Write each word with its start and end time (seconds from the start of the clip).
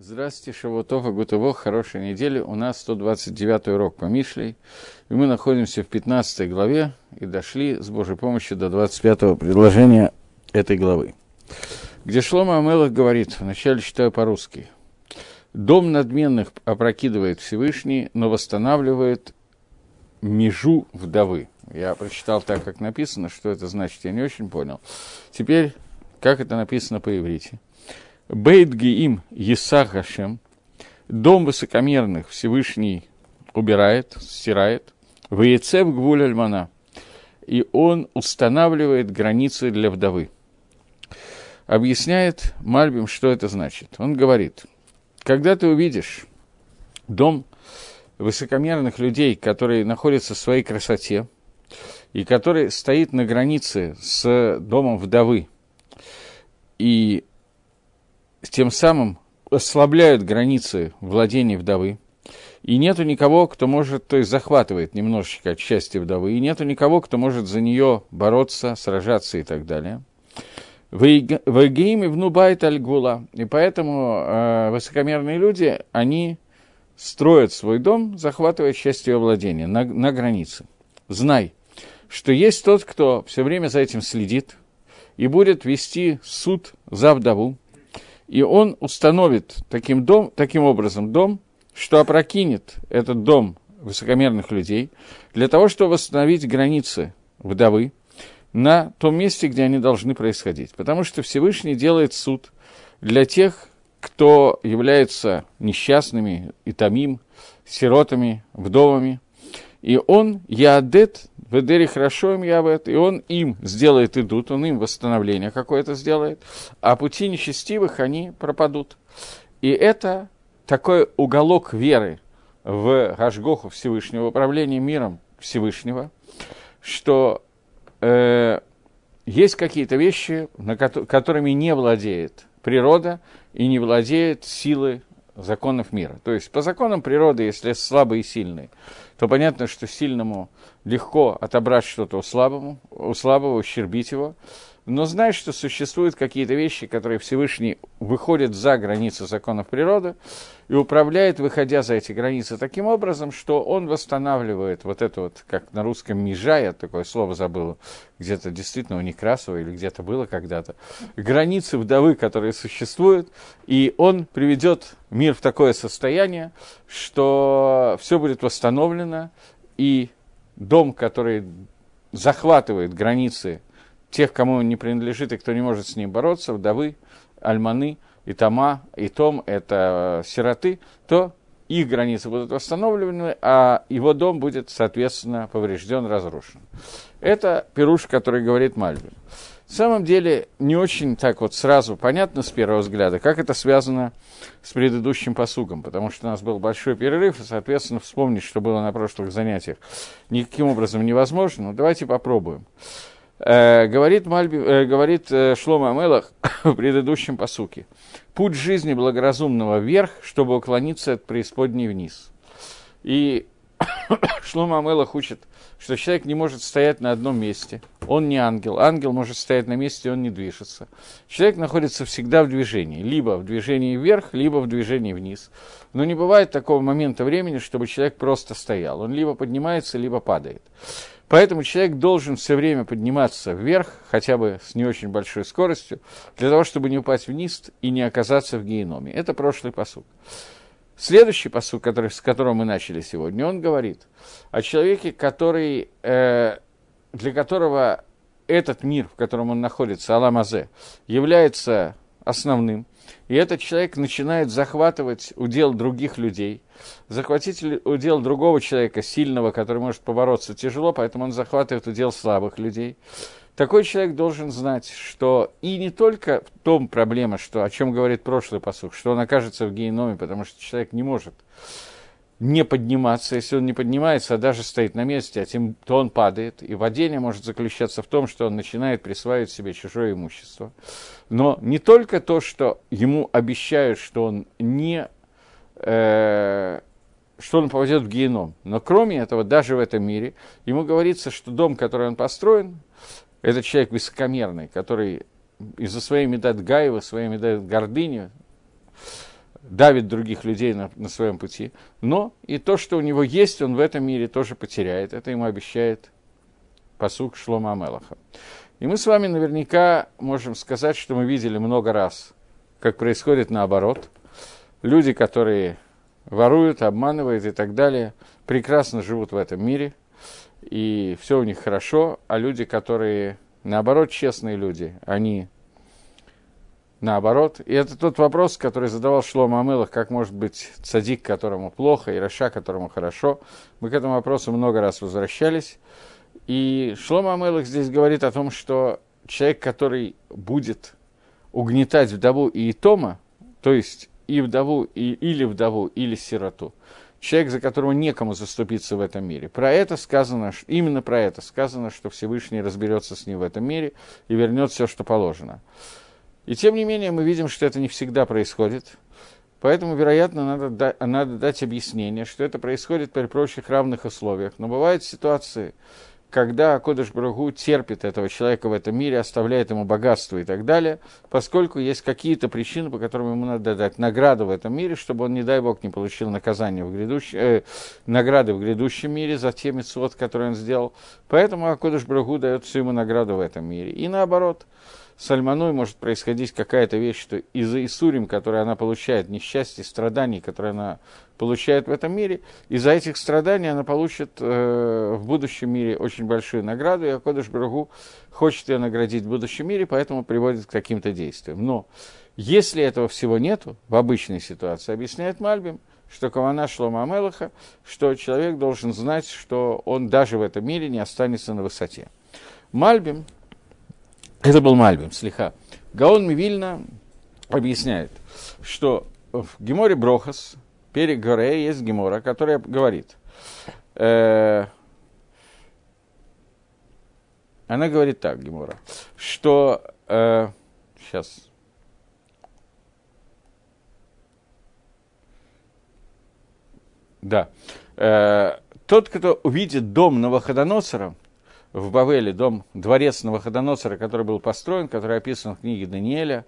Здравствуйте, 0.00 0.56
Шавутов 0.56 1.06
и 1.06 1.10
Гутово, 1.10 1.52
хорошей 1.52 2.12
недели. 2.12 2.38
У 2.38 2.54
нас 2.54 2.80
129 2.82 3.66
урок 3.66 3.96
по 3.96 4.04
Мишлей, 4.04 4.54
и 5.08 5.14
мы 5.14 5.26
находимся 5.26 5.82
в 5.82 5.88
15 5.88 6.48
главе 6.48 6.92
и 7.16 7.26
дошли 7.26 7.82
с 7.82 7.90
Божьей 7.90 8.14
помощью 8.14 8.56
до 8.56 8.70
25 8.70 9.36
предложения 9.36 10.12
этой 10.52 10.76
главы, 10.76 11.16
где 12.04 12.20
Шлома 12.20 12.58
Амелах 12.58 12.92
говорит, 12.92 13.40
вначале 13.40 13.80
читаю 13.80 14.12
по-русски, 14.12 14.68
«Дом 15.52 15.90
надменных 15.90 16.52
опрокидывает 16.64 17.40
Всевышний, 17.40 18.08
но 18.14 18.30
восстанавливает 18.30 19.34
межу 20.22 20.86
вдовы». 20.92 21.48
Я 21.74 21.96
прочитал 21.96 22.40
так, 22.40 22.62
как 22.62 22.78
написано, 22.78 23.28
что 23.28 23.48
это 23.48 23.66
значит, 23.66 24.04
я 24.04 24.12
не 24.12 24.22
очень 24.22 24.48
понял. 24.48 24.80
Теперь, 25.32 25.74
как 26.20 26.38
это 26.38 26.54
написано 26.54 27.00
по-иврите– 27.00 27.58
Бейт 28.28 28.74
Геим 28.74 29.22
Есах 29.30 29.92
Гашем, 29.92 30.38
дом 31.08 31.46
высокомерных 31.46 32.28
Всевышний 32.28 33.08
убирает, 33.54 34.18
стирает, 34.20 34.92
Ваецев 35.30 35.88
Гвуль 35.88 36.24
Альмана, 36.24 36.68
и 37.46 37.66
он 37.72 38.06
устанавливает 38.12 39.10
границы 39.10 39.70
для 39.70 39.90
вдовы. 39.90 40.28
Объясняет 41.66 42.52
Мальбим, 42.60 43.06
что 43.06 43.28
это 43.28 43.48
значит. 43.48 43.94
Он 43.96 44.12
говорит, 44.12 44.66
когда 45.22 45.56
ты 45.56 45.66
увидишь 45.66 46.26
дом 47.08 47.46
высокомерных 48.18 48.98
людей, 48.98 49.36
которые 49.36 49.86
находятся 49.86 50.34
в 50.34 50.38
своей 50.38 50.62
красоте, 50.62 51.26
и 52.12 52.26
который 52.26 52.70
стоит 52.70 53.14
на 53.14 53.24
границе 53.24 53.96
с 54.02 54.58
домом 54.60 54.98
вдовы, 54.98 55.48
и 56.78 57.24
тем 58.50 58.70
самым 58.70 59.18
ослабляют 59.50 60.22
границы 60.22 60.92
владений 61.00 61.56
вдовы, 61.56 61.98
и 62.62 62.76
нету 62.76 63.02
никого, 63.04 63.46
кто 63.46 63.66
может, 63.66 64.06
то 64.06 64.16
есть 64.16 64.30
захватывает 64.30 64.94
немножечко 64.94 65.52
от 65.52 65.60
счастья 65.60 66.00
вдовы, 66.00 66.32
и 66.32 66.40
нету 66.40 66.64
никого, 66.64 67.00
кто 67.00 67.16
может 67.16 67.46
за 67.46 67.60
нее 67.60 68.02
бороться, 68.10 68.74
сражаться 68.74 69.38
и 69.38 69.42
так 69.42 69.64
далее. 69.64 70.02
Вегеим 70.90 72.04
и 72.04 72.08
внубайт 72.08 72.64
альгула. 72.64 73.26
И 73.34 73.44
поэтому 73.44 74.22
э, 74.24 74.70
высокомерные 74.70 75.38
люди, 75.38 75.80
они 75.92 76.38
строят 76.96 77.52
свой 77.52 77.78
дом, 77.78 78.18
захватывая 78.18 78.72
счастье 78.72 79.12
ее 79.12 79.18
владения 79.18 79.66
на, 79.66 79.84
на 79.84 80.12
границе. 80.12 80.66
Знай, 81.08 81.52
что 82.08 82.32
есть 82.32 82.64
тот, 82.64 82.84
кто 82.84 83.22
все 83.26 83.42
время 83.42 83.68
за 83.68 83.80
этим 83.80 84.02
следит 84.02 84.56
и 85.16 85.26
будет 85.26 85.64
вести 85.64 86.18
суд 86.22 86.72
за 86.90 87.14
вдову, 87.14 87.56
и 88.28 88.42
он 88.42 88.76
установит 88.80 89.56
таким, 89.68 90.04
дом, 90.04 90.30
таким 90.34 90.62
образом 90.62 91.12
дом, 91.12 91.40
что 91.74 91.98
опрокинет 91.98 92.76
этот 92.90 93.24
дом 93.24 93.56
высокомерных 93.80 94.50
людей, 94.50 94.90
для 95.34 95.48
того, 95.48 95.68
чтобы 95.68 95.92
восстановить 95.92 96.46
границы 96.46 97.14
вдовы 97.38 97.92
на 98.52 98.92
том 98.98 99.16
месте, 99.16 99.48
где 99.48 99.62
они 99.64 99.78
должны 99.78 100.14
происходить. 100.14 100.74
Потому 100.74 101.04
что 101.04 101.22
Всевышний 101.22 101.74
делает 101.74 102.12
суд 102.12 102.52
для 103.00 103.24
тех, 103.24 103.68
кто 104.00 104.60
является 104.62 105.44
несчастными, 105.58 106.52
и 106.64 106.72
томим, 106.72 107.20
сиротами, 107.64 108.44
вдовами. 108.52 109.20
И 109.82 110.00
он, 110.06 110.42
Яадет, 110.48 111.28
Ведери 111.50 111.86
хорошо 111.86 112.34
им 112.34 112.42
явет, 112.42 112.88
и 112.88 112.96
он 112.96 113.18
им 113.28 113.56
сделает 113.62 114.18
идут, 114.18 114.50
он 114.50 114.66
им 114.66 114.78
восстановление 114.78 115.50
какое-то 115.50 115.94
сделает, 115.94 116.42
а 116.80 116.94
пути 116.96 117.28
нечестивых 117.28 118.00
они 118.00 118.32
пропадут. 118.38 118.98
И 119.62 119.70
это 119.70 120.28
такой 120.66 121.08
уголок 121.16 121.72
веры 121.72 122.20
в 122.64 123.14
Гашгоху 123.16 123.70
Всевышнего, 123.70 124.26
управление 124.26 124.78
миром 124.78 125.20
Всевышнего, 125.38 126.10
что 126.82 127.42
э, 128.02 128.60
есть 129.24 129.56
какие-то 129.56 129.96
вещи, 129.96 130.48
на 130.58 130.76
ко- 130.76 131.06
которыми 131.06 131.52
не 131.52 131.74
владеет 131.74 132.44
природа 132.62 133.20
и 133.54 133.66
не 133.66 133.78
владеет 133.78 134.44
силы 134.44 135.02
законов 135.34 135.92
мира. 135.92 136.18
То 136.24 136.32
есть 136.32 136.50
по 136.50 136.60
законам 136.60 137.00
природы, 137.00 137.44
если 137.44 137.72
слабый 137.72 138.20
и 138.20 138.22
сильный, 138.22 138.68
то 139.18 139.26
понятно, 139.26 139.66
что 139.66 139.86
сильному 139.88 140.48
легко 140.84 141.36
отобрать 141.40 141.84
что-то 141.84 142.18
у 142.18 142.22
слабому, 142.22 142.78
у 142.90 143.12
слабого, 143.14 143.58
ущербить 143.58 144.12
его. 144.12 144.36
Но 144.88 145.04
знай, 145.04 145.32
что 145.32 145.52
существуют 145.52 146.14
какие-то 146.14 146.54
вещи, 146.54 146.86
которые 146.86 147.18
Всевышний 147.18 147.76
выходит 148.00 148.54
за 148.54 148.78
границы 148.78 149.26
законов 149.26 149.66
природы 149.66 150.14
и 150.68 150.74
управляет, 150.74 151.40
выходя 151.40 151.82
за 151.82 151.94
эти 151.94 152.12
границы 152.12 152.56
таким 152.56 152.86
образом, 152.86 153.30
что 153.30 153.62
он 153.62 153.86
восстанавливает 153.86 154.84
вот 154.84 155.02
это 155.02 155.20
вот, 155.20 155.44
как 155.46 155.74
на 155.74 155.82
русском 155.82 156.24
«межа», 156.24 156.58
я 156.58 156.72
такое 156.72 157.04
слово 157.04 157.34
забыл, 157.34 157.76
где-то 158.18 158.50
действительно 158.50 158.96
у 158.96 159.02
Некрасова 159.02 159.60
или 159.60 159.72
где-то 159.72 160.02
было 160.02 160.24
когда-то, 160.24 160.74
границы 161.16 161.76
вдовы, 161.76 162.14
которые 162.14 162.54
существуют, 162.54 163.28
и 163.66 163.94
он 163.98 164.24
приведет 164.24 164.96
мир 165.10 165.34
в 165.34 165.42
такое 165.42 165.74
состояние, 165.74 166.50
что 166.86 167.98
все 168.00 168.18
будет 168.18 168.42
восстановлено, 168.42 169.28
и 169.76 170.08
дом, 170.56 170.94
который 170.94 171.44
захватывает 172.12 172.94
границы 172.94 173.60
тех, 174.10 174.32
кому 174.32 174.54
он 174.54 174.68
не 174.68 174.76
принадлежит 174.76 175.32
и 175.32 175.36
кто 175.36 175.52
не 175.52 175.60
может 175.60 175.86
с 175.86 175.96
ним 175.96 176.10
бороться, 176.10 176.52
вдовы, 176.52 176.96
альманы, 177.40 177.98
и 178.24 178.34
тома, 178.34 178.82
и 178.94 179.08
том– 179.08 179.42
это 179.46 180.22
сироты, 180.24 180.80
то 181.06 181.32
их 181.68 181.88
границы 181.88 182.28
будут 182.28 182.50
восстановлены, 182.50 183.36
а 183.42 183.84
его 183.88 184.14
дом 184.14 184.40
будет, 184.40 184.70
соответственно, 184.70 185.48
поврежден, 185.52 186.06
разрушен. 186.06 186.60
Это 187.20 187.66
пируш, 187.74 188.06
который 188.06 188.42
говорит 188.42 188.76
Мальбин. 188.76 189.12
В 189.66 189.72
самом 189.74 190.02
деле, 190.04 190.48
не 190.58 190.76
очень 190.76 191.14
так 191.14 191.42
вот 191.42 191.54
сразу 191.54 191.94
понятно 191.96 192.42
с 192.42 192.50
первого 192.50 192.78
взгляда, 192.78 193.18
как 193.18 193.38
это 193.38 193.52
связано 193.52 194.12
с 194.62 194.72
предыдущим 194.72 195.34
посугом, 195.34 195.82
потому 195.82 196.10
что 196.10 196.26
у 196.26 196.30
нас 196.30 196.40
был 196.40 196.58
большой 196.58 196.96
перерыв, 196.96 197.38
и, 197.38 197.42
соответственно, 197.42 198.00
вспомнить, 198.00 198.42
что 198.42 198.62
было 198.62 198.80
на 198.80 198.92
прошлых 198.92 199.30
занятиях, 199.30 199.76
никаким 200.30 200.68
образом 200.68 201.04
невозможно. 201.04 201.64
Но 201.64 201.72
давайте 201.74 202.06
попробуем. 202.06 202.64
Э, 203.40 203.86
говорит, 203.86 204.26
Мальби, 204.26 204.56
э, 204.56 204.84
говорит 204.84 205.30
э, 205.30 205.54
Шлома 205.54 205.90
Амелах 205.90 206.32
в 206.64 206.74
предыдущем 206.74 207.36
посуке. 207.36 207.86
Путь 208.34 208.54
жизни 208.54 208.94
благоразумного 208.94 209.78
вверх, 209.78 210.10
чтобы 210.22 210.56
уклониться 210.56 211.14
от 211.14 211.24
преисподней 211.24 211.88
вниз. 211.88 212.30
И 213.04 213.46
Шлома 214.42 214.78
Амелах 214.78 215.14
учит, 215.14 215.40
что 215.78 215.96
человек 215.96 216.24
не 216.24 216.34
может 216.34 216.62
стоять 216.62 217.00
на 217.00 217.12
одном 217.12 217.38
месте. 217.38 217.80
Он 218.08 218.28
не 218.28 218.38
ангел. 218.38 218.80
Ангел 218.80 219.12
может 219.12 219.36
стоять 219.36 219.68
на 219.68 219.74
месте, 219.74 220.10
он 220.10 220.22
не 220.22 220.30
движется. 220.30 220.88
Человек 221.28 221.58
находится 221.58 222.04
всегда 222.04 222.42
в 222.42 222.48
движении. 222.48 223.02
Либо 223.02 223.36
в 223.36 223.44
движении 223.44 223.96
вверх, 223.96 224.30
либо 224.32 224.56
в 224.56 224.66
движении 224.66 225.12
вниз. 225.12 225.50
Но 225.92 226.04
не 226.04 226.14
бывает 226.14 226.50
такого 226.50 226.80
момента 226.80 227.24
времени, 227.24 227.58
чтобы 227.58 227.86
человек 227.86 228.16
просто 228.16 228.54
стоял. 228.54 229.00
Он 229.00 229.12
либо 229.12 229.34
поднимается, 229.34 229.96
либо 229.96 230.18
падает. 230.18 230.62
Поэтому 231.28 231.62
человек 231.62 231.96
должен 231.96 232.36
все 232.36 232.56
время 232.56 232.84
подниматься 232.84 233.52
вверх, 233.52 233.92
хотя 234.10 234.38
бы 234.38 234.60
с 234.62 234.74
не 234.74 234.86
очень 234.86 235.08
большой 235.08 235.44
скоростью, 235.44 236.00
для 236.36 236.48
того, 236.48 236.64
чтобы 236.64 236.88
не 236.88 236.98
упасть 236.98 237.28
вниз 237.28 237.70
и 237.82 237.90
не 237.90 238.02
оказаться 238.02 238.58
в 238.58 238.64
геноме. 238.64 239.12
Это 239.12 239.34
прошлый 239.34 239.72
посуд. 239.72 240.06
Следующий 240.96 241.48
посуд, 241.48 241.82
который, 241.82 242.10
с 242.10 242.20
которого 242.20 242.54
мы 242.54 242.64
начали 242.64 243.02
сегодня, 243.02 243.46
он 243.46 243.60
говорит 243.60 244.06
о 244.50 244.62
человеке, 244.62 245.12
который, 245.12 245.90
э, 246.02 246.58
для 247.12 247.32
которого 247.32 248.04
этот 248.46 248.82
мир, 248.82 249.06
в 249.06 249.14
котором 249.14 249.50
он 249.50 249.60
находится, 249.60 250.16
Аламазе, 250.16 250.68
является 251.06 251.94
основным– 252.24 252.86
и 253.28 253.34
этот 253.34 253.60
человек 253.60 253.96
начинает 253.96 254.50
захватывать 254.50 255.32
удел 255.36 255.74
других 255.74 256.18
людей, 256.18 256.62
захватить 257.08 257.62
удел 257.84 258.20
другого 258.20 258.60
человека, 258.60 259.02
сильного, 259.02 259.50
который 259.50 259.78
может 259.78 260.00
побороться 260.00 260.54
тяжело, 260.54 260.92
поэтому 260.92 261.24
он 261.24 261.32
захватывает 261.32 261.86
удел 261.86 262.10
слабых 262.10 262.58
людей. 262.58 262.96
Такой 263.54 263.84
человек 263.84 264.14
должен 264.14 264.52
знать, 264.52 264.88
что 264.88 265.52
и 265.62 265.78
не 265.78 265.90
только 265.90 266.42
в 266.42 266.58
том 266.60 266.86
проблема, 266.88 267.38
что, 267.38 267.64
о 267.64 267.70
чем 267.70 267.90
говорит 267.92 268.22
прошлый 268.22 268.60
посух, 268.60 268.94
что 268.94 269.10
он 269.10 269.18
окажется 269.18 269.66
в 269.66 269.74
геноме, 269.74 270.16
потому 270.16 270.44
что 270.44 270.60
человек 270.60 270.92
не 270.92 271.02
может 271.02 271.34
не 272.40 272.64
подниматься, 272.64 273.34
если 273.34 273.56
он 273.56 273.66
не 273.66 273.72
поднимается, 273.72 274.34
а 274.34 274.38
даже 274.38 274.62
стоит 274.62 274.94
на 274.94 275.04
месте, 275.04 275.40
а 275.40 275.46
тем, 275.46 275.74
то 275.84 275.96
он 275.96 276.10
падает. 276.10 276.62
И 276.62 276.76
падение 276.76 277.18
может 277.18 277.44
заключаться 277.44 278.02
в 278.02 278.06
том, 278.06 278.28
что 278.28 278.46
он 278.46 278.54
начинает 278.54 279.02
присваивать 279.02 279.50
себе 279.50 279.72
чужое 279.72 280.12
имущество. 280.12 280.72
Но 281.30 281.58
не 281.60 281.78
только 281.78 282.20
то, 282.20 282.40
что 282.40 282.80
ему 282.90 283.28
обещают, 283.32 283.98
что 283.98 284.24
он 284.24 284.46
не... 284.58 285.08
Э, 285.76 286.80
что 287.40 287.58
он 287.58 287.68
попадет 287.68 288.02
в 288.02 288.08
геном. 288.08 288.54
Но 288.64 288.80
кроме 288.80 289.18
этого, 289.18 289.44
даже 289.44 289.76
в 289.76 289.78
этом 289.78 290.04
мире, 290.04 290.34
ему 290.64 290.84
говорится, 290.84 291.30
что 291.30 291.50
дом, 291.50 291.76
который 291.76 292.08
он 292.08 292.16
построен, 292.16 292.80
это 293.42 293.62
человек 293.62 293.92
высокомерный, 293.92 294.68
который 294.68 295.22
из-за 295.76 296.00
своей 296.00 296.26
медат 296.26 296.62
Гаева, 296.62 297.00
своей 297.00 297.28
медат 297.28 297.66
гордыни, 297.66 298.30
давит 299.70 300.08
других 300.08 300.44
людей 300.44 300.74
на, 300.74 300.90
на 300.96 301.08
своем 301.08 301.38
пути, 301.38 301.72
но 302.00 302.32
и 302.46 302.58
то, 302.58 302.76
что 302.76 302.96
у 302.96 303.00
него 303.00 303.22
есть, 303.22 303.62
он 303.62 303.76
в 303.76 303.80
этом 303.80 304.04
мире 304.04 304.28
тоже 304.28 304.54
потеряет. 304.54 305.12
Это 305.12 305.30
ему 305.30 305.44
обещает 305.44 306.10
посук 306.96 307.36
Шлома 307.36 307.72
Амелаха. 307.72 308.16
И 308.80 308.86
мы 308.86 308.96
с 308.96 309.06
вами 309.06 309.26
наверняка 309.26 310.08
можем 310.18 310.54
сказать, 310.54 310.96
что 310.96 311.14
мы 311.14 311.24
видели 311.24 311.58
много 311.58 311.92
раз, 311.92 312.34
как 312.80 312.96
происходит 312.96 313.50
наоборот. 313.50 314.08
Люди, 314.82 315.12
которые 315.12 315.76
воруют, 316.26 316.82
обманывают 316.82 317.44
и 317.44 317.50
так 317.50 317.74
далее, 317.74 318.14
прекрасно 318.46 319.02
живут 319.02 319.32
в 319.32 319.36
этом 319.36 319.64
мире, 319.64 319.94
и 320.62 321.16
все 321.20 321.38
у 321.38 321.42
них 321.42 321.58
хорошо, 321.58 322.20
а 322.28 322.38
люди, 322.38 322.64
которые, 322.64 323.38
наоборот, 323.64 324.10
честные 324.10 324.56
люди, 324.56 324.94
они 325.06 325.48
наоборот. 327.00 327.60
И 327.64 327.72
это 327.72 327.96
тот 327.98 328.18
вопрос, 328.18 328.56
который 328.56 328.88
задавал 328.88 329.22
Шлома 329.22 329.60
Амелах, 329.60 329.90
как 329.90 330.10
может 330.10 330.34
быть 330.34 330.72
цадик, 330.82 331.22
которому 331.22 331.70
плохо, 331.70 332.12
и 332.12 332.18
Раша, 332.18 332.50
которому 332.50 332.88
хорошо. 332.88 333.40
Мы 333.80 333.90
к 333.90 333.94
этому 333.94 334.14
вопросу 334.14 334.52
много 334.52 334.80
раз 334.80 335.00
возвращались. 335.02 335.78
И 336.46 336.94
Шлома 336.98 337.34
Амелах 337.34 337.66
здесь 337.66 337.90
говорит 337.90 338.24
о 338.24 338.32
том, 338.32 338.50
что 338.50 339.00
человек, 339.26 339.60
который 339.60 340.16
будет 340.30 340.94
угнетать 341.52 342.10
вдову 342.10 342.48
и 342.48 342.70
Итома, 342.70 343.18
то 343.62 343.72
есть 343.72 344.08
и 344.26 344.40
вдову, 344.40 344.84
и, 344.84 345.12
или 345.12 345.44
вдову, 345.44 345.86
или 345.86 346.14
сироту, 346.14 346.74
человек, 347.20 347.50
за 347.50 347.60
которого 347.60 347.92
некому 347.92 348.34
заступиться 348.34 348.96
в 348.96 349.00
этом 349.00 349.24
мире. 349.24 349.48
Про 349.48 349.72
это 349.72 349.96
сказано, 349.96 350.52
именно 350.66 351.02
про 351.02 351.20
это 351.20 351.40
сказано, 351.40 351.90
что 351.90 352.10
Всевышний 352.10 352.60
разберется 352.60 353.16
с 353.16 353.26
ним 353.26 353.40
в 353.40 353.42
этом 353.42 353.64
мире 353.64 353.92
и 354.28 354.34
вернет 354.34 354.70
все, 354.70 354.86
что 354.86 355.04
положено. 355.04 355.60
И 356.48 356.54
тем 356.54 356.76
не 356.76 356.84
менее 356.86 357.10
мы 357.10 357.24
видим, 357.24 357.46
что 357.46 357.66
это 357.66 357.78
не 357.78 357.88
всегда 357.88 358.24
происходит. 358.24 358.96
Поэтому, 359.60 359.96
вероятно, 359.96 360.56
надо, 360.56 360.96
надо 360.98 361.36
дать 361.36 361.62
объяснение, 361.62 362.24
что 362.24 362.42
это 362.42 362.58
происходит 362.58 363.12
при 363.12 363.26
прочих 363.26 363.68
равных 363.68 364.06
условиях. 364.06 364.54
Но 364.56 364.66
бывают 364.66 365.04
ситуации, 365.04 365.74
когда 366.30 366.78
Кодыш 366.78 367.12
Брагу 367.12 367.50
терпит 367.50 368.02
этого 368.02 368.30
человека 368.30 368.70
в 368.70 368.72
этом 368.72 368.96
мире, 368.96 369.18
оставляет 369.18 369.68
ему 369.68 369.84
богатство 369.84 370.38
и 370.38 370.44
так 370.44 370.64
далее, 370.64 371.00
поскольку 371.28 371.80
есть 371.80 372.00
какие-то 372.00 372.48
причины, 372.48 372.88
по 372.88 372.98
которым 372.98 373.32
ему 373.32 373.44
надо 373.44 373.74
дать 373.74 373.98
награду 373.98 374.46
в 374.46 374.50
этом 374.50 374.74
мире, 374.74 374.96
чтобы 374.96 375.26
он, 375.26 375.34
не 375.34 375.42
дай 375.42 375.60
бог, 375.60 375.82
не 375.82 375.90
получил 375.90 376.30
наказание 376.30 376.82
в 376.82 376.94
грядущем, 376.94 377.38
э, 377.38 377.62
награды 378.06 378.54
в 378.54 378.60
грядущем 378.60 379.12
мире 379.12 379.36
за 379.36 379.52
те 379.52 379.70
митцвот, 379.70 380.14
которые 380.14 380.48
он 380.48 380.54
сделал. 380.54 380.94
Поэтому 381.28 381.70
Акодыш 381.70 382.06
Брагу 382.06 382.38
дает 382.38 382.64
всю 382.64 382.78
ему 382.78 382.92
награду 382.92 383.36
в 383.36 383.40
этом 383.40 383.66
мире. 383.66 383.90
И 383.90 384.08
наоборот– 384.08 384.64
с 385.18 385.32
Альманой 385.32 385.72
может 385.72 385.96
происходить 385.96 386.52
какая-то 386.52 386.96
вещь, 386.96 387.20
что 387.20 387.38
из-за 387.52 387.84
Исурим, 387.84 388.26
которые 388.26 388.62
она 388.62 388.76
получает, 388.76 389.28
несчастье, 389.28 389.82
страданий, 389.82 390.40
которые 390.40 390.70
она 390.70 391.00
получает 391.36 391.88
в 391.88 391.90
этом 391.90 392.12
мире, 392.12 392.40
из-за 392.68 392.92
этих 392.92 393.16
страданий 393.16 393.66
она 393.66 393.82
получит 393.82 394.30
э, 394.38 395.16
в 395.18 395.26
будущем 395.26 395.70
мире 395.70 395.96
очень 395.96 396.24
большую 396.24 396.62
награду, 396.62 397.04
и 397.04 397.08
Акодыш 397.08 397.48
Брагу 397.48 397.90
хочет 398.30 398.68
ее 398.68 398.78
наградить 398.78 399.24
в 399.24 399.28
будущем 399.28 399.66
мире, 399.66 399.86
поэтому 399.86 400.24
приводит 400.24 400.66
к 400.66 400.70
каким-то 400.70 401.10
действиям. 401.10 401.66
Но 401.66 401.88
если 402.36 402.80
этого 402.80 403.08
всего 403.08 403.38
нету 403.38 403.76
в 403.88 403.96
обычной 403.96 404.40
ситуации, 404.40 404.92
объясняет 404.92 405.40
Мальбим, 405.40 405.80
что 406.08 406.30
Кавана 406.30 406.68
Шлома 406.68 407.02
Амелаха, 407.02 407.50
что 407.84 408.14
человек 408.14 408.56
должен 408.56 408.94
знать, 408.94 409.26
что 409.28 409.82
он 409.84 410.06
даже 410.06 410.38
в 410.38 410.42
этом 410.42 410.64
мире 410.64 410.88
не 410.88 411.00
останется 411.00 411.54
на 411.54 411.64
высоте. 411.64 412.06
Мальбим 412.70 413.24
это 414.42 414.60
был 414.60 414.74
Мальбим, 414.74 415.12
слегка. 415.12 415.52
Гаон 415.92 416.26
Мивильна 416.26 416.82
объясняет, 417.48 418.10
что 418.62 419.06
в 419.32 419.48
Геморе 419.58 419.94
Брохас, 419.94 420.54
перед 420.92 421.20
горе 421.20 421.64
есть 421.64 421.82
Гемора, 421.82 422.20
которая 422.20 422.58
говорит, 422.58 423.16
э, 423.94 424.66
она 427.66 427.88
говорит 427.88 428.20
так, 428.20 428.42
Гемора, 428.42 428.78
что 429.16 429.82
э, 430.06 430.48
сейчас 431.00 431.48
Да. 437.22 437.48
Э, 437.96 438.58
тот, 438.86 439.08
кто 439.08 439.40
увидит 439.42 439.92
дом 439.92 440.20
Новоходоносора, 440.20 441.14
в 441.72 441.90
Бавеле, 441.90 442.32
дом, 442.32 442.64
дворец 442.74 443.22
Новоходоносора, 443.24 443.96
который 443.96 444.24
был 444.24 444.40
построен, 444.40 444.88
который 444.88 445.18
описан 445.18 445.56
в 445.56 445.60
книге 445.60 445.86
Даниэля. 445.86 446.44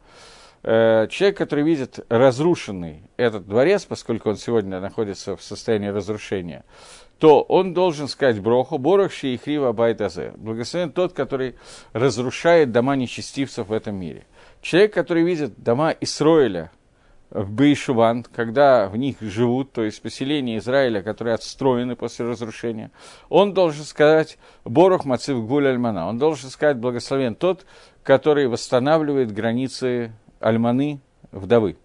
Э, 0.63 1.07
человек, 1.09 1.39
который 1.39 1.65
видит 1.65 2.01
разрушенный 2.09 3.03
этот 3.17 3.47
дворец, 3.47 3.85
поскольку 3.85 4.31
он 4.31 4.37
сегодня 4.37 4.81
находится 4.81 5.37
в 5.37 5.43
состоянии 5.43 5.89
разрушения, 5.89 6.65
то 7.19 7.43
он 7.43 7.75
должен 7.75 8.09
сказать 8.09 8.41
Броху, 8.41 8.79
Борохши 8.79 9.29
и 9.29 9.37
Хрива 9.37 9.73
Байтазе. 9.73 10.33
Благословен 10.37 10.91
тот, 10.91 11.13
который 11.13 11.55
разрушает 11.93 12.73
дома 12.73 12.97
нечестивцев 12.97 13.69
в 13.69 13.73
этом 13.73 13.97
мире. 13.97 14.27
Человек, 14.63 14.95
который 14.95 15.23
видит 15.23 15.63
дома 15.63 15.95
Исроиля, 16.01 16.71
в 17.31 17.53
Бейшуван, 17.53 18.25
когда 18.25 18.89
в 18.89 18.97
них 18.97 19.21
живут, 19.21 19.73
то 19.73 19.85
есть 19.85 20.03
поселения 20.03 20.59
Израиля, 20.59 21.03
которые 21.03 21.35
отстроены 21.35 21.95
после 21.95 22.27
разрушения, 22.27 22.91
он 23.29 23.55
должен 23.55 23.85
сказать 23.85 24.37
Борух 24.65 25.05
Мацив 25.05 25.39
Гуль 25.47 25.69
Альмана, 25.69 26.09
он 26.09 26.19
должен 26.19 26.51
сказать 26.51 26.79
благословен 26.79 27.37
тот, 27.37 27.67
который 28.03 28.49
восстанавливает 28.49 29.33
границы 29.33 30.13
Альманы, 30.41 31.01
вдовы. 31.31 31.77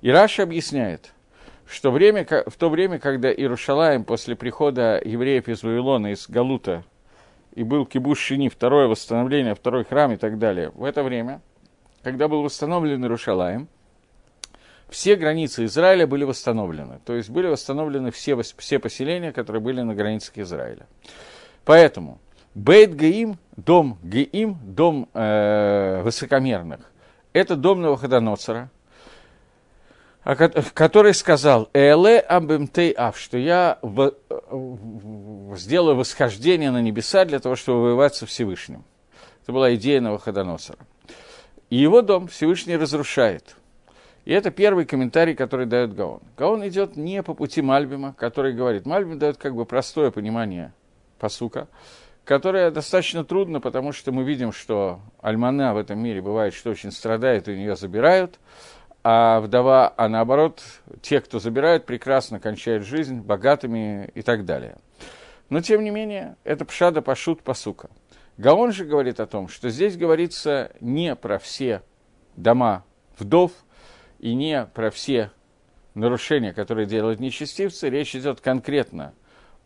И 0.00 0.10
Раша 0.10 0.42
объясняет, 0.42 1.12
что 1.66 1.90
время, 1.90 2.26
в 2.46 2.56
то 2.56 2.70
время, 2.70 2.98
когда 2.98 3.32
Иерушалаем 3.32 4.04
после 4.04 4.34
прихода 4.34 5.00
евреев 5.04 5.48
из 5.48 5.62
Вавилона, 5.62 6.12
из 6.12 6.28
Галута, 6.28 6.84
и 7.54 7.62
был 7.62 7.86
Кибуш 7.86 8.18
Шини, 8.18 8.48
второе 8.48 8.86
восстановление, 8.86 9.54
второй 9.54 9.84
храм 9.84 10.12
и 10.12 10.16
так 10.16 10.38
далее, 10.38 10.70
в 10.74 10.84
это 10.84 11.02
время, 11.02 11.42
когда 12.02 12.28
был 12.28 12.42
восстановлен 12.42 13.02
Иерушалаем, 13.02 13.68
все 14.88 15.16
границы 15.16 15.64
Израиля 15.64 16.06
были 16.06 16.24
восстановлены. 16.24 17.00
То 17.04 17.14
есть 17.14 17.30
были 17.30 17.48
восстановлены 17.48 18.10
все, 18.10 18.40
все 18.42 18.78
поселения, 18.78 19.32
которые 19.32 19.62
были 19.62 19.80
на 19.80 19.94
границах 19.94 20.38
Израиля. 20.38 20.86
Поэтому 21.64 22.20
Бейт 22.54 22.94
Гаим, 22.94 23.38
дом 23.56 23.98
Гаим, 24.02 24.58
дом 24.62 25.08
э, 25.14 26.02
высокомерных, 26.02 26.80
это 27.32 27.56
дом 27.56 27.80
Новоходоноцера, 27.80 28.70
который 30.72 31.12
сказал, 31.14 31.68
«Эле 31.74 32.20
амбемтей 32.20 32.94
ав», 32.96 33.18
что 33.18 33.36
я 33.36 33.78
в, 33.82 34.14
в, 34.28 35.56
сделаю 35.56 35.96
восхождение 35.96 36.70
на 36.70 36.80
небеса 36.80 37.24
для 37.24 37.40
того, 37.40 37.56
чтобы 37.56 37.82
воевать 37.82 38.14
со 38.14 38.24
Всевышним. 38.24 38.84
Это 39.42 39.52
была 39.52 39.74
идея 39.74 40.00
Новоходоносора. 40.00 40.78
И 41.70 41.76
его 41.76 42.02
дом 42.02 42.28
Всевышний 42.28 42.76
разрушает– 42.76 43.56
и 44.24 44.32
это 44.32 44.50
первый 44.50 44.86
комментарий, 44.86 45.34
который 45.34 45.66
дает 45.66 45.94
Гаон. 45.94 46.20
Гаон 46.36 46.66
идет 46.66 46.96
не 46.96 47.22
по 47.22 47.34
пути 47.34 47.60
Мальбима, 47.60 48.14
который 48.14 48.54
говорит. 48.54 48.86
Мальбим 48.86 49.18
дает 49.18 49.36
как 49.36 49.54
бы 49.54 49.66
простое 49.66 50.10
понимание 50.10 50.72
посука, 51.18 51.68
которое 52.24 52.70
достаточно 52.70 53.24
трудно, 53.24 53.60
потому 53.60 53.92
что 53.92 54.12
мы 54.12 54.24
видим, 54.24 54.52
что 54.52 55.00
альмана 55.20 55.74
в 55.74 55.76
этом 55.76 55.98
мире 55.98 56.22
бывает, 56.22 56.54
что 56.54 56.70
очень 56.70 56.90
страдает, 56.90 57.48
и 57.48 57.52
у 57.52 57.56
нее 57.56 57.76
забирают, 57.76 58.38
а 59.02 59.40
вдова, 59.40 59.92
а 59.96 60.08
наоборот, 60.08 60.62
те, 61.02 61.20
кто 61.20 61.38
забирают, 61.38 61.84
прекрасно 61.84 62.40
кончают 62.40 62.84
жизнь, 62.84 63.20
богатыми 63.20 64.10
и 64.14 64.22
так 64.22 64.46
далее. 64.46 64.78
Но, 65.50 65.60
тем 65.60 65.84
не 65.84 65.90
менее, 65.90 66.36
это 66.44 66.64
пшада 66.64 67.02
пашут 67.02 67.42
посука. 67.42 67.90
Гаон 68.38 68.72
же 68.72 68.86
говорит 68.86 69.20
о 69.20 69.26
том, 69.26 69.48
что 69.48 69.68
здесь 69.68 69.98
говорится 69.98 70.72
не 70.80 71.14
про 71.14 71.38
все 71.38 71.82
дома 72.34 72.84
вдов, 73.18 73.52
и 74.24 74.34
не 74.34 74.64
про 74.64 74.90
все 74.90 75.30
нарушения, 75.92 76.54
которые 76.54 76.86
делают 76.86 77.20
нечестивцы, 77.20 77.90
речь 77.90 78.16
идет 78.16 78.40
конкретно 78.40 79.12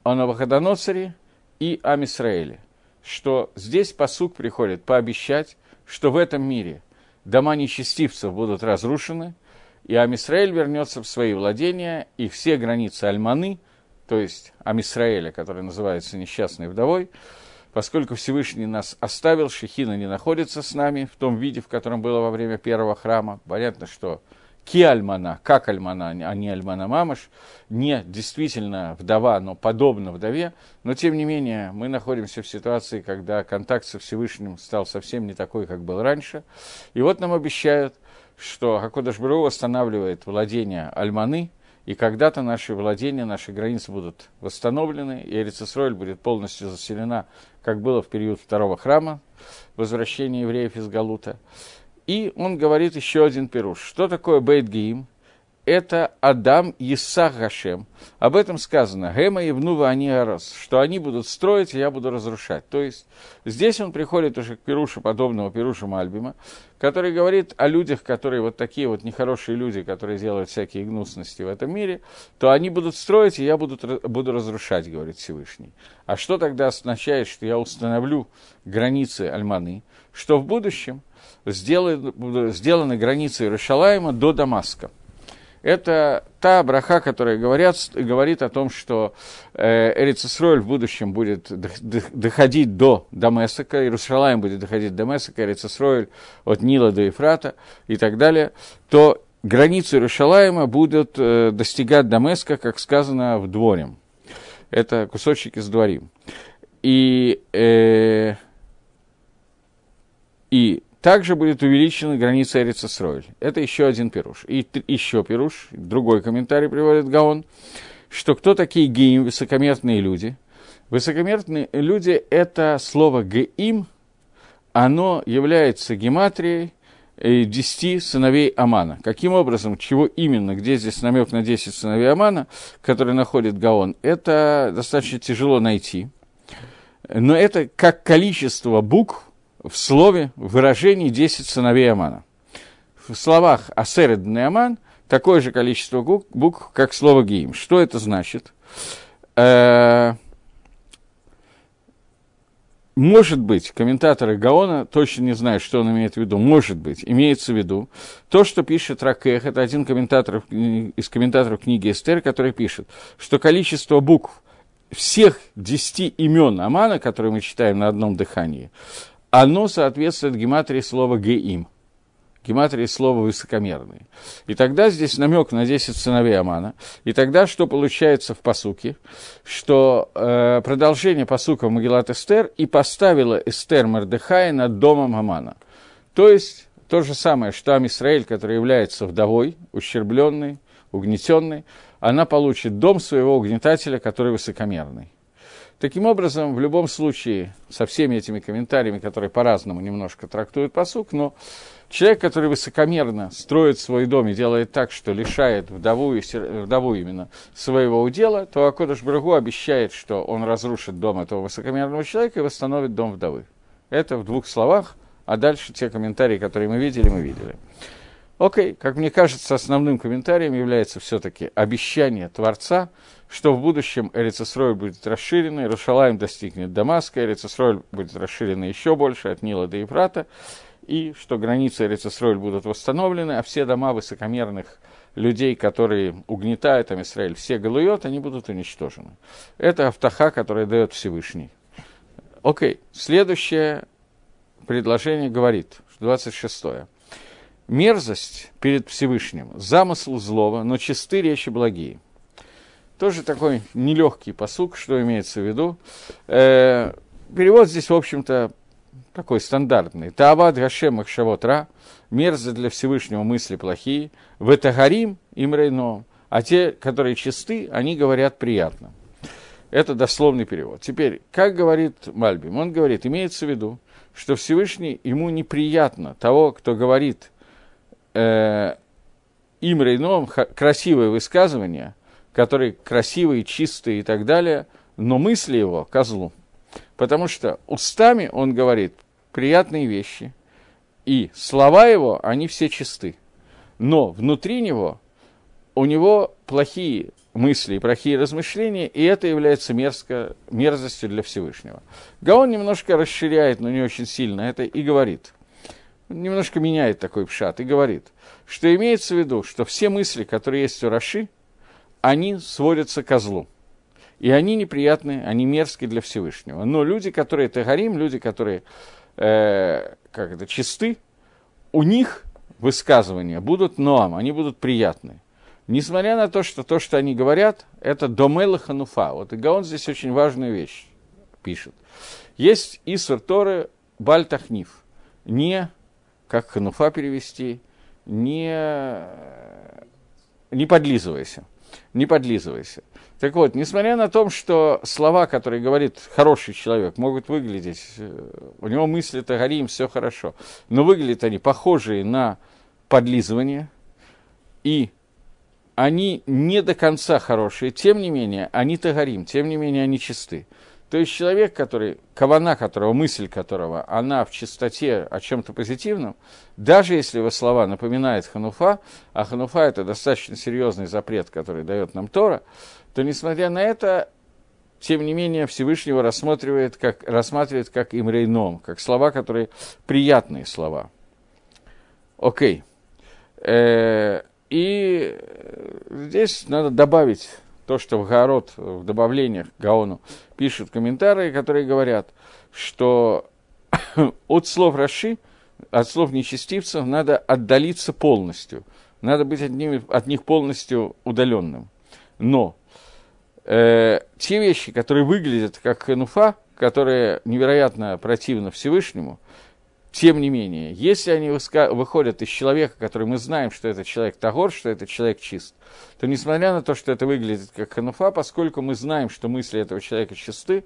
о 0.02 0.16
Новоходоноцаре 0.16 1.14
и 1.60 1.78
о 1.84 1.94
Мисраэле, 1.94 2.58
что 3.00 3.52
здесь 3.54 3.92
посук 3.92 4.34
приходит 4.34 4.82
пообещать, 4.82 5.56
что 5.86 6.10
в 6.10 6.16
этом 6.16 6.42
мире 6.42 6.82
дома 7.24 7.54
нечестивцев 7.54 8.34
будут 8.34 8.64
разрушены, 8.64 9.34
и 9.86 9.94
Амисраэль 9.94 10.50
вернется 10.50 11.04
в 11.04 11.06
свои 11.06 11.34
владения, 11.34 12.08
и 12.16 12.28
все 12.28 12.56
границы 12.56 13.04
Альманы, 13.04 13.60
то 14.08 14.18
есть 14.18 14.52
Амисраэля, 14.64 15.30
который 15.30 15.62
называется 15.62 16.18
несчастной 16.18 16.66
вдовой, 16.66 17.12
поскольку 17.72 18.16
Всевышний 18.16 18.66
нас 18.66 18.96
оставил, 18.98 19.50
Шехина 19.50 19.96
не 19.96 20.08
находится 20.08 20.62
с 20.62 20.74
нами 20.74 21.04
в 21.04 21.14
том 21.14 21.36
виде, 21.36 21.60
в 21.60 21.68
котором 21.68 22.02
было 22.02 22.18
во 22.18 22.32
время 22.32 22.58
первого 22.58 22.96
храма. 22.96 23.38
Понятно, 23.46 23.86
что 23.86 24.20
ки 24.70 24.82
альмана, 24.82 25.40
как 25.42 25.68
альмана, 25.70 26.10
а 26.10 26.34
не 26.34 26.50
альмана 26.50 26.88
мамаш, 26.88 27.30
не 27.70 28.04
действительно 28.06 28.96
вдова, 28.98 29.40
но 29.40 29.54
подобно 29.54 30.12
вдове, 30.12 30.52
но 30.82 30.92
тем 30.92 31.16
не 31.16 31.24
менее 31.24 31.72
мы 31.72 31.88
находимся 31.88 32.42
в 32.42 32.48
ситуации, 32.48 33.00
когда 33.00 33.44
контакт 33.44 33.86
со 33.86 33.98
Всевышним 33.98 34.58
стал 34.58 34.84
совсем 34.84 35.26
не 35.26 35.32
такой, 35.32 35.66
как 35.66 35.82
был 35.82 36.02
раньше. 36.02 36.42
И 36.92 37.00
вот 37.00 37.18
нам 37.18 37.32
обещают, 37.32 37.94
что 38.36 38.78
Хакодаш 38.78 39.18
Бру 39.18 39.40
восстанавливает 39.40 40.26
владение 40.26 40.90
Альманы, 40.90 41.50
и 41.86 41.94
когда-то 41.94 42.42
наши 42.42 42.74
владения, 42.74 43.24
наши 43.24 43.52
границы 43.52 43.90
будут 43.90 44.28
восстановлены, 44.42 45.22
и 45.22 45.34
Эрицесроль 45.34 45.94
будет 45.94 46.20
полностью 46.20 46.68
заселена, 46.68 47.24
как 47.62 47.80
было 47.80 48.02
в 48.02 48.08
период 48.08 48.38
второго 48.38 48.76
храма, 48.76 49.20
возвращения 49.76 50.42
евреев 50.42 50.76
из 50.76 50.88
Галута. 50.88 51.38
И 52.08 52.32
он 52.36 52.56
говорит 52.56 52.96
еще 52.96 53.26
один 53.26 53.48
пируш. 53.48 53.82
Что 53.82 54.08
такое 54.08 54.40
Бейт 54.40 54.66
Гиим? 54.66 55.06
это 55.68 56.14
Адам 56.22 56.74
Исах 56.78 57.36
Гашем. 57.36 57.86
Об 58.18 58.36
этом 58.36 58.56
сказано, 58.56 59.12
Гема 59.14 59.42
и 59.42 59.52
Внува 59.52 59.90
они 59.90 60.08
Арос, 60.08 60.54
что 60.58 60.80
они 60.80 60.98
будут 60.98 61.28
строить, 61.28 61.74
и 61.74 61.78
я 61.78 61.90
буду 61.90 62.10
разрушать. 62.10 62.66
То 62.70 62.80
есть 62.80 63.06
здесь 63.44 63.78
он 63.80 63.92
приходит 63.92 64.38
уже 64.38 64.56
к 64.56 64.60
Пирушу, 64.60 65.02
подобного 65.02 65.50
Пирушу 65.50 65.86
Мальбима, 65.86 66.36
который 66.78 67.12
говорит 67.12 67.52
о 67.58 67.68
людях, 67.68 68.02
которые 68.02 68.40
вот 68.40 68.56
такие 68.56 68.88
вот 68.88 69.04
нехорошие 69.04 69.56
люди, 69.56 69.82
которые 69.82 70.18
делают 70.18 70.48
всякие 70.48 70.86
гнусности 70.86 71.42
в 71.42 71.48
этом 71.48 71.70
мире, 71.70 72.00
то 72.38 72.50
они 72.50 72.70
будут 72.70 72.96
строить, 72.96 73.38
и 73.38 73.44
я 73.44 73.58
буду, 73.58 73.78
буду 74.04 74.32
разрушать, 74.32 74.90
говорит 74.90 75.16
Всевышний. 75.18 75.72
А 76.06 76.16
что 76.16 76.38
тогда 76.38 76.68
означает, 76.68 77.28
что 77.28 77.44
я 77.44 77.58
установлю 77.58 78.26
границы 78.64 79.28
Альманы, 79.28 79.82
что 80.12 80.40
в 80.40 80.46
будущем 80.46 81.02
сделаны, 81.44 82.50
сделаны 82.52 82.96
границы 82.96 83.44
Иерушалаема 83.44 84.12
до 84.12 84.32
Дамаска 84.32 84.90
это 85.62 86.24
та 86.40 86.62
браха, 86.62 87.00
которая 87.00 87.36
говорят, 87.36 87.76
говорит 87.94 88.42
о 88.42 88.48
том, 88.48 88.70
что 88.70 89.14
э, 89.54 89.92
Эрицесроль 90.02 90.60
в 90.60 90.66
будущем 90.66 91.12
будет 91.12 91.50
доходить 91.50 92.76
до 92.76 93.06
Дамесака, 93.10 93.82
Иерусалим 93.82 94.40
будет 94.40 94.60
доходить 94.60 94.92
до 94.94 95.04
Дамесака, 95.04 95.44
Эрицесроль 95.44 96.08
от 96.44 96.62
Нила 96.62 96.92
до 96.92 97.02
Ефрата 97.02 97.54
и 97.86 97.96
так 97.96 98.18
далее, 98.18 98.52
то 98.88 99.22
границы 99.42 99.96
Иерушалаема 99.96 100.66
будут 100.66 101.18
э, 101.18 101.50
достигать 101.52 102.08
Дамеска, 102.08 102.56
как 102.56 102.78
сказано 102.78 103.38
в 103.38 103.48
Дворе. 103.48 103.90
Это 104.70 105.06
кусочек 105.06 105.56
из 105.56 105.68
Дворим. 105.68 106.10
И, 106.82 107.42
э, 107.52 108.36
и 110.50 110.82
также 111.00 111.36
будет 111.36 111.62
увеличена 111.62 112.16
граница 112.16 112.60
Эрицесройль. 112.60 113.24
Это 113.40 113.60
еще 113.60 113.86
один 113.86 114.10
пируш. 114.10 114.44
И 114.48 114.66
еще 114.88 115.22
пируш, 115.22 115.68
другой 115.70 116.22
комментарий 116.22 116.68
приводит 116.68 117.08
Гаон, 117.08 117.44
что 118.08 118.34
кто 118.34 118.54
такие 118.54 118.86
геим, 118.86 119.24
высокомерные 119.24 120.00
люди? 120.00 120.36
Высокомерные 120.90 121.68
люди– 121.72 122.22
это 122.30 122.78
слово 122.80 123.22
геим, 123.22 123.86
оно 124.72 125.22
является 125.26 125.96
гематрией 125.96 126.72
э, 127.16 127.44
десяти 127.44 128.00
сыновей 128.00 128.48
Амана. 128.48 128.98
Каким 129.02 129.34
образом, 129.34 129.76
чего 129.76 130.06
именно, 130.06 130.54
где 130.54 130.76
здесь 130.76 131.02
намек 131.02 131.32
на 131.32 131.42
10 131.42 131.74
сыновей 131.74 132.10
Амана, 132.10 132.46
который 132.80 133.12
находит 133.12 133.58
Гаон, 133.58 133.96
это 134.02 134.72
достаточно 134.74 135.18
тяжело 135.18 135.60
найти. 135.60 136.08
Но 137.08 137.36
это 137.36 137.68
как 137.68 138.02
количество 138.02 138.80
букв, 138.80 139.27
в 139.68 139.76
слове, 139.76 140.32
в 140.36 140.48
выражении 140.48 141.08
10 141.08 141.46
сыновей 141.46 141.90
Амана. 141.90 142.24
В 143.06 143.14
словах 143.14 143.70
Асеред 143.74 144.26
Аман 144.26 144.78
такое 145.08 145.40
же 145.40 145.52
количество 145.52 146.02
букв, 146.02 146.70
как 146.72 146.92
слово 146.92 147.22
Гиим. 147.22 147.54
Что 147.54 147.80
это 147.80 147.98
значит? 147.98 148.52
Э, 149.36 150.14
может 152.98 153.38
быть, 153.38 153.70
комментаторы 153.70 154.36
Гаона 154.36 154.84
точно 154.84 155.22
не 155.22 155.32
знают, 155.32 155.62
что 155.62 155.80
он 155.80 155.90
имеет 155.92 156.14
в 156.14 156.16
виду. 156.16 156.36
Может 156.36 156.78
быть, 156.78 157.04
имеется 157.06 157.52
в 157.52 157.56
виду 157.56 157.88
то, 158.28 158.42
что 158.42 158.64
пишет 158.64 159.04
Ракех, 159.04 159.46
это 159.46 159.60
один 159.60 159.84
комментатор, 159.84 160.42
из 160.50 161.08
комментаторов 161.08 161.60
книги 161.60 161.92
Эстер, 161.92 162.20
который 162.20 162.50
пишет, 162.50 162.88
что 163.16 163.38
количество 163.38 164.00
букв 164.00 164.42
всех 164.90 165.40
десяти 165.54 166.08
имен 166.08 166.60
Амана, 166.60 166.98
которые 166.98 167.30
мы 167.30 167.40
читаем 167.40 167.78
на 167.78 167.86
одном 167.86 168.16
дыхании, 168.16 168.72
оно 169.30 169.68
соответствует 169.68 170.36
гематрии 170.36 170.80
слова 170.80 171.18
«геим», 171.18 171.68
гематрии 172.46 172.86
слова 172.86 173.20
«высокомерный». 173.20 174.02
И 174.46 174.54
тогда 174.54 174.88
здесь 174.90 175.18
намек 175.18 175.52
на 175.52 175.66
10 175.66 175.96
сыновей 175.96 176.38
Амана. 176.38 176.74
И 177.04 177.12
тогда 177.12 177.46
что 177.46 177.66
получается 177.66 178.34
в 178.34 178.38
посуке? 178.38 178.96
Что 179.44 180.10
э, 180.14 180.62
продолжение 180.64 181.26
посука 181.26 181.68
Магеллат 181.68 182.10
Эстер 182.10 182.50
и 182.56 182.66
поставила 182.66 183.36
Эстер 183.36 183.86
Мордыхая 183.86 184.52
над 184.52 184.78
домом 184.78 185.14
Амана. 185.14 185.56
То 186.14 186.28
есть 186.28 186.68
то 186.88 187.02
же 187.02 187.14
самое, 187.14 187.52
что 187.52 187.76
Амисраэль, 187.76 188.24
который 188.24 188.56
является 188.56 189.06
вдовой, 189.06 189.58
ущербленной, 189.72 190.58
угнетенной, 190.90 191.64
она 192.00 192.24
получит 192.24 192.78
дом 192.78 192.98
своего 192.98 193.36
угнетателя, 193.36 193.98
который 193.98 194.32
высокомерный. 194.32 195.12
Таким 195.80 196.06
образом, 196.06 196.56
в 196.56 196.60
любом 196.60 196.88
случае, 196.88 197.54
со 197.68 197.86
всеми 197.86 198.16
этими 198.16 198.40
комментариями, 198.40 198.98
которые 198.98 199.30
по-разному 199.30 199.80
немножко 199.80 200.26
трактуют 200.26 200.72
посук, 200.72 201.12
но 201.12 201.36
человек, 201.88 202.20
который 202.20 202.48
высокомерно 202.48 203.30
строит 203.30 203.78
свой 203.78 204.06
дом 204.06 204.26
и 204.26 204.34
делает 204.34 204.72
так, 204.72 204.90
что 204.90 205.12
лишает 205.12 205.70
вдову, 205.70 206.14
и, 206.14 206.20
вдову 206.20 206.96
именно 206.96 207.28
своего 207.54 208.02
удела, 208.02 208.44
то 208.44 208.66
Акодыш 208.66 209.04
Брагу 209.04 209.34
обещает, 209.34 209.92
что 209.92 210.24
он 210.24 210.42
разрушит 210.42 210.98
дом 210.98 211.20
этого 211.20 211.42
высокомерного 211.42 212.02
человека 212.02 212.40
и 212.40 212.42
восстановит 212.42 212.96
дом 212.96 213.12
вдовы. 213.12 213.44
Это 213.88 214.16
в 214.16 214.24
двух 214.24 214.48
словах, 214.48 214.96
а 215.26 215.36
дальше 215.36 215.72
те 215.72 215.90
комментарии, 215.90 216.38
которые 216.38 216.68
мы 216.68 216.78
видели, 216.78 217.08
мы 217.08 217.20
видели. 217.20 217.54
Окей, 218.38 218.74
как 218.74 218.96
мне 218.96 219.10
кажется, 219.10 219.54
основным 219.54 219.98
комментарием 219.98 220.54
является 220.54 220.98
все-таки 221.00 221.50
обещание 221.54 222.28
Творца, 222.28 222.88
что 223.28 223.54
в 223.54 223.60
будущем 223.60 224.10
Эрицесроль 224.14 224.74
будет 224.74 225.06
расширена, 225.06 225.60
Иерушалаем 225.60 226.18
достигнет 226.18 226.72
Дамаска, 226.72 227.24
Эрицесроль 227.24 227.82
будет 227.92 228.16
расширена 228.16 228.64
еще 228.64 228.96
больше, 228.96 229.28
от 229.28 229.42
Нила 229.42 229.66
до 229.66 229.76
Ефрата, 229.76 230.26
и 230.86 231.12
что 231.12 231.36
границы 231.36 231.84
Эрицесроль 231.84 232.38
будут 232.38 232.64
восстановлены, 232.64 233.32
а 233.32 233.42
все 233.42 233.66
дома 233.66 233.92
высокомерных 233.92 234.78
людей, 235.14 235.54
которые 235.54 236.24
угнетают 236.26 236.88
там 236.88 237.02
Израиль, 237.02 237.34
все 237.34 237.58
галует, 237.58 238.06
они 238.06 238.18
будут 238.18 238.48
уничтожены. 238.48 239.10
Это 239.58 239.88
автоха, 239.88 240.30
которая 240.30 240.64
дает 240.64 240.94
Всевышний. 240.94 241.50
Окей, 242.42 242.80
следующее 242.92 243.84
предложение 244.66 245.28
говорит, 245.28 245.78
26-е. 246.00 246.86
Мерзость 247.66 248.52
перед 248.60 248.88
Всевышним, 248.88 249.50
замысл 249.56 250.16
злого, 250.16 250.62
но 250.62 250.78
чисты 250.78 251.20
речи 251.20 251.50
благие– 251.50 252.00
тоже 252.98 253.22
такой 253.22 253.62
нелегкий 253.74 254.32
посук, 254.32 254.76
что 254.76 255.00
имеется 255.00 255.40
в 255.40 255.46
виду. 255.46 255.78
Э, 256.26 256.92
перевод 257.34 257.68
здесь, 257.68 257.88
в 257.88 257.94
общем-то, 257.94 258.50
такой 259.12 259.40
стандартный. 259.40 260.10
Таават 260.10 260.56
Гашем 260.56 261.04
Ра, 261.42 261.68
мерзость 262.10 262.56
для 262.56 262.70
Всевышнего 262.70 263.22
мысли 263.22 263.56
плохие, 263.56 264.10
Ветагарим 264.40 265.16
им 265.34 265.54
рейно, 265.54 266.04
а 266.28 266.42
те, 266.42 266.72
которые 266.72 267.14
чисты, 267.14 267.68
они 267.70 267.96
говорят 267.96 268.38
приятно. 268.38 268.92
Это 269.70 269.94
дословный 269.94 270.44
перевод. 270.44 270.80
Теперь, 270.80 271.20
как 271.30 271.54
говорит 271.54 271.94
Мальбим? 272.06 272.56
Он 272.56 272.72
говорит, 272.72 273.06
имеется 273.06 273.46
в 273.46 273.50
виду, 273.50 273.78
что 274.14 274.34
Всевышний, 274.34 275.00
ему 275.04 275.30
неприятно 275.30 276.14
того, 276.14 276.52
кто 276.52 276.74
говорит 276.74 277.30
э, 278.14 278.74
им 279.60 279.82
рейном 279.82 280.26
красивое 280.26 281.10
высказывание, 281.10 281.94
который 282.38 282.70
красивый, 282.84 283.42
чистый 283.42 283.98
и 283.98 284.02
так 284.04 284.24
далее, 284.24 284.68
но 284.96 285.18
мысли 285.18 285.56
его– 285.56 285.84
козлу. 285.90 286.30
Потому 286.96 287.26
что 287.26 287.58
устами 287.66 288.30
он 288.30 288.54
говорит 288.54 288.94
приятные 289.32 289.86
вещи, 289.86 290.32
и 291.04 291.32
слова 291.34 291.88
его, 291.88 292.20
они 292.22 292.46
все 292.46 292.68
чисты. 292.68 293.16
Но 293.80 294.12
внутри 294.12 294.60
него, 294.60 295.00
у 295.74 295.84
него 295.84 296.36
плохие 296.46 297.08
мысли 297.34 297.78
плохие 297.78 298.16
размышления, 298.16 298.86
и 298.86 299.02
это 299.02 299.26
является 299.26 299.74
мерзко, 299.74 300.36
мерзостью 300.48 301.08
для 301.08 301.24
Всевышнего. 301.24 301.82
Гаон 302.20 302.50
немножко 302.50 302.96
расширяет, 302.96 303.58
но 303.58 303.68
не 303.68 303.82
очень 303.82 304.06
сильно 304.06 304.42
это, 304.42 304.62
и 304.62 304.82
говорит, 304.84 305.34
немножко 306.08 306.60
меняет 306.60 307.00
такой 307.00 307.26
пшат, 307.26 307.58
и 307.58 307.64
говорит, 307.64 308.06
что 308.46 308.72
имеется 308.72 309.16
в 309.16 309.18
виду, 309.18 309.42
что 309.42 309.64
все 309.64 309.88
мысли, 309.88 310.22
которые 310.22 310.62
есть 310.62 310.84
у 310.84 310.88
Раши, 310.88 311.28
они 312.00 312.38
сводятся 312.38 313.02
к 313.02 313.18
злу. 313.18 313.46
И 314.18 314.30
они 314.30 314.56
неприятны, 314.56 315.22
они 315.24 315.46
мерзкие 315.46 315.88
для 315.88 316.00
Всевышнего. 316.00 316.64
Но 316.64 316.82
люди, 316.82 317.10
которые 317.10 317.48
тагарим, 317.48 317.96
люди, 317.96 318.18
которые 318.18 318.62
э, 319.16 319.94
как 320.10 320.32
это, 320.32 320.46
чисты, 320.46 320.98
у 321.72 321.82
них 321.82 322.24
высказывания 322.58 323.40
будут 323.40 323.78
ноам, 323.78 324.14
они 324.14 324.32
будут 324.32 324.58
приятны. 324.58 325.20
Несмотря 325.66 326.16
на 326.16 326.28
то, 326.28 326.42
что 326.42 326.62
то, 326.62 326.78
что 326.78 326.96
они 326.96 327.14
говорят, 327.14 327.66
это 327.80 328.08
домела 328.08 328.58
хануфа. 328.58 329.12
Вот 329.12 329.32
и 329.32 329.36
Гаон 329.36 329.64
здесь 329.64 329.88
очень 329.88 330.12
важную 330.12 330.54
вещь 330.54 330.86
пишет. 331.42 331.74
Есть 332.36 332.80
Исур 332.86 333.20
Торы 333.20 333.68
Бальтахниф. 333.98 334.82
Не, 335.24 335.70
как 336.26 336.48
хануфа 336.48 336.90
перевести, 336.90 337.60
не, 338.06 339.04
не 340.50 340.66
подлизывайся. 340.66 341.44
Не 341.92 342.06
подлизывайся. 342.06 342.82
Так 343.18 343.34
вот, 343.34 343.54
несмотря 343.54 343.96
на 343.96 344.08
то, 344.08 344.30
что 344.30 344.80
слова, 344.84 345.26
которые 345.26 345.60
говорит 345.60 345.98
хороший 346.14 346.54
человек, 346.54 346.98
могут 346.98 347.28
выглядеть, 347.28 347.82
э, 347.98 348.30
у 348.60 348.68
него 348.68 348.86
мысли 348.86 349.22
тагарим, 349.22 349.66
все 349.66 349.88
хорошо, 349.88 350.34
но 350.68 350.84
выглядят 350.84 351.24
они 351.24 351.38
похожие 351.38 352.04
на 352.04 352.38
подлизывание, 352.88 353.68
и 354.62 354.90
они 355.74 356.22
не 356.26 356.62
до 356.62 356.74
конца 356.74 357.18
хорошие, 357.18 357.70
тем 357.70 357.98
не 357.98 358.10
менее, 358.10 358.48
они 358.52 358.76
тагарим, 358.76 359.24
тем 359.24 359.48
не 359.48 359.56
менее, 359.56 359.84
они 359.84 359.98
чисты. 359.98 360.46
То 360.90 360.96
есть 360.96 361.12
человек, 361.12 361.54
который, 361.54 361.98
кавана 362.14 362.56
которого, 362.56 362.94
мысль 362.94 363.28
которого, 363.28 363.84
она 363.88 364.24
в 364.24 364.30
чистоте 364.30 365.06
о 365.10 365.20
чем-то 365.20 365.52
позитивном, 365.52 366.16
даже 366.56 366.94
если 366.94 367.18
его 367.18 367.30
слова 367.30 367.66
напоминают 367.66 368.24
хануфа, 368.24 368.80
а 369.12 369.24
хануфа 369.24 369.60
это 369.60 369.84
достаточно 369.84 370.34
серьезный 370.34 370.86
запрет, 370.86 371.28
который 371.28 371.62
дает 371.62 371.94
нам 371.94 372.08
Тора, 372.08 372.42
то 372.94 373.02
несмотря 373.02 373.50
на 373.50 373.60
это, 373.60 374.08
тем 374.80 375.04
не 375.04 375.12
менее 375.12 375.46
Всевышнего 375.46 376.02
рассматривает 376.02 376.78
как, 376.78 377.02
рассматривает 377.02 377.68
как 377.68 377.94
имрейном, 377.94 378.58
как 378.58 378.80
слова, 378.80 379.10
которые 379.10 379.50
приятные 379.86 380.46
слова. 380.46 380.90
Окей. 382.16 382.62
Э, 383.36 384.22
и 384.48 385.18
здесь 385.90 386.48
надо 386.48 386.70
добавить 386.70 387.28
то, 387.68 387.76
что 387.76 387.98
в 387.98 388.08
Гаород, 388.08 388.54
в 388.56 388.82
добавлениях 388.82 389.48
Гаону 389.58 390.00
пишут 390.36 390.70
комментарии, 390.70 391.30
которые 391.30 391.66
говорят, 391.66 392.08
что 392.50 393.28
от 394.26 394.46
слов 394.46 394.74
Раши, 394.74 395.18
от 395.70 395.86
слов 395.86 396.10
нечестивцев 396.10 396.86
надо 396.86 397.18
отдалиться 397.18 397.92
полностью, 397.92 398.64
надо 399.02 399.26
быть 399.26 399.42
от, 399.42 399.50
ними, 399.50 399.82
от 399.90 400.06
них 400.06 400.24
полностью 400.24 400.96
удаленным. 401.04 401.68
Но 402.18 402.56
э, 403.44 404.00
те 404.16 404.40
вещи, 404.40 404.72
которые 404.72 405.04
выглядят 405.04 405.58
как 405.62 405.82
хануфа, 405.82 406.36
которые 406.56 407.20
невероятно 407.26 407.98
противны 407.98 408.50
Всевышнему, 408.50 409.20
тем 409.98 410.20
не 410.20 410.30
менее, 410.30 410.72
если 410.74 411.10
они 411.10 411.28
выходят 411.28 412.22
из 412.22 412.28
человека, 412.28 412.74
который 412.78 413.08
мы 413.08 413.18
знаем, 413.18 413.50
что 413.50 413.66
это 413.66 413.84
человек 413.84 414.16
Тагор, 414.16 414.52
что 414.52 414.68
это 414.68 414.86
человек 414.86 415.18
чист, 415.18 415.56
то 415.98 416.06
несмотря 416.06 416.52
на 416.52 416.62
то, 416.62 416.76
что 416.76 416.92
это 416.92 417.04
выглядит 417.04 417.50
как 417.52 417.72
хануфа, 417.72 418.12
поскольку 418.12 418.62
мы 418.62 418.76
знаем, 418.76 419.10
что 419.10 419.28
мысли 419.28 419.60
этого 419.60 419.80
человека 419.80 420.14
чисты, 420.14 420.62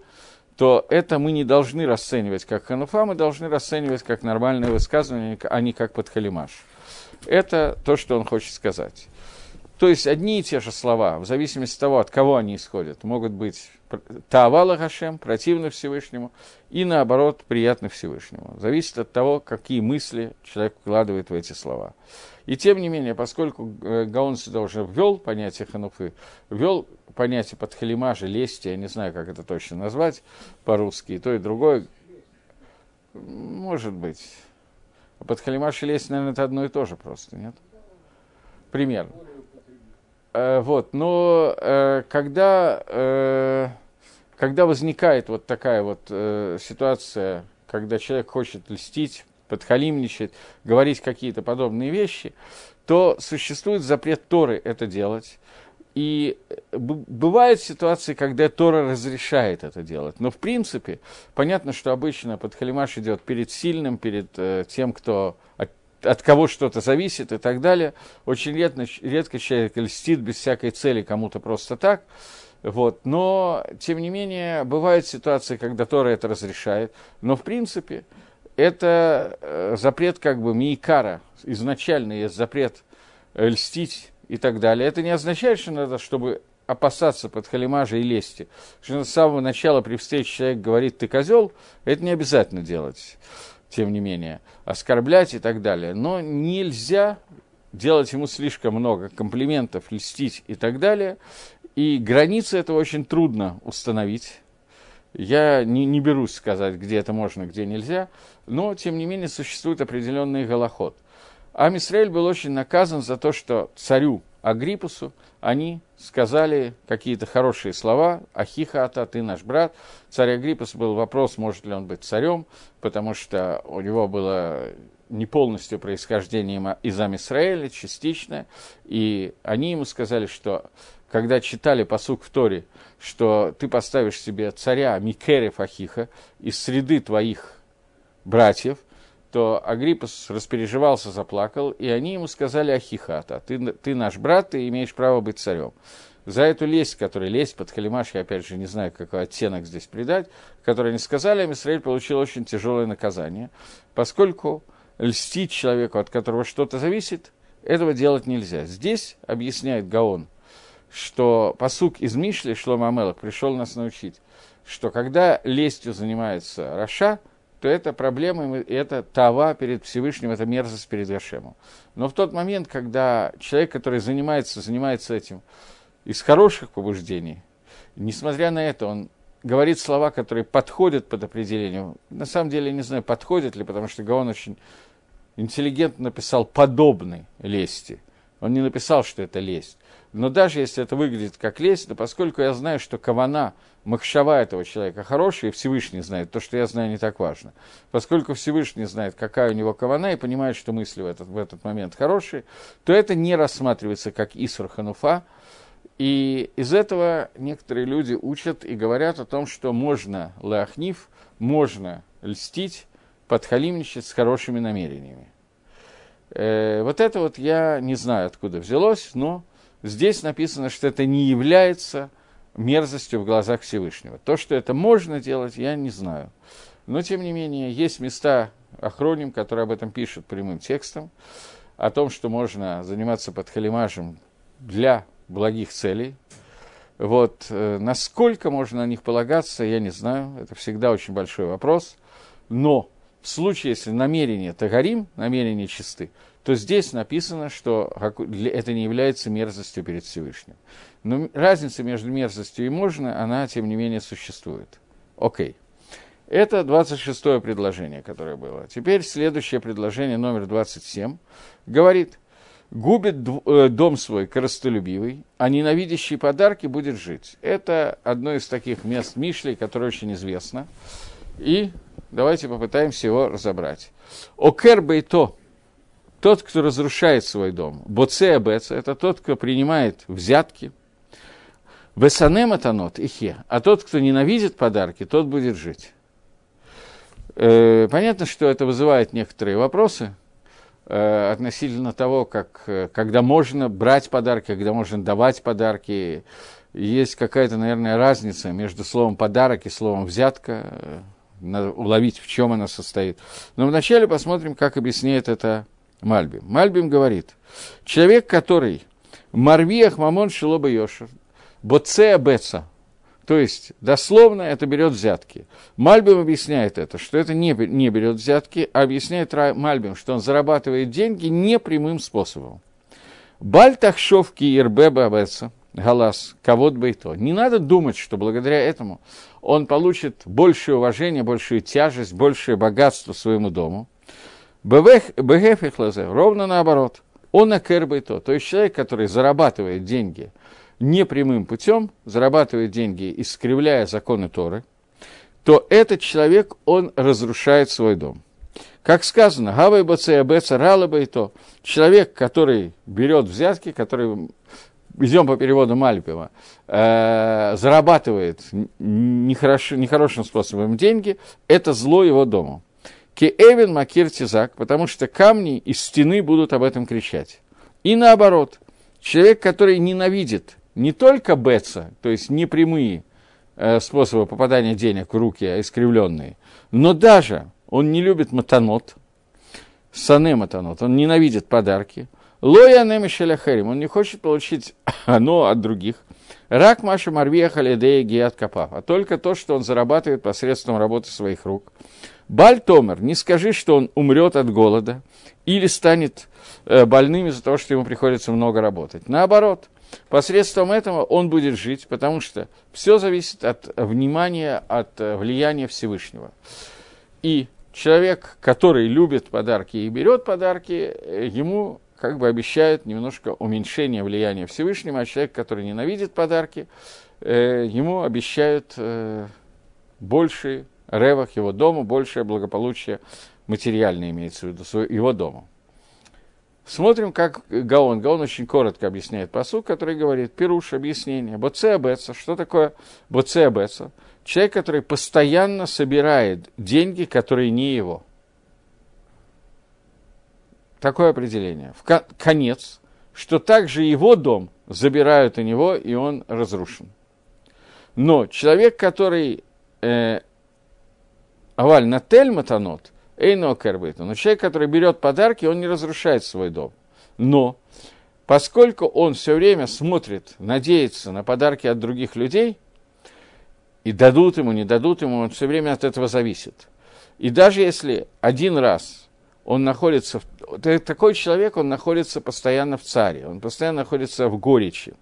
то 0.59 0.85
это 0.91 1.19
мы 1.19 1.33
не 1.33 1.45
должны 1.45 1.87
расценивать 1.87 2.45
как 2.45 2.67
хануфа, 2.67 3.07
мы 3.07 3.15
должны 3.15 3.49
расценивать 3.49 4.03
как 4.03 4.23
нормальное 4.23 4.71
высказывание, 4.71 5.39
а 5.45 5.61
не 5.63 5.73
как 5.73 5.95
подхалимаш. 5.95 6.51
Это 7.25 7.79
то, 7.87 7.97
что 7.97 8.19
он 8.19 8.27
хочет 8.27 8.53
сказать. 8.53 9.09
То 9.83 9.89
есть 9.89 10.07
одни 10.07 10.39
и 10.39 10.45
те 10.45 10.61
же 10.61 10.71
слова, 10.71 11.19
в 11.19 11.27
зависимости 11.27 11.75
от 11.75 11.81
того, 11.81 11.99
от 11.99 12.09
кого 12.09 12.37
они 12.37 12.55
исходят, 12.55 13.03
могут 13.03 13.33
быть 13.33 13.69
Таавала 14.29 14.77
Хашем, 14.77 15.19
противны 15.19 15.71
Всевышнему, 15.71 16.31
и 16.71 16.85
наоборот, 16.85 17.43
приятны 17.49 17.89
Всевышнему. 17.89 18.55
Зависит 18.61 18.97
от 18.99 19.11
того, 19.11 19.41
какие 19.41 19.81
мысли 19.81 20.35
человек 20.45 20.77
вкладывает 20.81 21.31
в 21.31 21.35
эти 21.35 21.53
слова. 21.53 21.95
И 22.47 22.57
тем 22.57 22.81
не 22.81 22.89
менее, 22.89 23.17
поскольку 23.17 23.73
э, 23.83 24.05
Гаон 24.05 24.35
уже 24.55 24.85
ввел 24.85 25.19
понятие 25.19 25.67
хануфы, 25.67 26.13
ввел 26.49 26.87
понятие 27.17 27.59
подхалимажа, 27.59 28.27
лести, 28.27 28.69
я 28.69 28.77
не 28.77 28.87
знаю, 28.87 29.13
как 29.13 29.29
это 29.29 29.43
точно 29.43 29.79
назвать 29.79 30.23
по-русски, 30.63 31.15
и 31.15 31.19
то, 31.19 31.35
и 31.35 31.39
другое, 31.39 31.89
может 33.15 33.95
быть. 33.95 34.33
Подхалимаш 35.19 35.83
и 35.83 35.87
лесть, 35.87 36.09
наверное, 36.09 36.35
это 36.35 36.45
одно 36.45 36.65
и 36.65 36.69
то 36.69 36.85
же 36.85 36.95
просто, 36.95 37.35
нет? 37.35 37.57
Примерно. 38.71 39.11
Э, 40.33 40.61
вот, 40.61 40.93
но 40.95 41.55
э, 41.59 42.03
когда, 42.09 42.83
э, 42.87 43.69
когда 44.37 44.67
возникает 44.67 45.29
вот 45.29 45.47
такая 45.47 45.83
вот 45.83 46.01
э, 46.09 46.59
ситуация, 46.61 47.45
когда 47.67 47.99
человек 47.99 48.31
хочет 48.31 48.71
льстить, 48.71 49.25
подхалимничать, 49.49 50.33
говорить 50.65 51.01
какие-то 51.01 51.43
подобные 51.43 51.91
вещи, 51.91 52.33
то 52.87 53.17
существует 53.19 53.83
запрет 53.83 54.27
Торы 54.29 54.61
это 54.65 54.87
делать. 54.87 55.39
И 55.95 56.39
э, 56.49 56.79
бывают 56.79 57.61
ситуации, 57.61 58.15
когда 58.15 58.49
Тора 58.49 58.91
разрешает 58.91 59.63
это 59.63 59.83
делать. 59.83 60.21
Но 60.21 60.31
в 60.31 60.39
принципе, 60.39 61.01
понятно, 61.35 61.73
что 61.73 61.93
обычно 61.93 62.39
подхалимаш 62.39 62.99
идет 62.99 63.21
перед 63.21 63.51
сильным, 63.51 63.99
перед 63.99 64.31
э, 64.39 64.65
тем, 64.67 64.93
кто 64.93 65.37
от 65.59 65.71
от 66.05 66.23
кого 66.23 66.47
что-то 66.47 66.81
зависит 66.81 67.33
и 67.33 67.39
так 67.39 67.61
далее. 67.61 67.95
Очень 68.25 68.55
редко, 68.55 68.87
редко 69.01 69.39
человек 69.39 69.77
льстит 69.77 70.21
без 70.21 70.37
всякой 70.37 70.71
цели 70.71 71.03
кому-то 71.03 71.41
просто 71.41 71.77
так. 71.77 72.05
Вот. 72.63 73.05
Но, 73.05 73.65
тем 73.79 73.99
не 73.99 74.11
менее, 74.11 74.65
бывают 74.65 75.07
ситуации, 75.07 75.57
когда 75.57 75.85
Тора 75.85 76.09
это 76.09 76.29
разрешает. 76.29 76.93
Но, 77.21 77.37
в 77.37 77.43
принципе, 77.43 78.05
это 78.57 79.39
э, 79.41 79.77
запрет 79.77 80.19
как 80.19 80.41
бы 80.41 80.55
миикара. 80.55 81.21
Изначально 81.45 82.13
есть 82.13 82.37
запрет 82.37 82.85
льстить 83.35 84.13
и 84.29 84.37
так 84.37 84.61
далее. 84.61 84.89
Это 84.89 85.03
не 85.03 85.11
означает, 85.11 85.59
что 85.59 85.73
надо, 85.73 85.99
чтобы 85.99 86.43
опасаться 86.67 87.29
под 87.29 87.47
халимажа 87.47 87.97
и 87.97 88.03
лести. 88.03 88.49
Что 88.81 89.05
с 89.05 89.11
самого 89.11 89.41
начала 89.41 89.81
при 89.81 89.97
встрече 89.97 90.31
человек 90.31 90.59
говорит 90.61 90.99
«ты 90.99 91.09
козел», 91.09 91.53
это 91.85 92.05
не 92.05 92.11
обязательно 92.11 92.63
делать 92.63 93.19
тем 93.73 93.93
не 93.93 94.01
менее, 94.01 94.41
оскорблять 94.65 95.35
и 95.35 95.39
так 95.39 95.63
далее. 95.63 95.95
Но 95.95 96.21
нельзя 96.21 97.19
делать 97.73 98.13
ему 98.13 98.27
слишком 98.27 98.75
много 98.75 99.09
комплиментов, 99.09 99.91
льстить 99.91 100.45
и 100.47 100.55
так 100.55 100.79
далее. 100.79 101.17
И 101.75 101.97
границы 101.97 102.59
этого 102.59 102.79
очень 102.79 103.05
трудно 103.05 103.59
установить. 103.63 104.41
Я 105.15 105.65
не, 105.65 105.87
не 105.87 106.01
берусь 106.01 106.35
сказать, 106.35 106.75
где 106.75 106.99
это 106.99 107.13
можно, 107.13 107.47
где 107.47 107.67
нельзя, 107.67 108.09
но, 108.47 108.75
тем 108.75 108.97
не 108.99 109.07
менее, 109.07 109.29
существует 109.29 109.81
определенный 109.81 110.47
голоход. 110.47 110.97
Амисраэль 111.53 112.09
был 112.09 112.25
очень 112.25 112.51
наказан 112.51 113.03
за 113.03 113.17
то, 113.17 113.33
что 113.33 113.71
царю 113.75 114.23
Агриппусу 114.43 115.13
они 115.41 115.81
сказали 115.97 116.75
какие-то 116.87 117.27
хорошие 117.27 117.73
слова, 117.73 118.23
Ахихата, 118.35 119.07
ты 119.07 119.23
наш 119.23 119.43
брат. 119.43 119.73
Царь 120.11 120.35
Агриппус 120.35 120.75
был 120.75 120.95
вопрос, 120.95 121.39
может 121.39 121.65
ли 121.65 121.73
он 121.73 121.87
быть 121.87 122.03
царем, 122.03 122.45
потому 122.81 123.15
что 123.15 123.63
у 123.65 123.81
него 123.81 124.09
было 124.09 124.69
не 125.09 125.27
полностью 125.27 125.79
происхождение 125.79 126.77
из 126.83 126.99
Амисраэля, 126.99 127.69
частичное, 127.71 128.47
и 128.85 129.33
они 129.43 129.73
ему 129.73 129.85
сказали, 129.85 130.27
что 130.27 130.71
когда 131.11 131.41
читали 131.41 131.85
посук 131.85 132.25
в 132.25 132.31
Торе, 132.31 132.65
что 132.99 133.55
ты 133.59 133.69
поставишь 133.69 134.21
себе 134.21 134.51
царя 134.51 134.99
Микерев 134.99 135.61
Ахиха 135.61 136.09
из 136.41 136.59
среды 136.59 137.01
твоих 137.01 137.59
братьев– 138.25 138.79
то 139.33 139.63
Агриппас 139.65 140.27
распереживался, 140.29 141.11
заплакал, 141.11 141.71
и 141.71 141.89
они 141.89 142.13
ему 142.13 142.27
сказали 142.27 142.71
Ахихата, 142.71 143.43
ты, 143.45 143.73
ты 143.73 143.95
наш 143.95 144.19
брат, 144.19 144.51
ты 144.51 144.69
имеешь 144.69 144.95
право 144.95 145.23
быть 145.23 145.39
царем. 145.39 145.73
За 146.27 146.43
эту 146.43 146.67
лесть, 146.67 146.97
которая 146.97 147.31
лесть 147.31 147.57
под 147.57 147.71
Халимаш, 147.71 148.15
я 148.15 148.21
опять 148.21 148.47
же 148.47 148.57
не 148.59 148.67
знаю, 148.67 148.93
какой 148.93 149.23
оттенок 149.23 149.65
здесь 149.65 149.87
придать, 149.87 150.29
которую 150.63 150.91
они 150.91 150.99
сказали, 150.99 151.51
Израиль 151.51 151.81
получил 151.81 152.19
очень 152.19 152.45
тяжелое 152.45 152.87
наказание, 152.87 153.49
поскольку 153.95 154.63
льстить 154.99 155.51
человеку, 155.51 155.99
от 155.99 156.11
которого 156.11 156.45
что-то 156.45 156.79
зависит, 156.79 157.33
этого 157.65 157.95
делать 157.95 158.27
нельзя. 158.27 158.67
Здесь 158.67 159.17
объясняет 159.27 159.89
Гаон, 159.89 160.29
что 160.93 161.57
посук 161.59 162.01
из 162.01 162.15
Мишли 162.17 162.55
Шлома 162.55 162.89
Амелах 162.89 163.17
пришел 163.17 163.57
нас 163.57 163.77
научить, 163.77 164.21
что 164.65 164.91
когда 164.91 165.41
лестью 165.43 165.95
занимается 165.95 166.77
Раша– 166.77 167.19
то 167.63 167.69
это 167.69 167.93
проблема, 167.93 168.57
это 168.57 169.05
тава 169.05 169.55
перед 169.55 169.85
Всевышним, 169.85 170.33
это 170.33 170.45
мерзость 170.45 170.89
перед 170.89 171.07
Гашемом. 171.07 171.55
Но 171.95 172.09
в 172.09 172.13
тот 172.13 172.33
момент, 172.33 172.67
когда 172.67 173.33
человек, 173.39 173.71
который 173.71 174.01
занимается, 174.01 174.61
занимается 174.61 175.15
этим 175.15 175.43
из 176.05 176.21
хороших 176.23 176.71
побуждений, 176.71 177.39
несмотря 177.95 178.51
на 178.51 178.59
это, 178.59 178.87
он 178.87 179.11
говорит 179.45 179.79
слова, 179.79 180.11
которые 180.11 180.43
подходят 180.43 181.09
под 181.09 181.23
определение. 181.23 181.95
На 182.11 182.27
самом 182.27 182.51
деле, 182.51 182.67
я 182.67 182.73
не 182.73 182.83
знаю, 182.83 183.05
подходят 183.05 183.55
ли, 183.55 183.63
потому 183.63 183.87
что 183.87 184.03
Гаон 184.03 184.27
очень 184.27 184.59
интеллигентно 185.37 186.07
написал 186.07 186.45
подобный 186.45 187.27
лести. 187.39 188.01
Он 188.43 188.53
не 188.53 188.61
написал, 188.61 189.05
что 189.05 189.23
это 189.23 189.39
лесть. 189.39 189.79
Но 190.13 190.29
даже 190.29 190.59
если 190.59 190.83
это 190.83 190.97
выглядит 190.97 191.37
как 191.39 191.61
лесть, 191.61 191.87
то 191.87 191.95
поскольку 191.95 192.43
я 192.43 192.53
знаю, 192.55 192.81
что 192.81 192.99
кавана, 192.99 193.55
махшава 193.85 194.43
этого 194.43 194.65
человека 194.65 195.05
хорошая, 195.05 195.53
и 195.53 195.55
Всевышний 195.55 196.01
знает, 196.01 196.33
то, 196.33 196.41
что 196.41 196.57
я 196.57 196.67
знаю, 196.67 196.91
не 196.91 196.99
так 196.99 197.21
важно. 197.21 197.53
Поскольку 197.93 198.35
Всевышний 198.35 198.85
знает, 198.85 199.15
какая 199.15 199.51
у 199.51 199.55
него 199.55 199.75
кавана, 199.75 200.13
и 200.13 200.17
понимает, 200.17 200.57
что 200.57 200.73
мысли 200.73 201.03
в 201.03 201.07
этот, 201.07 201.29
в 201.29 201.39
этот 201.39 201.63
момент 201.63 201.95
хорошие, 201.95 202.43
то 202.83 202.93
это 202.93 203.15
не 203.15 203.37
рассматривается 203.37 204.11
как 204.11 204.35
Исур 204.35 204.69
Хануфа, 204.69 205.23
и 205.99 206.51
из 206.57 206.75
этого 206.75 207.31
некоторые 207.39 207.87
люди 207.87 208.19
учат 208.21 208.65
и 208.65 208.75
говорят 208.75 209.21
о 209.21 209.25
том, 209.25 209.47
что 209.47 209.73
можно 209.73 210.33
лахнив, 210.41 211.09
можно 211.39 212.03
льстить, 212.23 212.87
подхалимничать 213.29 214.05
с 214.05 214.13
хорошими 214.13 214.59
намерениями. 214.59 215.29
Э, 216.35 216.83
вот 216.83 217.01
это 217.01 217.21
вот 217.21 217.39
я 217.39 217.81
не 217.81 217.95
знаю, 217.95 218.27
откуда 218.27 218.59
взялось, 218.59 219.11
но 219.15 219.45
здесь 219.83 220.23
написано, 220.23 220.71
что 220.71 220.87
это 220.87 221.05
не 221.05 221.25
является 221.25 222.11
мерзостью 222.57 223.21
в 223.21 223.25
глазах 223.25 223.63
Всевышнего. 223.63 224.19
То, 224.19 224.37
что 224.37 224.55
это 224.55 224.75
можно 224.75 225.21
делать, 225.21 225.57
я 225.57 225.75
не 225.75 225.91
знаю. 225.91 226.31
Но, 226.87 227.03
тем 227.03 227.23
не 227.23 227.33
менее, 227.33 227.71
есть 227.71 228.01
места 228.01 228.51
охроним, 228.81 229.31
которые 229.31 229.65
об 229.65 229.71
этом 229.71 229.91
пишут 229.91 230.27
прямым 230.27 230.59
текстом, 230.59 231.11
о 231.77 231.91
том, 231.91 232.11
что 232.11 232.29
можно 232.29 232.83
заниматься 232.85 233.33
подхалимажем 233.33 234.19
для 234.59 235.05
благих 235.29 235.71
целей. 235.71 236.15
Вот, 236.99 237.47
э, 237.51 237.79
насколько 237.79 238.51
можно 238.51 238.81
на 238.81 238.87
них 238.87 239.03
полагаться, 239.03 239.65
я 239.65 239.81
не 239.81 239.91
знаю, 239.91 240.37
это 240.41 240.55
всегда 240.55 240.91
очень 240.91 241.15
большой 241.15 241.47
вопрос. 241.47 241.97
Но 242.49 242.89
в 243.23 243.29
случае, 243.29 243.71
если 243.71 243.91
намерение 243.91 244.53
тагарим, 244.53 245.07
намерение 245.17 245.69
чисты, 245.69 246.11
то 246.45 246.55
здесь 246.55 246.93
написано, 246.93 247.49
что 247.49 247.93
это 247.97 248.73
не 248.73 248.83
является 248.83 249.31
мерзостью 249.31 249.85
перед 249.85 250.05
Всевышним. 250.05 250.57
Но 251.05 251.29
разница 251.33 251.83
между 251.83 252.11
мерзостью 252.11 252.67
и 252.67 252.69
можно, 252.69 253.23
она, 253.23 253.47
тем 253.47 253.69
не 253.69 253.77
менее, 253.77 254.01
существует. 254.01 254.81
Окей. 255.17 255.57
Это 256.27 256.61
26-е 256.61 257.41
предложение, 257.41 258.03
которое 258.03 258.37
было. 258.37 258.67
Теперь 258.67 259.03
следующее 259.03 259.61
предложение, 259.61 260.17
номер 260.17 260.47
27, 260.47 261.19
говорит, 261.67 262.19
губит 262.71 263.17
э, 263.45 263.69
дом 263.69 263.97
свой 263.97 264.27
коростолюбивый, 264.27 265.25
а 265.37 265.49
ненавидящий 265.49 266.17
подарки 266.17 266.67
будет 266.67 266.97
жить. 266.97 267.37
Это 267.43 267.99
одно 268.03 268.35
из 268.35 268.49
таких 268.49 268.85
мест 268.85 269.17
Мишлей, 269.17 269.57
которое 269.57 269.87
очень 269.87 270.13
известно. 270.15 270.67
И 271.39 271.71
давайте 272.11 272.49
попытаемся 272.49 273.07
его 273.07 273.29
разобрать. 273.29 273.91
Окер 274.37 274.81
бейто, 274.81 275.35
тот, 276.21 276.43
кто 276.43 276.63
разрушает 276.63 277.25
свой 277.25 277.51
дом. 277.51 277.83
Боце 277.85 278.37
абеца, 278.37 278.77
это 278.77 278.95
тот, 278.95 279.21
кто 279.21 279.37
принимает 279.37 280.05
взятки. 280.07 280.73
Весанем 281.97 282.53
это 282.53 282.73
нот, 282.73 282.99
ихе, 282.99 283.37
а 283.49 283.61
тот, 283.61 283.85
кто 283.85 283.99
ненавидит 283.99 284.57
подарки, 284.57 285.05
тот 285.05 285.27
будет 285.27 285.57
жить. 285.57 285.93
Э, 287.35 287.89
понятно, 287.91 288.25
что 288.25 288.47
это 288.47 288.65
вызывает 288.67 289.13
некоторые 289.13 289.57
вопросы 289.57 290.15
э, 290.87 291.33
относительно 291.33 291.93
того, 291.93 292.25
как, 292.25 292.63
э, 292.67 292.89
когда 292.93 293.21
можно 293.21 293.69
брать 293.69 294.09
подарки, 294.09 294.47
когда 294.47 294.73
можно 294.73 295.03
давать 295.03 295.43
подарки. 295.43 296.25
Есть 296.73 297.17
какая-то, 297.17 297.59
наверное, 297.59 297.99
разница 297.99 298.53
между 298.53 298.85
словом 298.85 299.17
«подарок» 299.17 299.67
и 299.67 299.71
словом 299.71 300.07
«взятка», 300.07 301.03
уловить, 301.43 302.19
в 302.19 302.27
чем 302.27 302.53
она 302.53 302.69
состоит. 302.69 303.19
Но 303.57 303.67
вначале 303.67 304.07
посмотрим, 304.07 304.55
как 304.55 304.77
объясняет 304.77 305.29
это 305.29 305.67
Мальбим. 306.01 306.43
Мальбим 306.45 306.89
говорит, 306.89 307.35
человек, 307.85 308.27
который 308.27 308.83
Марвиях 309.33 309.99
Мамон 309.99 310.31
Шилоба 310.31 310.69
Йошер, 310.69 311.09
Боцея 311.63 312.19
Беца, 312.19 312.67
то 313.27 313.39
есть, 313.39 313.73
дословно 313.81 314.43
это 314.43 314.67
берет 314.67 314.93
взятки. 314.93 315.47
Мальбим 315.77 316.19
объясняет 316.19 316.77
это, 316.77 316.99
что 316.99 317.19
это 317.19 317.35
не, 317.35 317.53
не 317.53 317.89
берет 317.89 318.17
взятки, 318.17 318.69
а 318.73 318.83
объясняет 318.83 319.33
Мальбим, 319.33 319.95
что 319.95 320.13
он 320.15 320.21
зарабатывает 320.21 320.91
деньги 320.91 321.27
непрямым 321.27 322.01
способом. 322.01 322.61
Бальтахшовки 323.39 324.59
Ирбеба 324.59 325.07
Абеца, 325.07 325.53
Галас, 325.75 326.37
Кавод 326.43 326.77
Бейто. 326.77 327.15
Не 327.15 327.33
надо 327.33 327.59
думать, 327.59 327.97
что 327.97 328.17
благодаря 328.17 328.61
этому 328.61 329.01
он 329.41 329.67
получит 329.67 330.23
большее 330.25 330.77
уважение, 330.77 331.23
большую 331.23 331.61
тяжесть, 331.61 332.13
большее 332.13 332.57
богатство 332.57 333.13
своему 333.13 333.51
дому. 333.51 333.89
Бегефихлазе, 334.65 336.07
ровно 336.07 336.47
наоборот. 336.47 337.03
Он 337.33 337.53
акер 337.53 337.87
Бейто, 337.87 338.21
то 338.21 338.33
есть 338.33 338.47
человек, 338.47 338.75
который 338.75 339.07
зарабатывает 339.07 339.85
деньги– 339.85 340.31
непрямым 340.83 341.47
путем, 341.47 341.91
зарабатывает 342.05 342.71
деньги, 342.73 343.15
искривляя 343.17 343.87
законы 343.87 344.29
Торы, 344.29 344.65
то 345.45 345.67
этот 345.71 346.01
человек, 346.01 346.55
он 346.65 346.93
разрушает 346.97 347.71
свой 347.71 347.97
дом. 347.97 348.23
Как 348.83 349.05
сказано, 349.05 349.55
Гавай 349.57 349.85
Бацея 349.85 350.25
Беца 350.25 350.59
Ралаба 350.59 351.01
и 351.01 351.07
то, 351.07 351.33
человек, 351.63 352.15
который 352.15 352.73
берет 352.85 353.27
взятки, 353.27 353.71
который, 353.71 354.29
идем 354.99 355.27
по 355.27 355.37
переводу 355.37 355.77
Мальпева, 355.77 356.31
э, 356.69 357.55
зарабатывает 357.57 358.41
нехорошо, 358.79 359.77
нехорошим 359.77 360.25
способом 360.25 360.77
деньги, 360.77 361.19
это 361.49 361.73
зло 361.73 362.05
его 362.05 362.25
дому. 362.25 362.63
Кеэвен 363.15 363.73
Макир 363.73 364.11
Тизак, 364.11 364.55
потому 364.55 364.87
что 364.87 365.07
камни 365.07 365.59
из 365.59 365.81
стены 365.81 366.23
будут 366.23 366.53
об 366.53 366.63
этом 366.63 366.87
кричать. 366.87 367.41
И 367.83 367.95
наоборот, 367.95 368.61
человек, 369.01 369.41
который 369.41 369.79
ненавидит 369.79 370.57
не 370.75 370.93
только 370.93 371.37
беца, 371.37 371.93
то 372.01 372.09
есть 372.09 372.31
непрямые 372.31 373.05
э, 373.57 373.81
способы 373.81 374.27
попадания 374.27 374.75
денег 374.75 375.13
в 375.13 375.17
руки, 375.17 375.45
а 375.45 375.61
искривленные, 375.61 376.37
но 376.71 376.95
даже 376.95 377.51
он 377.69 377.93
не 377.93 378.01
любит 378.01 378.33
матанот, 378.33 378.95
сане 379.93 380.37
матанот, 380.37 380.83
он 380.83 380.97
ненавидит 380.97 381.47
подарки, 381.47 382.09
лоя 382.43 382.85
немишеля 382.85 383.39
херим, 383.39 383.69
он 383.69 383.79
не 383.79 383.87
хочет 383.87 384.21
получить 384.21 384.75
оно 385.07 385.47
от 385.47 385.61
других, 385.61 385.97
рак 386.51 386.83
маша 386.83 387.11
марвия 387.11 387.49
халидея 387.49 388.03
гиат 388.03 388.37
капав, 388.37 388.73
а 388.73 388.83
только 388.83 389.17
то, 389.17 389.35
что 389.35 389.55
он 389.55 389.65
зарабатывает 389.65 390.23
посредством 390.23 390.77
работы 390.77 391.11
своих 391.11 391.47
рук. 391.47 391.73
Баль 392.29 392.61
Томер, 392.61 393.03
не 393.03 393.15
скажи, 393.15 393.53
что 393.53 393.77
он 393.77 393.91
умрет 393.95 394.37
от 394.37 394.51
голода 394.51 395.03
или 395.47 395.67
станет 395.67 396.29
э, 396.67 396.85
больным 396.85 397.29
из-за 397.29 397.43
того, 397.43 397.57
что 397.57 397.75
ему 397.75 397.85
приходится 397.85 398.33
много 398.33 398.61
работать. 398.61 399.09
Наоборот, 399.09 399.69
Посредством 400.09 400.73
этого 400.73 401.03
он 401.03 401.31
будет 401.31 401.59
жить, 401.59 401.87
потому 401.89 402.21
что 402.21 402.49
все 402.73 402.99
зависит 402.99 403.45
от 403.45 403.73
внимания, 403.77 404.63
от 404.69 405.01
э, 405.01 405.17
влияния 405.17 405.67
Всевышнего. 405.67 406.33
И 407.23 407.49
человек, 407.73 408.37
который 408.41 408.89
любит 408.89 409.29
подарки 409.29 409.77
и 409.77 409.89
берет 409.89 410.25
подарки, 410.25 410.73
э, 410.73 411.29
ему 411.31 411.81
как 412.03 412.19
бы 412.19 412.27
обещают 412.27 412.85
немножко 412.85 413.35
уменьшение 413.35 414.03
влияния 414.03 414.47
Всевышнего, 414.47 414.99
а 414.99 415.07
человек, 415.07 415.31
который 415.31 415.65
ненавидит 415.65 416.13
подарки, 416.13 416.67
э, 417.21 417.65
ему 417.71 418.03
обещают 418.03 418.75
больший 420.01 420.65
ревах 420.89 421.37
его 421.37 421.53
дому, 421.53 421.85
большее 421.85 422.25
благополучие 422.25 422.99
материальное 423.47 424.11
имеется 424.11 424.47
в 424.47 424.51
виду, 424.51 424.65
его 424.93 425.13
дому. 425.13 425.47
Смотрим, 426.67 427.13
как 427.13 427.43
Гаон. 427.49 428.01
Гаон 428.01 428.21
очень 428.21 428.47
коротко 428.49 428.89
объясняет 428.89 429.31
посуд, 429.31 429.65
который 429.65 429.95
говорит, 429.95 430.33
пируш, 430.33 430.73
объяснение, 430.73 431.39
боце 431.39 431.75
абеца. 431.75 432.15
Что 432.15 432.35
такое 432.35 432.73
боце 433.11 433.47
абеца? 433.47 433.93
Человек, 434.25 434.53
который 434.53 434.83
постоянно 434.83 435.67
собирает 435.67 436.51
деньги, 436.57 437.05
которые 437.05 437.51
не 437.51 437.77
его. 437.77 438.03
Такое 440.83 441.11
определение. 441.11 441.73
В 441.81 442.05
конец, 442.19 442.81
что 443.15 443.39
также 443.39 443.85
его 443.85 444.17
дом 444.17 444.51
забирают 444.67 445.39
у 445.39 445.43
него, 445.43 445.77
и 445.77 445.95
он 445.95 446.25
разрушен. 446.27 446.89
Но 447.95 448.27
человек, 448.27 448.77
который 448.79 449.45
э, 449.81 450.23
аваль 451.55 451.87
на 451.87 452.03
матанот, 452.33 452.91
Эйно 453.17 453.55
кербейта. 453.55 454.03
Но 454.03 454.17
человек, 454.17 454.41
который 454.41 454.67
берет 454.67 454.99
подарки, 454.99 455.47
он 455.47 455.61
не 455.61 455.69
разрушает 455.69 456.25
свой 456.25 456.51
дом. 456.51 456.73
Но 457.17 457.57
поскольку 458.27 458.87
он 458.87 459.15
все 459.15 459.37
время 459.37 459.69
смотрит, 459.69 460.35
надеется 460.41 461.13
на 461.13 461.23
подарки 461.23 461.69
от 461.69 461.79
других 461.79 462.17
людей, 462.17 462.59
и 463.85 463.93
дадут 463.93 464.37
ему, 464.37 464.51
не 464.51 464.65
дадут 464.65 465.03
ему, 465.03 465.19
он 465.19 465.31
все 465.31 465.47
время 465.47 465.75
от 465.75 465.85
этого 465.85 466.09
зависит. 466.09 466.67
И 467.19 467.31
даже 467.31 467.61
если 467.61 468.09
один 468.21 468.59
раз 468.59 469.02
он 469.45 469.65
находится, 469.65 470.21
в, 470.21 470.79
такой 470.81 471.15
человек, 471.15 471.57
он 471.57 471.69
находится 471.69 472.21
постоянно 472.21 472.77
в 472.77 472.83
царе, 472.83 473.27
он 473.27 473.41
постоянно 473.41 473.83
находится 473.83 474.29
в 474.29 474.39
горечи. 474.39 474.95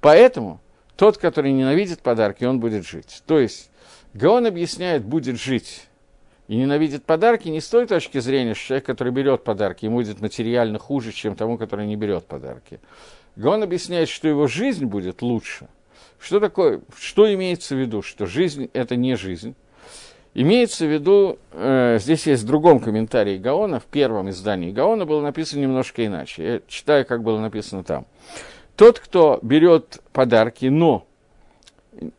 Поэтому 0.00 0.60
тот, 0.96 1.18
который 1.18 1.52
ненавидит 1.52 2.00
подарки, 2.00 2.44
он 2.44 2.60
будет 2.60 2.86
жить. 2.86 3.22
То 3.26 3.38
есть, 3.38 3.70
Гаон 4.14 4.46
объясняет, 4.46 5.04
будет 5.04 5.38
жить 5.38 5.86
и 6.48 6.56
ненавидит 6.56 7.04
подарки 7.04 7.48
не 7.48 7.60
с 7.60 7.68
той 7.68 7.86
точки 7.86 8.18
зрения, 8.18 8.54
что 8.54 8.68
человек, 8.68 8.86
который 8.86 9.12
берет 9.12 9.44
подарки, 9.44 9.84
ему 9.84 9.98
будет 9.98 10.20
материально 10.20 10.78
хуже, 10.78 11.12
чем 11.12 11.36
тому, 11.36 11.58
который 11.58 11.86
не 11.86 11.96
берет 11.96 12.24
подарки. 12.24 12.80
Он 13.42 13.62
объясняет, 13.62 14.08
что 14.08 14.28
его 14.28 14.46
жизнь 14.46 14.86
будет 14.86 15.20
лучше. 15.22 15.68
Что 16.18 16.40
такое, 16.40 16.80
что 16.98 17.32
имеется 17.32 17.76
в 17.76 17.78
виду, 17.78 18.02
что 18.02 18.26
жизнь– 18.26 18.70
это 18.72 18.96
не 18.96 19.14
жизнь? 19.14 19.54
Имеется 20.34 20.84
в 20.84 20.92
виду, 20.92 21.38
э, 21.52 21.98
здесь 22.00 22.26
есть 22.26 22.42
в 22.44 22.46
другом 22.46 22.80
комментарии 22.80 23.38
Гаона, 23.38 23.80
в 23.80 23.86
первом 23.86 24.30
издании 24.30 24.70
Гаона 24.70 25.06
было 25.06 25.20
написано 25.20 25.60
немножко 25.60 26.04
иначе. 26.04 26.44
Я 26.44 26.60
читаю, 26.68 27.06
как 27.06 27.22
было 27.22 27.40
написано 27.40 27.82
там. 27.82 28.06
Тот, 28.76 29.00
кто 29.00 29.40
берет 29.42 30.00
подарки, 30.12 30.66
но 30.66 31.06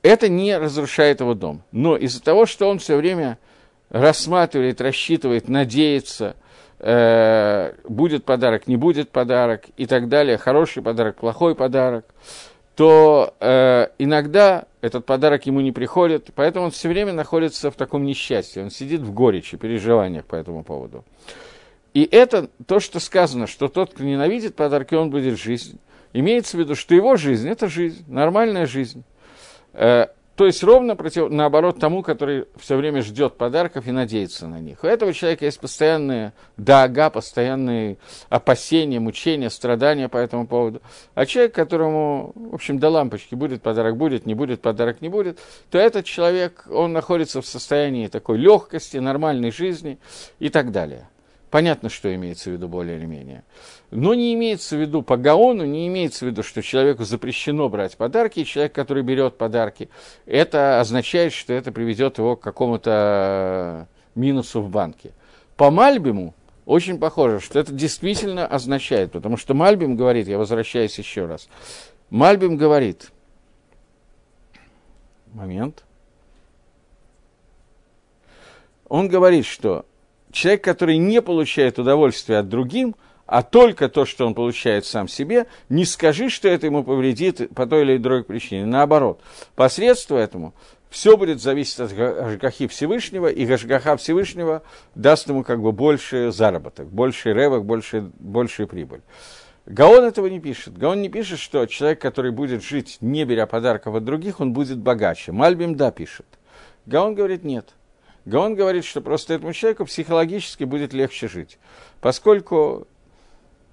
это 0.01 0.27
не 0.27 0.57
разрушает 0.57 1.21
его 1.21 1.33
дом. 1.33 1.61
Но 1.71 1.95
из-за 1.95 2.21
того, 2.21 2.45
что 2.45 2.67
он 2.69 2.79
все 2.79 2.97
время 2.97 3.37
рассматривает, 3.89 4.81
рассчитывает, 4.81 5.47
надеется 5.47 6.35
э, 6.79 7.73
будет 7.87 8.25
подарок, 8.25 8.67
не 8.67 8.75
будет 8.75 9.09
подарок 9.11 9.65
и 9.77 9.85
так 9.85 10.09
далее, 10.09 10.37
хороший 10.37 10.83
подарок, 10.83 11.17
плохой 11.17 11.55
подарок, 11.55 12.05
то 12.79 13.35
э, 13.41 13.87
иногда 13.97 14.63
этот 14.79 15.05
подарок 15.05 15.45
ему 15.45 15.59
не 15.59 15.73
приходит, 15.73 16.29
поэтому 16.33 16.67
он 16.67 16.71
все 16.71 16.87
время 16.87 17.11
находится 17.11 17.71
в 17.71 17.75
таком 17.75 18.05
несчастье, 18.05 18.63
он 18.63 18.71
сидит 18.71 19.01
в 19.01 19.11
горечи, 19.11 19.57
переживаниях 19.57 20.23
по 20.23 20.37
этому 20.37 20.63
поводу. 20.63 21.03
И 21.93 22.07
это 22.09 22.49
то, 22.67 22.79
что 22.79 23.01
сказано, 23.01 23.47
что 23.47 23.67
тот, 23.67 23.93
кто 23.93 24.05
ненавидит 24.05 24.55
подарки, 24.55 24.95
он 24.95 25.09
будет 25.09 25.37
жизнь. 25.37 25.77
Имеется 26.13 26.55
в 26.55 26.61
виду, 26.61 26.75
что 26.75 26.95
его 26.95 27.17
жизнь– 27.17 27.49
это 27.51 27.67
жизнь, 27.67 28.05
нормальная 28.07 28.65
жизнь. 28.65 29.03
Э, 29.73 30.07
то 30.39 30.45
есть 30.45 30.63
ровно 30.63 30.95
против, 30.95 31.29
наоборот 31.29 31.79
тому, 31.81 32.01
который 32.01 32.45
все 32.55 32.77
время 32.77 33.01
ждет 33.01 33.35
подарков 33.35 33.87
и 33.87 33.91
надеется 33.91 34.47
на 34.47 34.61
них. 34.61 34.85
У 34.85 34.87
этого 34.87 35.13
человека 35.13 35.43
есть 35.43 35.59
постоянные 35.59 36.31
дага, 36.55 37.09
постоянные 37.09 37.97
опасения, 38.29 39.01
мучения, 39.01 39.49
страдания 39.49 40.07
по 40.07 40.15
этому 40.15 40.47
поводу. 40.47 40.81
А 41.13 41.25
человек, 41.25 41.53
которому, 41.53 42.31
в 42.35 42.55
общем, 42.55 42.79
до 42.79 42.87
лампочки 42.87 43.35
будет 43.35 43.61
подарок, 43.61 43.97
будет, 43.97 44.25
не 44.25 44.33
будет, 44.33 44.61
подарок 44.61 45.01
не 45.01 45.09
будет, 45.09 45.39
то 45.71 45.77
этот 45.77 46.05
человек, 46.05 46.65
он 46.71 46.93
находится 46.93 47.41
в 47.41 47.45
состоянии 47.45 48.07
такой 48.07 48.37
легкости, 48.37 48.95
нормальной 48.95 49.51
жизни 49.51 49.99
и 50.39 50.47
так 50.47 50.71
далее. 50.71 51.09
Понятно, 51.49 51.89
что 51.89 52.13
имеется 52.13 52.51
в 52.51 52.53
виду 52.53 52.67
более 52.67 52.97
или 52.97 53.05
менее. 53.05 53.43
Но 53.89 54.13
не 54.13 54.33
имеется 54.35 54.77
в 54.77 54.81
виду 54.81 55.01
по 55.01 55.17
Гаону, 55.17 55.65
не 55.65 55.87
имеется 55.87 56.25
в 56.25 56.27
виду, 56.27 56.43
что 56.43 56.61
человеку 56.61 57.05
запрещено 57.05 57.69
брать 57.69 57.97
подарки, 57.97 58.41
и 58.41 58.45
человек, 58.45 58.73
который 58.73 59.01
берет 59.01 59.37
подарки, 59.37 59.89
это 60.27 60.79
означает, 60.79 61.33
что 61.33 61.53
это 61.53 61.71
приведет 61.71 62.19
его 62.19 62.35
к 62.35 62.41
какому-то 62.41 63.87
минусу 64.13 64.61
в 64.61 64.69
банке. 64.69 65.11
По 65.57 65.71
Мальбиму 65.71 66.35
очень 66.65 66.99
похоже, 66.99 67.39
что 67.39 67.57
это 67.57 67.73
действительно 67.73 68.45
означает, 68.45 69.11
потому 69.11 69.35
что 69.35 69.55
Мальбим 69.55 69.95
говорит, 69.95 70.27
я 70.27 70.37
возвращаюсь 70.37 70.99
еще 70.99 71.25
раз, 71.25 71.49
Мальбим 72.11 72.57
говорит, 72.57 73.11
момент, 75.33 75.83
он 78.87 79.07
говорит, 79.07 79.47
что 79.47 79.85
человек, 80.31 80.63
который 80.63 80.97
не 80.97 81.21
получает 81.21 81.79
удовольствия 81.79 82.37
от 82.37 82.49
другим, 82.49 82.95
а 83.25 83.43
только 83.43 83.89
то, 83.89 84.05
что 84.05 84.25
он 84.25 84.33
получает 84.33 84.85
сам 84.85 85.07
себе, 85.07 85.45
не 85.69 85.85
скажи, 85.85 86.29
что 86.29 86.47
это 86.47 86.65
ему 86.65 86.83
повредит 86.83 87.53
по 87.53 87.67
той 87.67 87.83
или 87.83 87.97
другой 87.97 88.23
причине. 88.23 88.65
Наоборот, 88.65 89.21
посредством 89.55 90.17
этому 90.17 90.53
все 90.89 91.15
будет 91.15 91.39
зависеть 91.39 91.79
от 91.79 91.93
Гашгахи 91.93 92.67
Всевышнего, 92.67 93.27
и 93.27 93.45
Гашгаха 93.45 93.97
Всевышнего 93.97 94.63
даст 94.95 95.29
ему 95.29 95.43
как 95.43 95.61
бы 95.61 95.71
больше 95.71 96.31
заработок, 96.31 96.87
больше 96.87 97.31
ревок, 97.31 97.65
больше, 97.65 98.09
большую 98.17 98.67
прибыль. 98.67 99.01
Гаон 99.67 100.03
этого 100.03 100.25
не 100.25 100.39
пишет. 100.39 100.75
Гаон 100.75 101.03
не 101.03 101.09
пишет, 101.09 101.37
что 101.37 101.67
человек, 101.67 102.01
который 102.01 102.31
будет 102.31 102.63
жить, 102.63 102.97
не 103.01 103.23
беря 103.23 103.45
подарков 103.45 103.93
от 103.93 104.03
других, 104.03 104.39
он 104.39 104.51
будет 104.51 104.79
богаче. 104.79 105.31
Мальбим, 105.31 105.75
да, 105.75 105.91
пишет. 105.91 106.25
Гаон 106.87 107.13
говорит, 107.13 107.43
нет. 107.43 107.75
Гаон 108.25 108.55
говорит, 108.55 108.85
что 108.85 109.01
просто 109.01 109.33
этому 109.33 109.53
человеку 109.53 109.85
психологически 109.85 110.63
будет 110.63 110.93
легче 110.93 111.27
жить, 111.27 111.57
поскольку 112.01 112.87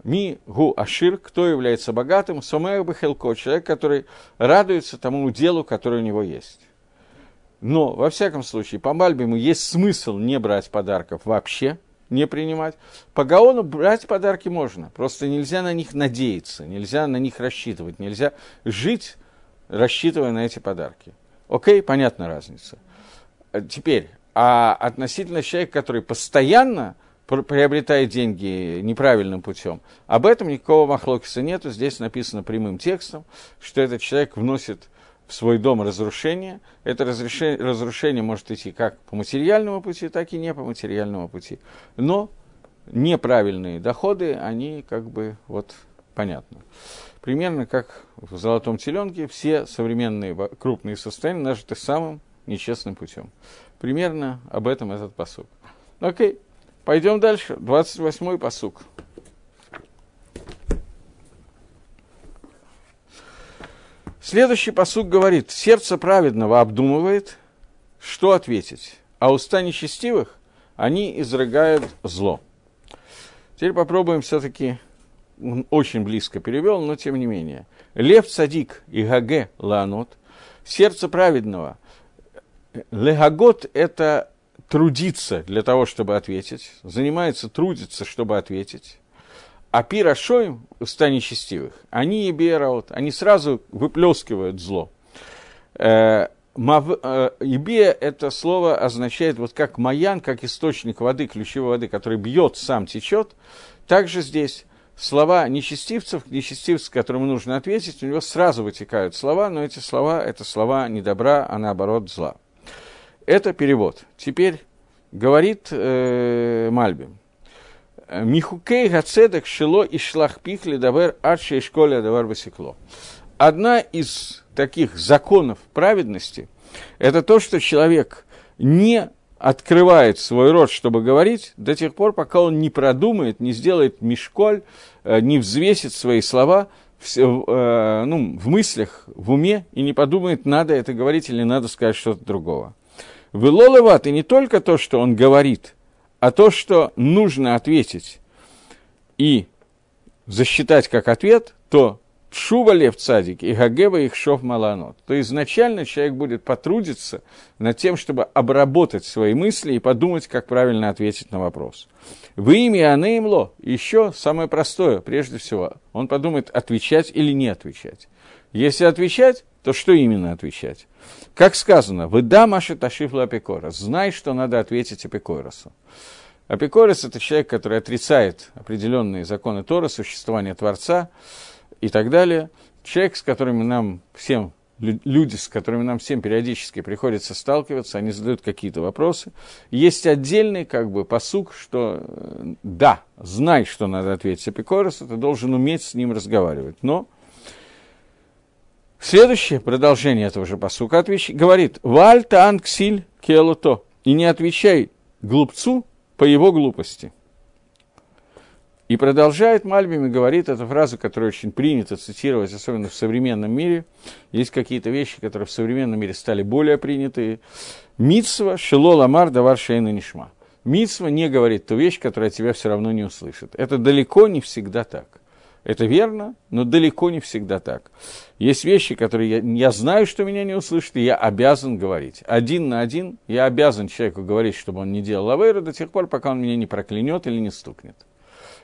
ми 0.05 0.39
гу 0.47 0.73
ашир, 0.77 1.19
кто 1.19 1.47
является 1.47 1.93
богатым, 1.93 2.43
сомех 2.43 2.85
бахелко, 2.85 3.35
человек, 3.35 3.67
который 3.67 4.07
радуется 4.39 4.99
тому 4.99 5.31
делу, 5.31 5.65
которое 5.65 6.01
у 6.01 6.05
него 6.05 6.23
есть. 6.23 6.61
Но, 7.61 7.93
во 7.93 8.11
всяком 8.11 8.43
случае, 8.43 8.81
по 8.81 8.93
Мальбиму 8.93 9.35
есть 9.35 9.63
смысл 9.63 10.19
не 10.19 10.39
брать 10.39 10.71
подарков 10.71 11.23
вообще, 11.25 11.79
не 12.11 12.27
принимать. 12.27 12.77
По 13.15 13.25
Гаону 13.25 13.63
брать 13.63 14.07
подарки 14.07 14.49
можно, 14.49 14.91
просто 14.95 15.27
нельзя 15.27 15.63
на 15.63 15.73
них 15.73 15.95
надеяться, 15.95 16.67
нельзя 16.67 17.07
на 17.07 17.17
них 17.17 17.41
рассчитывать, 17.41 17.99
нельзя 17.99 18.33
жить, 18.65 19.17
рассчитывая 19.69 20.31
на 20.31 20.47
эти 20.47 20.59
подарки. 20.59 21.13
Окей, 21.49 21.83
понятна 21.83 22.29
разница. 22.29 22.79
Теперь, 23.69 24.11
а 24.39 24.75
относительно 24.75 25.43
человека, 25.43 25.73
который 25.73 26.03
постоянно 26.03 26.95
приобретает 27.27 28.11
деньги 28.11 28.81
неправильным 28.83 29.41
путем, 29.41 29.81
об 30.07 30.27
этом 30.27 30.49
никакого 30.49 30.87
махлокиса 30.87 31.41
нету. 31.41 31.71
Здесь 31.71 32.01
написано 32.01 32.43
прямым 32.43 32.77
текстом, 32.77 33.25
что 33.59 33.81
этот 33.81 34.03
человек 34.03 34.37
вносит 34.37 34.91
в 35.27 35.33
свой 35.33 35.57
дом 35.57 35.81
разрушение. 35.81 36.61
Это 36.85 37.07
разрушение, 37.07 37.57
разрушение 37.57 38.23
может 38.23 38.51
идти 38.51 38.73
как 38.73 38.99
по 39.05 39.17
материальному 39.17 39.81
пути, 39.81 40.11
так 40.11 40.35
и 40.35 40.37
не 40.39 40.53
по 40.53 40.65
материальному 40.65 41.31
пути. 41.31 41.59
Но 41.97 42.31
неправильные 42.93 43.81
доходы, 43.81 44.35
они 44.35 44.85
как 44.87 45.09
бы 45.09 45.39
вот 45.49 45.75
понятно. 46.15 46.59
Примерно 47.23 47.65
как 47.65 48.05
в 48.17 48.37
«Золотом 48.37 48.77
теленке» 48.77 49.29
все 49.29 49.65
современные 49.65 50.37
крупные 50.59 50.99
состояния 50.99 51.41
нажиты 51.41 51.75
самым 51.75 52.21
нечестным 52.47 52.95
путем. 52.95 53.31
Примерно 53.79 54.41
об 54.51 54.69
этом 54.69 54.93
этот 54.93 55.15
посук. 55.15 55.47
Окей, 56.01 56.39
пойдем 56.85 57.21
дальше. 57.21 57.55
28-й 57.55 58.39
посук. 58.39 58.83
Следующий 64.21 64.73
посук 64.73 65.09
говорит, 65.09 65.53
сердце 65.53 65.99
праведного 65.99 66.61
обдумывает, 66.61 67.39
что 68.01 68.33
ответить, 68.33 68.99
а 69.21 69.33
уста 69.33 69.63
нечестивых, 69.63 70.37
они 70.75 71.21
изрыгают 71.21 71.85
зло. 72.03 72.41
Теперь 73.55 73.73
попробуем 73.73 74.23
все-таки, 74.23 74.81
очень 75.71 76.03
близко 76.03 76.41
перевел, 76.41 76.81
но 76.81 76.97
тем 76.97 77.15
не 77.15 77.27
менее. 77.27 77.67
Лев 77.95 78.27
цадик 78.27 78.83
и 78.89 79.05
гаге 79.05 79.49
ланот, 79.59 80.17
сердце 80.65 81.09
праведного– 81.09 81.79
Легагот– 82.91 83.71
это 83.75 84.31
трудиться 84.69 85.43
для 85.45 85.63
того, 85.63 85.87
чтобы 85.87 86.17
ответить, 86.17 86.73
занимается, 86.83 87.49
трудится, 87.49 88.05
чтобы 88.05 88.37
ответить. 88.39 88.99
А 89.71 89.83
пирашоим, 89.83 90.67
уста 90.81 91.11
нечестивых, 91.11 91.75
они 91.91 92.29
и 92.29 92.33
бераут, 92.33 92.91
они 92.91 93.11
сразу 93.11 93.61
выплескивают 93.71 94.61
зло. 94.61 94.91
Э, 95.75 96.29
э, 96.57 97.31
Ибе 97.41 97.85
это 97.85 98.31
слово 98.31 98.79
означает 98.79 99.39
вот 99.39 99.53
как 99.53 99.77
маян, 99.77 100.21
как 100.21 100.45
источник 100.45 101.01
воды, 101.01 101.27
ключевой 101.27 101.71
воды, 101.71 101.89
который 101.89 102.17
бьет, 102.17 102.57
сам 102.57 102.87
течет. 102.87 103.33
Также 103.87 104.23
здесь 104.23 104.65
слова 104.97 105.47
нечестивцев, 105.49 106.23
нечестивцев, 106.31 106.91
которому 106.91 107.27
нужно 107.27 107.57
ответить, 107.57 108.03
у 108.03 108.07
него 108.07 108.21
сразу 108.21 108.65
вытекают 108.65 109.15
слова, 109.15 109.51
но 109.51 109.63
эти 109.63 109.79
слова– 109.79 110.25
это 110.25 110.43
слова 110.45 110.89
не 110.89 111.03
добра, 111.03 111.47
а 111.49 111.59
наоборот 111.59 112.11
зла. 112.11 112.37
Это 113.27 113.53
перевод. 113.53 114.05
Теперь 114.17 114.63
говорит 115.13 115.69
э, 115.71 116.71
Мальбим. 116.71 117.19
Михукей 118.09 118.89
гацедек 118.89 119.47
шило 119.47 119.83
и 119.83 119.99
шлах 119.99 120.39
пихли 120.39 120.77
давер 120.77 121.17
адши 121.23 121.59
и 121.59 121.61
школе 121.61 122.03
давар 122.03 122.27
васекло. 122.27 122.77
Одна 123.37 123.81
из 123.81 124.45
таких 124.55 124.97
законов 124.97 125.59
праведности– 125.75 126.49
это 126.99 127.23
то, 127.23 127.41
что 127.41 127.59
человек 127.59 128.25
не 128.59 129.11
открывает 129.39 130.19
свой 130.19 130.53
рот, 130.53 130.71
чтобы 130.71 131.03
говорить, 131.03 131.53
до 131.57 131.75
тех 131.75 131.95
пор, 131.95 132.13
пока 132.13 132.41
он 132.41 132.61
не 132.61 132.71
продумает, 132.71 133.41
не 133.41 133.53
сделает 133.53 134.01
мешколь, 134.01 134.63
э, 135.05 135.21
не 135.21 135.39
взвесит 135.39 135.93
свои 135.93 136.21
слова 136.21 136.69
в, 136.99 137.17
э, 137.19 138.05
ну, 138.07 138.39
в 138.39 138.49
мыслях, 138.49 139.05
в 139.09 139.33
уме, 139.33 139.67
и 139.73 139.83
не 139.83 139.93
подумает, 139.93 140.47
надо 140.47 140.75
это 140.75 140.95
говорить 140.95 141.29
или 141.29 141.43
надо 141.43 141.69
сказать 141.69 141.97
что-то 141.97 142.25
другого. 142.25 142.75
Вылолыват, 143.37 144.07
и 144.07 144.13
не 144.13 144.23
только 144.23 144.61
то, 144.61 144.79
что 144.79 144.99
он 144.99 145.15
говорит, 145.15 145.75
а 146.21 146.31
то, 146.31 146.51
что 146.51 146.93
нужно 146.97 147.55
ответить 147.55 148.21
и 149.19 149.47
засчитать 150.27 150.89
как 150.89 151.09
ответ, 151.09 151.55
то 151.69 152.01
Шува 152.37 152.73
лев 152.73 152.97
цадик 152.97 153.43
и 153.43 153.55
Гагева 153.55 153.97
их 153.99 154.15
шов 154.15 154.43
маланот. 154.43 154.97
То 155.07 155.19
изначально 155.21 155.87
человек 155.87 156.15
будет 156.15 156.45
потрудиться 156.45 157.23
над 157.59 157.79
тем, 157.79 157.97
чтобы 157.97 158.25
обработать 158.25 159.05
свои 159.05 159.33
мысли 159.33 159.75
и 159.75 159.79
подумать, 159.79 160.27
как 160.27 160.47
правильно 160.47 160.91
ответить 160.91 161.31
на 161.31 161.39
вопрос. 161.39 161.89
В 162.35 162.51
имя 162.51 162.93
Анеймло 162.93 163.53
еще 163.63 164.13
самое 164.15 164.49
простое, 164.49 165.01
прежде 165.01 165.39
всего, 165.39 165.75
он 165.93 166.09
подумает, 166.09 166.51
отвечать 166.51 167.11
или 167.15 167.33
не 167.33 167.49
отвечать. 167.49 168.09
Если 168.53 168.85
отвечать, 168.85 169.45
то 169.63 169.73
что 169.73 169.93
именно 169.93 170.33
отвечать? 170.33 170.89
Как 171.35 171.55
сказано, 171.55 172.09
«Выда 172.09 172.47
маши 172.47 172.77
ташифла 172.77 173.25
апикорос», 173.25 173.79
знай, 173.79 174.11
что 174.11 174.33
надо 174.35 174.61
ответить 174.61 175.05
апикоросу. 175.05 175.73
Апикорос– 176.49 177.05
это 177.05 177.19
человек, 177.19 177.51
который 177.51 177.79
отрицает 177.79 178.51
определенные 178.55 179.25
законы 179.25 179.65
Тора, 179.65 179.89
существование 179.89 180.55
Творца 180.55 181.11
и 181.81 181.89
так 181.89 182.09
далее. 182.09 182.51
Человек, 182.85 183.17
с 183.17 183.23
которым 183.23 183.67
нам 183.67 184.01
всем 184.15 184.53
люди, 184.79 185.37
с 185.37 185.49
которыми 185.49 185.83
нам 185.83 185.99
всем 185.99 186.21
периодически 186.21 186.83
приходится 186.83 187.35
сталкиваться, 187.35 187.99
они 187.99 188.13
задают 188.13 188.43
какие-то 188.43 188.81
вопросы. 188.81 189.33
Есть 189.71 190.07
отдельный 190.07 190.65
как 190.65 190.91
бы 190.91 191.05
посук, 191.05 191.53
что 191.55 192.03
э, 192.07 192.55
да, 192.63 193.03
знай, 193.17 193.65
что 193.65 193.87
надо 193.87 194.13
ответить 194.13 194.47
Апикоросу, 194.49 195.07
ты 195.07 195.17
должен 195.17 195.55
уметь 195.55 195.83
с 195.83 195.95
ним 195.95 196.13
разговаривать. 196.13 196.77
Но 196.83 197.09
следующее 199.01 199.61
продолжение 199.61 200.27
этого 200.27 200.47
же 200.47 200.57
посука 200.57 200.99
отвеч... 200.99 201.31
говорит 201.31 201.79
«Вальта 201.83 202.49
анксиль 202.49 203.05
келото» 203.21 203.83
и 204.05 204.13
не 204.13 204.25
отвечай 204.25 204.91
глупцу 205.23 205.87
по 206.17 206.25
его 206.25 206.53
глупости. 206.53 207.13
И 208.89 208.97
продолжает 208.97 209.65
Мальбим 209.65 210.07
и 210.07 210.09
говорит 210.09 210.49
эту 210.49 210.67
фразу, 210.67 210.97
которую 210.97 211.29
очень 211.29 211.51
принято 211.51 211.97
цитировать, 211.97 212.53
особенно 212.53 212.89
в 212.89 212.95
современном 212.95 213.51
мире. 213.51 213.85
Есть 214.31 214.53
какие-то 214.53 214.91
вещи, 214.91 215.21
которые 215.21 215.47
в 215.47 215.51
современном 215.51 215.99
мире 215.99 216.15
стали 216.15 216.43
более 216.43 216.79
принятые. 216.79 217.41
Митсва, 217.99 218.57
шило 218.57 218.95
ламар, 218.95 219.31
давар 219.31 219.59
шейна 219.59 219.91
нишма. 219.91 220.31
Митсва 220.63 221.09
не 221.09 221.29
говорит 221.29 221.67
ту 221.67 221.75
вещь, 221.75 221.99
которая 221.99 222.31
тебя 222.31 222.53
все 222.53 222.69
равно 222.69 222.93
не 222.93 223.03
услышит. 223.03 223.55
Это 223.57 223.77
далеко 223.77 224.29
не 224.29 224.41
всегда 224.41 224.85
так. 224.85 225.21
Это 225.67 225.85
верно, 225.85 226.37
но 226.49 226.63
далеко 226.63 227.11
не 227.11 227.19
всегда 227.19 227.59
так. 227.59 227.91
Есть 228.39 228.65
вещи, 228.65 228.95
которые 228.95 229.29
я, 229.29 229.39
я 229.39 229.73
знаю, 229.73 230.07
что 230.07 230.23
меня 230.23 230.45
не 230.45 230.55
услышат, 230.55 230.95
и 230.95 231.01
я 231.01 231.17
обязан 231.17 231.77
говорить. 231.77 232.23
Один 232.29 232.69
на 232.69 232.79
один 232.79 233.19
я 233.27 233.47
обязан 233.47 233.89
человеку 233.89 234.23
говорить, 234.23 234.55
чтобы 234.55 234.83
он 234.83 234.93
не 234.93 235.03
делал 235.03 235.29
авейру 235.29 235.63
до 235.63 235.73
тех 235.73 235.91
пор, 235.91 236.07
пока 236.07 236.31
он 236.31 236.41
меня 236.41 236.55
не 236.55 236.67
проклянет 236.67 237.27
или 237.27 237.41
не 237.41 237.51
стукнет. 237.51 237.97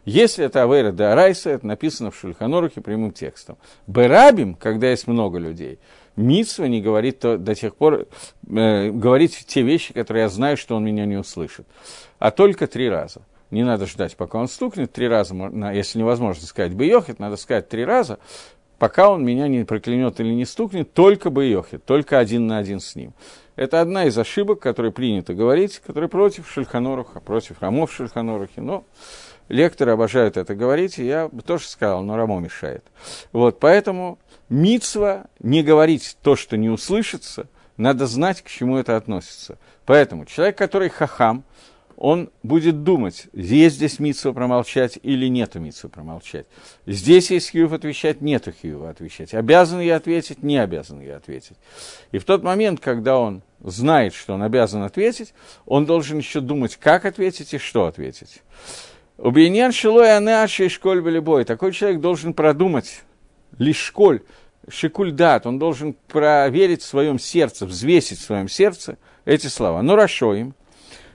Если 0.05 0.45
это 0.45 0.63
Авейра 0.63 0.93
де 0.93 1.03
Арайса, 1.03 1.51
это 1.51 1.67
написано 1.67 2.13
в 2.13 2.17
Шульханорухе 2.17 2.81
прямым 2.81 3.11
текстом. 3.11 3.57
Берабим, 3.89 4.55
когда 4.55 4.89
есть 4.89 5.09
много 5.09 5.39
людей, 5.39 5.81
Митсва 6.15 6.67
не 6.67 6.81
говорит 6.81 7.19
то, 7.19 7.37
до 7.37 7.57
тех 7.57 7.75
пор, 7.75 8.07
э, 8.49 8.91
говорить 8.91 9.45
те 9.49 9.63
вещи, 9.63 9.93
которые 9.93 10.23
я 10.23 10.29
знаю, 10.29 10.57
что 10.57 10.77
он 10.77 10.85
меня 10.85 11.05
не 11.07 11.17
услышит. 11.17 11.67
А 12.21 12.31
только 12.31 12.69
три 12.69 12.89
раза. 12.89 13.23
Не 13.53 13.65
надо 13.65 13.87
ждать, 13.87 14.17
пока 14.17 14.39
он 14.39 14.49
стукнет 14.49 14.93
три 14.93 15.07
раза, 15.07 15.35
если 15.73 15.99
невозможно 15.99 16.45
сказать 16.45 16.75
Бейохет, 16.75 17.19
надо 17.19 17.37
сказать 17.37 17.69
три 17.69 17.85
раза, 17.85 18.19
пока 18.79 19.11
он 19.11 19.25
меня 19.25 19.47
не 19.47 19.65
проклянет 19.65 20.19
или 20.21 20.33
не 20.33 20.47
стукнет, 20.47 20.93
только 20.95 21.29
Бейохет, 21.29 21.85
только 21.85 22.19
один 22.19 22.47
на 22.47 22.59
один 22.59 22.81
с 22.81 22.97
ним. 22.97 23.13
Это 23.55 23.83
одна 23.83 24.07
из 24.07 24.17
ошибок, 24.17 24.61
которые 24.61 24.91
принято 24.91 25.35
говорить, 25.35 25.81
которые 25.81 26.09
против 26.09 26.51
Шульханоруха, 26.51 27.21
против 27.21 27.61
Рамов 27.61 27.93
Шульханорухи, 27.93 28.61
но 28.61 28.85
Лекторы 29.49 29.93
обожают 29.93 30.39
это 30.39 30.55
говорить, 30.55 30.99
и 30.99 31.05
я 31.05 31.29
бы 31.29 31.43
тоже 31.43 31.69
сказал, 31.69 32.03
но 32.03 32.17
Рамо 32.17 32.41
мешает. 32.41 32.85
Вот, 33.33 33.61
поэтому 33.61 34.19
мицва 34.49 35.27
не 35.41 35.63
говорить 35.63 36.17
то, 36.23 36.37
что 36.37 36.57
не 36.57 36.71
услышится, 36.71 37.49
надо 37.77 38.07
знать, 38.07 38.41
к 38.41 38.49
чему 38.49 38.79
это 38.79 38.97
относится. 38.97 39.59
Поэтому 39.85 40.25
человек, 40.25 40.57
который 40.57 40.89
хахам, 40.89 41.45
он 42.03 42.33
будет 42.43 42.83
думать, 42.83 43.29
есть 43.33 43.77
здесь 43.77 44.01
митсу 44.01 44.35
промолчать 44.35 44.99
или 45.05 45.29
нету 45.29 45.61
митсу 45.61 45.89
промолчать. 45.89 46.47
Здесь 46.85 47.31
есть 47.31 47.53
хьюв 47.53 47.73
отвечать, 47.73 48.21
нету 48.21 48.53
хьюва 48.61 48.91
отвечать. 48.91 49.35
Обязан 49.35 49.79
я 49.79 49.95
ответить, 49.95 50.43
не 50.43 50.59
обязан 50.59 51.01
я 51.01 51.19
ответить. 51.19 51.57
И 52.11 52.19
в 52.19 52.25
тот 52.25 52.43
момент, 52.43 52.81
когда 52.81 53.21
он 53.21 53.43
знает, 53.61 54.15
что 54.15 54.35
он 54.35 54.43
обязан 54.43 54.83
ответить, 54.83 55.33
он 55.65 55.87
должен 55.87 56.19
еще 56.19 56.41
думать, 56.41 56.75
как 56.75 57.05
ответить 57.05 57.55
и 57.55 57.59
что 57.59 57.87
ответить. 57.87 58.43
Убиеньян 59.17 59.71
шилой 59.71 60.17
анаши 60.17 60.69
школь 60.71 61.09
любой. 61.09 61.45
Такой 61.45 61.71
человек 61.71 62.01
должен 62.01 62.35
продумать 62.35 63.05
лишь 63.59 63.79
школь, 63.79 64.23
шикульдат, 64.69 65.47
он 65.47 65.61
должен 65.61 65.95
проверить 66.09 66.83
в 66.83 66.87
своем 66.87 67.21
сердце, 67.21 67.65
взвесить 67.65 68.19
в 68.19 68.25
своем 68.25 68.49
сердце 68.49 68.99
эти 69.25 69.47
слова. 69.47 69.83
Ну, 69.83 69.95
рашо 69.95 70.35
им. 70.35 70.57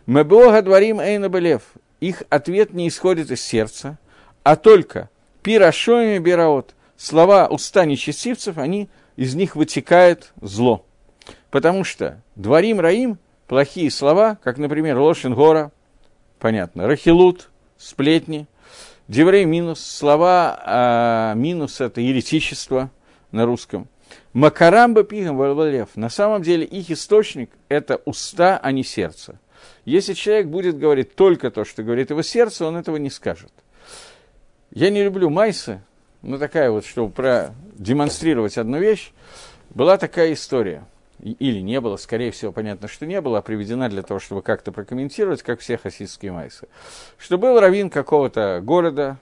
Мы 0.08 0.24
Бога 0.24 0.62
дворим 0.62 1.02
эйна 1.02 1.28
белев. 1.28 1.64
Их 2.00 2.24
ответ 2.30 2.74
не 2.74 2.88
исходит 2.88 3.30
из 3.30 3.42
сердца, 3.42 3.98
а 4.42 4.56
только 4.56 5.10
пирашоими 5.44 6.18
бираот. 6.18 6.76
Слова 6.96 7.48
уста 7.48 7.84
нечестивцев, 7.84 8.58
они, 8.58 8.88
из 9.18 9.36
них 9.36 9.58
вытекает 9.58 10.32
зло. 10.40 10.86
Потому 11.52 11.84
что 11.84 12.22
дворим 12.38 12.80
раим, 12.80 13.20
плохие 13.48 13.92
слова, 13.92 14.38
как, 14.42 14.58
например, 14.58 14.98
Лошин 14.98 15.36
Гора, 15.36 15.72
понятно, 16.40 16.88
Рахилут, 16.88 17.50
сплетни. 17.78 18.48
Деврей 19.10 19.44
минус, 19.44 19.82
слова 19.82 20.58
а, 20.64 21.34
минус 21.34 21.82
это 21.82 22.00
еретичество 22.00 22.92
на 23.34 23.46
русском. 23.46 23.90
Макарамба 24.32 25.04
пигам 25.04 25.36
валвалев. 25.36 25.90
На 25.96 26.10
самом 26.10 26.44
деле 26.44 26.64
их 26.64 26.92
источник 26.92 27.50
это 27.68 28.02
уста, 28.06 28.58
а 28.62 28.72
не 28.72 28.86
сердце. 28.86 29.38
Если 29.86 30.14
человек 30.14 30.48
будет 30.48 30.78
говорить 30.78 31.16
только 31.16 31.52
то, 31.52 31.66
что 31.66 31.84
говорит 31.84 32.10
его 32.10 32.22
сердце, 32.22 32.66
он 32.66 32.78
этого 32.78 32.98
не 32.98 33.10
скажет. 33.10 33.52
Я 34.72 34.90
не 34.90 35.04
люблю 35.04 35.30
майсы, 35.30 35.82
но 36.22 36.38
такая 36.38 36.72
вот, 36.72 36.86
чтобы 36.86 37.12
продемонстрировать 37.12 38.58
одну 38.58 38.80
вещь, 38.80 39.12
была 39.70 39.98
такая 39.98 40.34
история– 40.34 40.86
или 41.20 41.62
не 41.62 41.82
было, 41.82 41.98
скорее 41.98 42.32
всего, 42.32 42.52
понятно, 42.52 42.88
что 42.88 43.06
не 43.06 43.22
было, 43.22 43.40
а 43.40 43.42
приведена 43.42 43.90
для 43.90 44.04
того, 44.04 44.20
чтобы 44.20 44.42
как-то 44.42 44.72
прокомментировать, 44.72 45.42
как 45.42 45.60
все 45.60 45.78
хасидские 45.78 46.32
майсы. 46.32 46.68
Что 47.18 47.38
был 47.38 47.60
раввин 47.60 47.90
какого-то 47.90 48.62
города, 48.64 49.18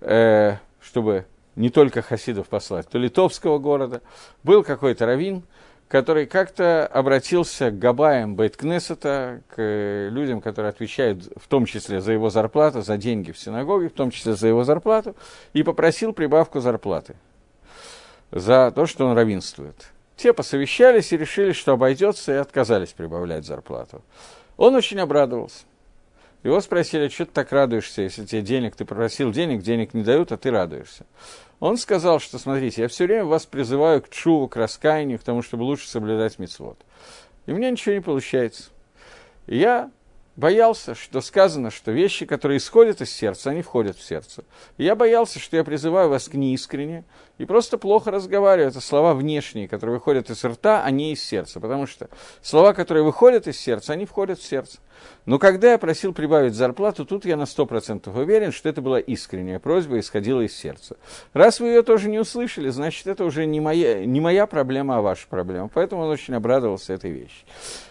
э, 0.00 0.56
чтобы 0.80 1.26
не 1.54 1.70
только 1.70 2.02
хасидов 2.02 2.48
послать, 2.48 2.88
то 2.88 2.98
литовского 2.98 3.58
города, 3.58 4.02
был 4.42 4.64
какой-то 4.64 5.06
раввин, 5.06 5.44
который 5.88 6.26
как-то 6.26 6.86
обратился 6.86 7.70
к 7.70 7.78
Габаям 7.78 8.36
Бейткнесета, 8.36 9.40
к 9.48 10.08
людям, 10.10 10.40
которые 10.40 10.70
отвечают 10.70 11.24
в 11.36 11.48
том 11.48 11.64
числе 11.64 12.00
за 12.00 12.12
его 12.12 12.28
зарплату, 12.28 12.82
за 12.82 12.98
деньги 12.98 13.32
в 13.32 13.38
синагоге, 13.38 13.88
в 13.88 13.94
том 13.94 14.10
числе 14.10 14.34
за 14.34 14.48
его 14.48 14.64
зарплату, 14.64 15.16
и 15.54 15.62
попросил 15.62 16.12
прибавку 16.12 16.60
зарплаты 16.60 17.16
за 18.30 18.70
то, 18.74 18.86
что 18.86 19.06
он 19.06 19.16
равенствует. 19.16 19.90
Те 20.16 20.32
посовещались 20.32 21.12
и 21.12 21.16
решили, 21.16 21.52
что 21.52 21.72
обойдется, 21.72 22.32
и 22.32 22.36
отказались 22.36 22.90
прибавлять 22.90 23.46
зарплату. 23.46 24.02
Он 24.56 24.74
очень 24.74 25.00
обрадовался. 25.00 25.64
Его 26.42 26.60
спросили, 26.60 27.08
что 27.08 27.24
ты 27.24 27.32
так 27.32 27.50
радуешься, 27.50 28.02
если 28.02 28.24
тебе 28.24 28.42
денег, 28.42 28.76
ты 28.76 28.84
просил 28.84 29.32
денег, 29.32 29.62
денег 29.62 29.94
не 29.94 30.02
дают, 30.02 30.32
а 30.32 30.36
ты 30.36 30.50
радуешься. 30.50 31.06
Он 31.60 31.76
сказал, 31.76 32.20
что, 32.20 32.38
смотрите, 32.38 32.82
я 32.82 32.88
все 32.88 33.06
время 33.06 33.24
вас 33.24 33.46
призываю 33.46 34.00
к 34.02 34.08
чуву, 34.08 34.48
к 34.48 34.56
раскаянию, 34.56 35.18
к 35.18 35.22
тому, 35.22 35.42
чтобы 35.42 35.62
лучше 35.62 35.88
соблюдать 35.88 36.38
мицвод. 36.38 36.78
И 37.46 37.52
у 37.52 37.56
меня 37.56 37.70
ничего 37.70 37.94
не 37.94 38.00
получается. 38.00 38.64
Я 39.46 39.90
боялся, 40.36 40.94
что 40.94 41.20
сказано, 41.20 41.72
что 41.72 41.90
вещи, 41.90 42.24
которые 42.24 42.58
исходят 42.58 43.00
из 43.00 43.10
сердца, 43.10 43.50
они 43.50 43.62
входят 43.62 43.96
в 43.96 44.04
сердце. 44.04 44.44
И 44.76 44.84
я 44.84 44.94
боялся, 44.94 45.40
что 45.40 45.56
я 45.56 45.64
призываю 45.64 46.08
вас 46.08 46.28
к 46.28 46.34
неискренне, 46.34 47.04
и 47.38 47.44
просто 47.44 47.76
плохо 47.76 48.12
разговариваю. 48.12 48.70
Это 48.70 48.80
слова 48.80 49.14
внешние, 49.14 49.66
которые 49.66 49.96
выходят 49.96 50.30
из 50.30 50.44
рта, 50.44 50.84
а 50.84 50.90
не 50.92 51.12
из 51.12 51.24
сердца. 51.24 51.58
Потому 51.58 51.88
что 51.88 52.08
слова, 52.40 52.72
которые 52.72 53.02
выходят 53.02 53.48
из 53.48 53.58
сердца, 53.58 53.94
они 53.94 54.06
входят 54.06 54.38
в 54.38 54.46
сердце. 54.46 54.78
Но 55.26 55.38
когда 55.38 55.72
я 55.72 55.78
просил 55.78 56.12
прибавить 56.12 56.54
зарплату, 56.54 57.04
тут 57.04 57.24
я 57.24 57.36
на 57.36 57.42
100% 57.42 58.18
уверен, 58.18 58.52
что 58.52 58.68
это 58.68 58.80
была 58.80 58.98
искренняя 58.98 59.58
просьба, 59.58 59.98
исходила 59.98 60.40
из 60.40 60.56
сердца. 60.56 60.96
Раз 61.32 61.60
вы 61.60 61.68
ее 61.68 61.82
тоже 61.82 62.08
не 62.08 62.18
услышали, 62.18 62.68
значит, 62.70 63.06
это 63.06 63.24
уже 63.24 63.46
не 63.46 63.60
моя, 63.60 64.04
не 64.04 64.20
моя 64.20 64.46
проблема, 64.46 64.98
а 64.98 65.00
ваша 65.00 65.26
проблема. 65.28 65.70
Поэтому 65.72 66.02
он 66.02 66.10
очень 66.10 66.34
обрадовался 66.34 66.92
этой 66.94 67.10
вещи. 67.10 67.44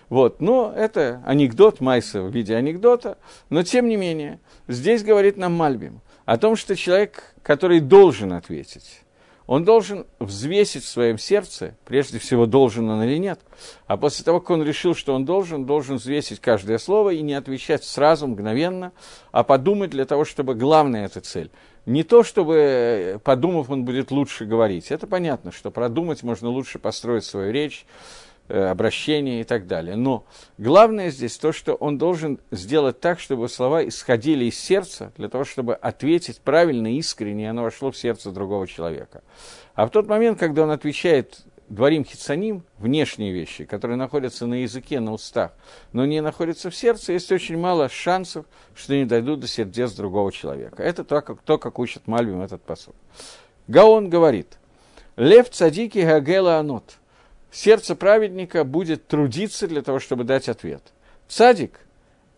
Вот. 0.10 0.42
Но 0.42 0.74
это 0.76 1.22
анекдот 1.26 1.80
Майса 1.80 2.22
в 2.22 2.32
виде 2.32 2.56
анекдота. 2.56 3.18
Но, 3.50 3.64
тем 3.64 3.88
не 3.88 3.98
менее, 3.98 4.40
здесь 4.68 5.04
говорит 5.04 5.38
нам 5.38 5.54
Мальбим 5.54 6.02
о 6.26 6.38
том, 6.38 6.56
что 6.56 6.76
человек, 6.76 7.36
который 7.44 7.80
должен 7.80 8.34
ответить, 8.34 9.02
он 9.48 9.64
должен 9.64 10.06
взвесить 10.20 10.84
в 10.84 10.88
своем 10.88 11.18
сердце, 11.18 11.76
прежде 11.86 12.20
всего, 12.20 12.46
должен 12.46 12.90
он 12.90 13.02
или 13.04 13.18
нет, 13.18 13.40
а 13.88 13.96
после 13.96 14.24
того, 14.24 14.42
как 14.42 14.52
он 14.52 14.64
решил, 14.64 14.94
что 14.94 15.16
он 15.16 15.24
должен, 15.24 15.66
должен 15.66 15.96
взвесить 15.96 16.42
каждое 16.42 16.78
слово 16.78 17.12
и 17.12 17.22
не 17.22 17.34
отвечать 17.34 17.86
сразу, 17.86 18.28
мгновенно, 18.28 18.92
а 19.32 19.44
подумать 19.44 19.90
для 19.90 20.06
того, 20.06 20.26
чтобы 20.26 20.54
главная 20.54 21.06
эта 21.06 21.22
цель. 21.22 21.50
Не 21.86 22.04
то, 22.04 22.24
чтобы, 22.24 23.22
подумав, 23.24 23.70
он 23.70 23.86
будет 23.86 24.12
лучше 24.12 24.44
говорить. 24.44 24.92
Это 24.92 25.08
понятно, 25.08 25.54
что 25.54 25.72
продумать 25.72 26.22
можно 26.22 26.50
лучше 26.50 26.80
построить 26.80 27.24
свою 27.24 27.54
речь, 27.54 27.86
обращение 28.48 29.42
и 29.42 29.44
так 29.44 29.68
далее. 29.68 29.96
Но 29.96 30.26
главное 30.58 31.10
здесь 31.10 31.38
то, 31.38 31.52
что 31.52 31.74
он 31.74 31.98
должен 31.98 32.40
сделать 32.52 33.00
так, 33.00 33.20
чтобы 33.20 33.50
слова 33.50 33.88
исходили 33.88 34.46
из 34.46 34.60
сердца, 34.60 35.12
для 35.18 35.30
того, 35.30 35.44
чтобы 35.44 35.76
ответить 35.76 36.40
правильно, 36.42 36.96
искренне, 36.98 37.44
и 37.44 37.48
оно 37.48 37.64
вошло 37.64 37.92
в 37.92 37.98
сердце 37.98 38.32
другого 38.32 38.68
человека. 38.68 39.22
А 39.76 39.86
в 39.86 39.90
тот 39.90 40.08
момент, 40.08 40.40
когда 40.40 40.64
он 40.64 40.72
отвечает 40.72 41.46
дворим 41.70 42.06
хитсаним, 42.06 42.64
внешние 42.78 43.34
вещи, 43.34 43.66
которые 43.66 43.98
находятся 43.98 44.46
на 44.46 44.62
языке, 44.62 45.00
на 45.00 45.14
устах, 45.14 45.52
но 45.92 46.06
не 46.06 46.22
находятся 46.22 46.70
в 46.70 46.76
сердце, 46.76 47.14
есть 47.14 47.32
очень 47.32 47.58
мало 47.58 47.90
шансов, 47.90 48.46
что 48.74 48.94
они 48.94 49.06
дойдут 49.06 49.42
до 49.42 49.48
сердец 49.48 49.92
другого 49.92 50.32
человека. 50.32 50.82
Это 50.82 51.04
то, 51.04 51.22
как, 51.22 51.42
то, 51.42 51.58
как 51.58 51.80
учит 51.80 52.08
Мальбим 52.08 52.42
этот 52.42 52.62
посыл. 52.62 52.96
Гаон 53.68 54.10
говорит, 54.10 54.58
«Лев 55.18 55.50
цадики 55.50 56.00
гагела 56.00 56.58
анот» 56.58 56.98
сердце 57.52 57.96
праведника 57.96 58.64
будет 58.64 59.08
трудиться 59.08 59.68
для 59.68 59.82
того, 59.82 60.00
чтобы 60.00 60.24
дать 60.24 60.50
ответ. 60.50 60.82
Цадик– 61.28 61.80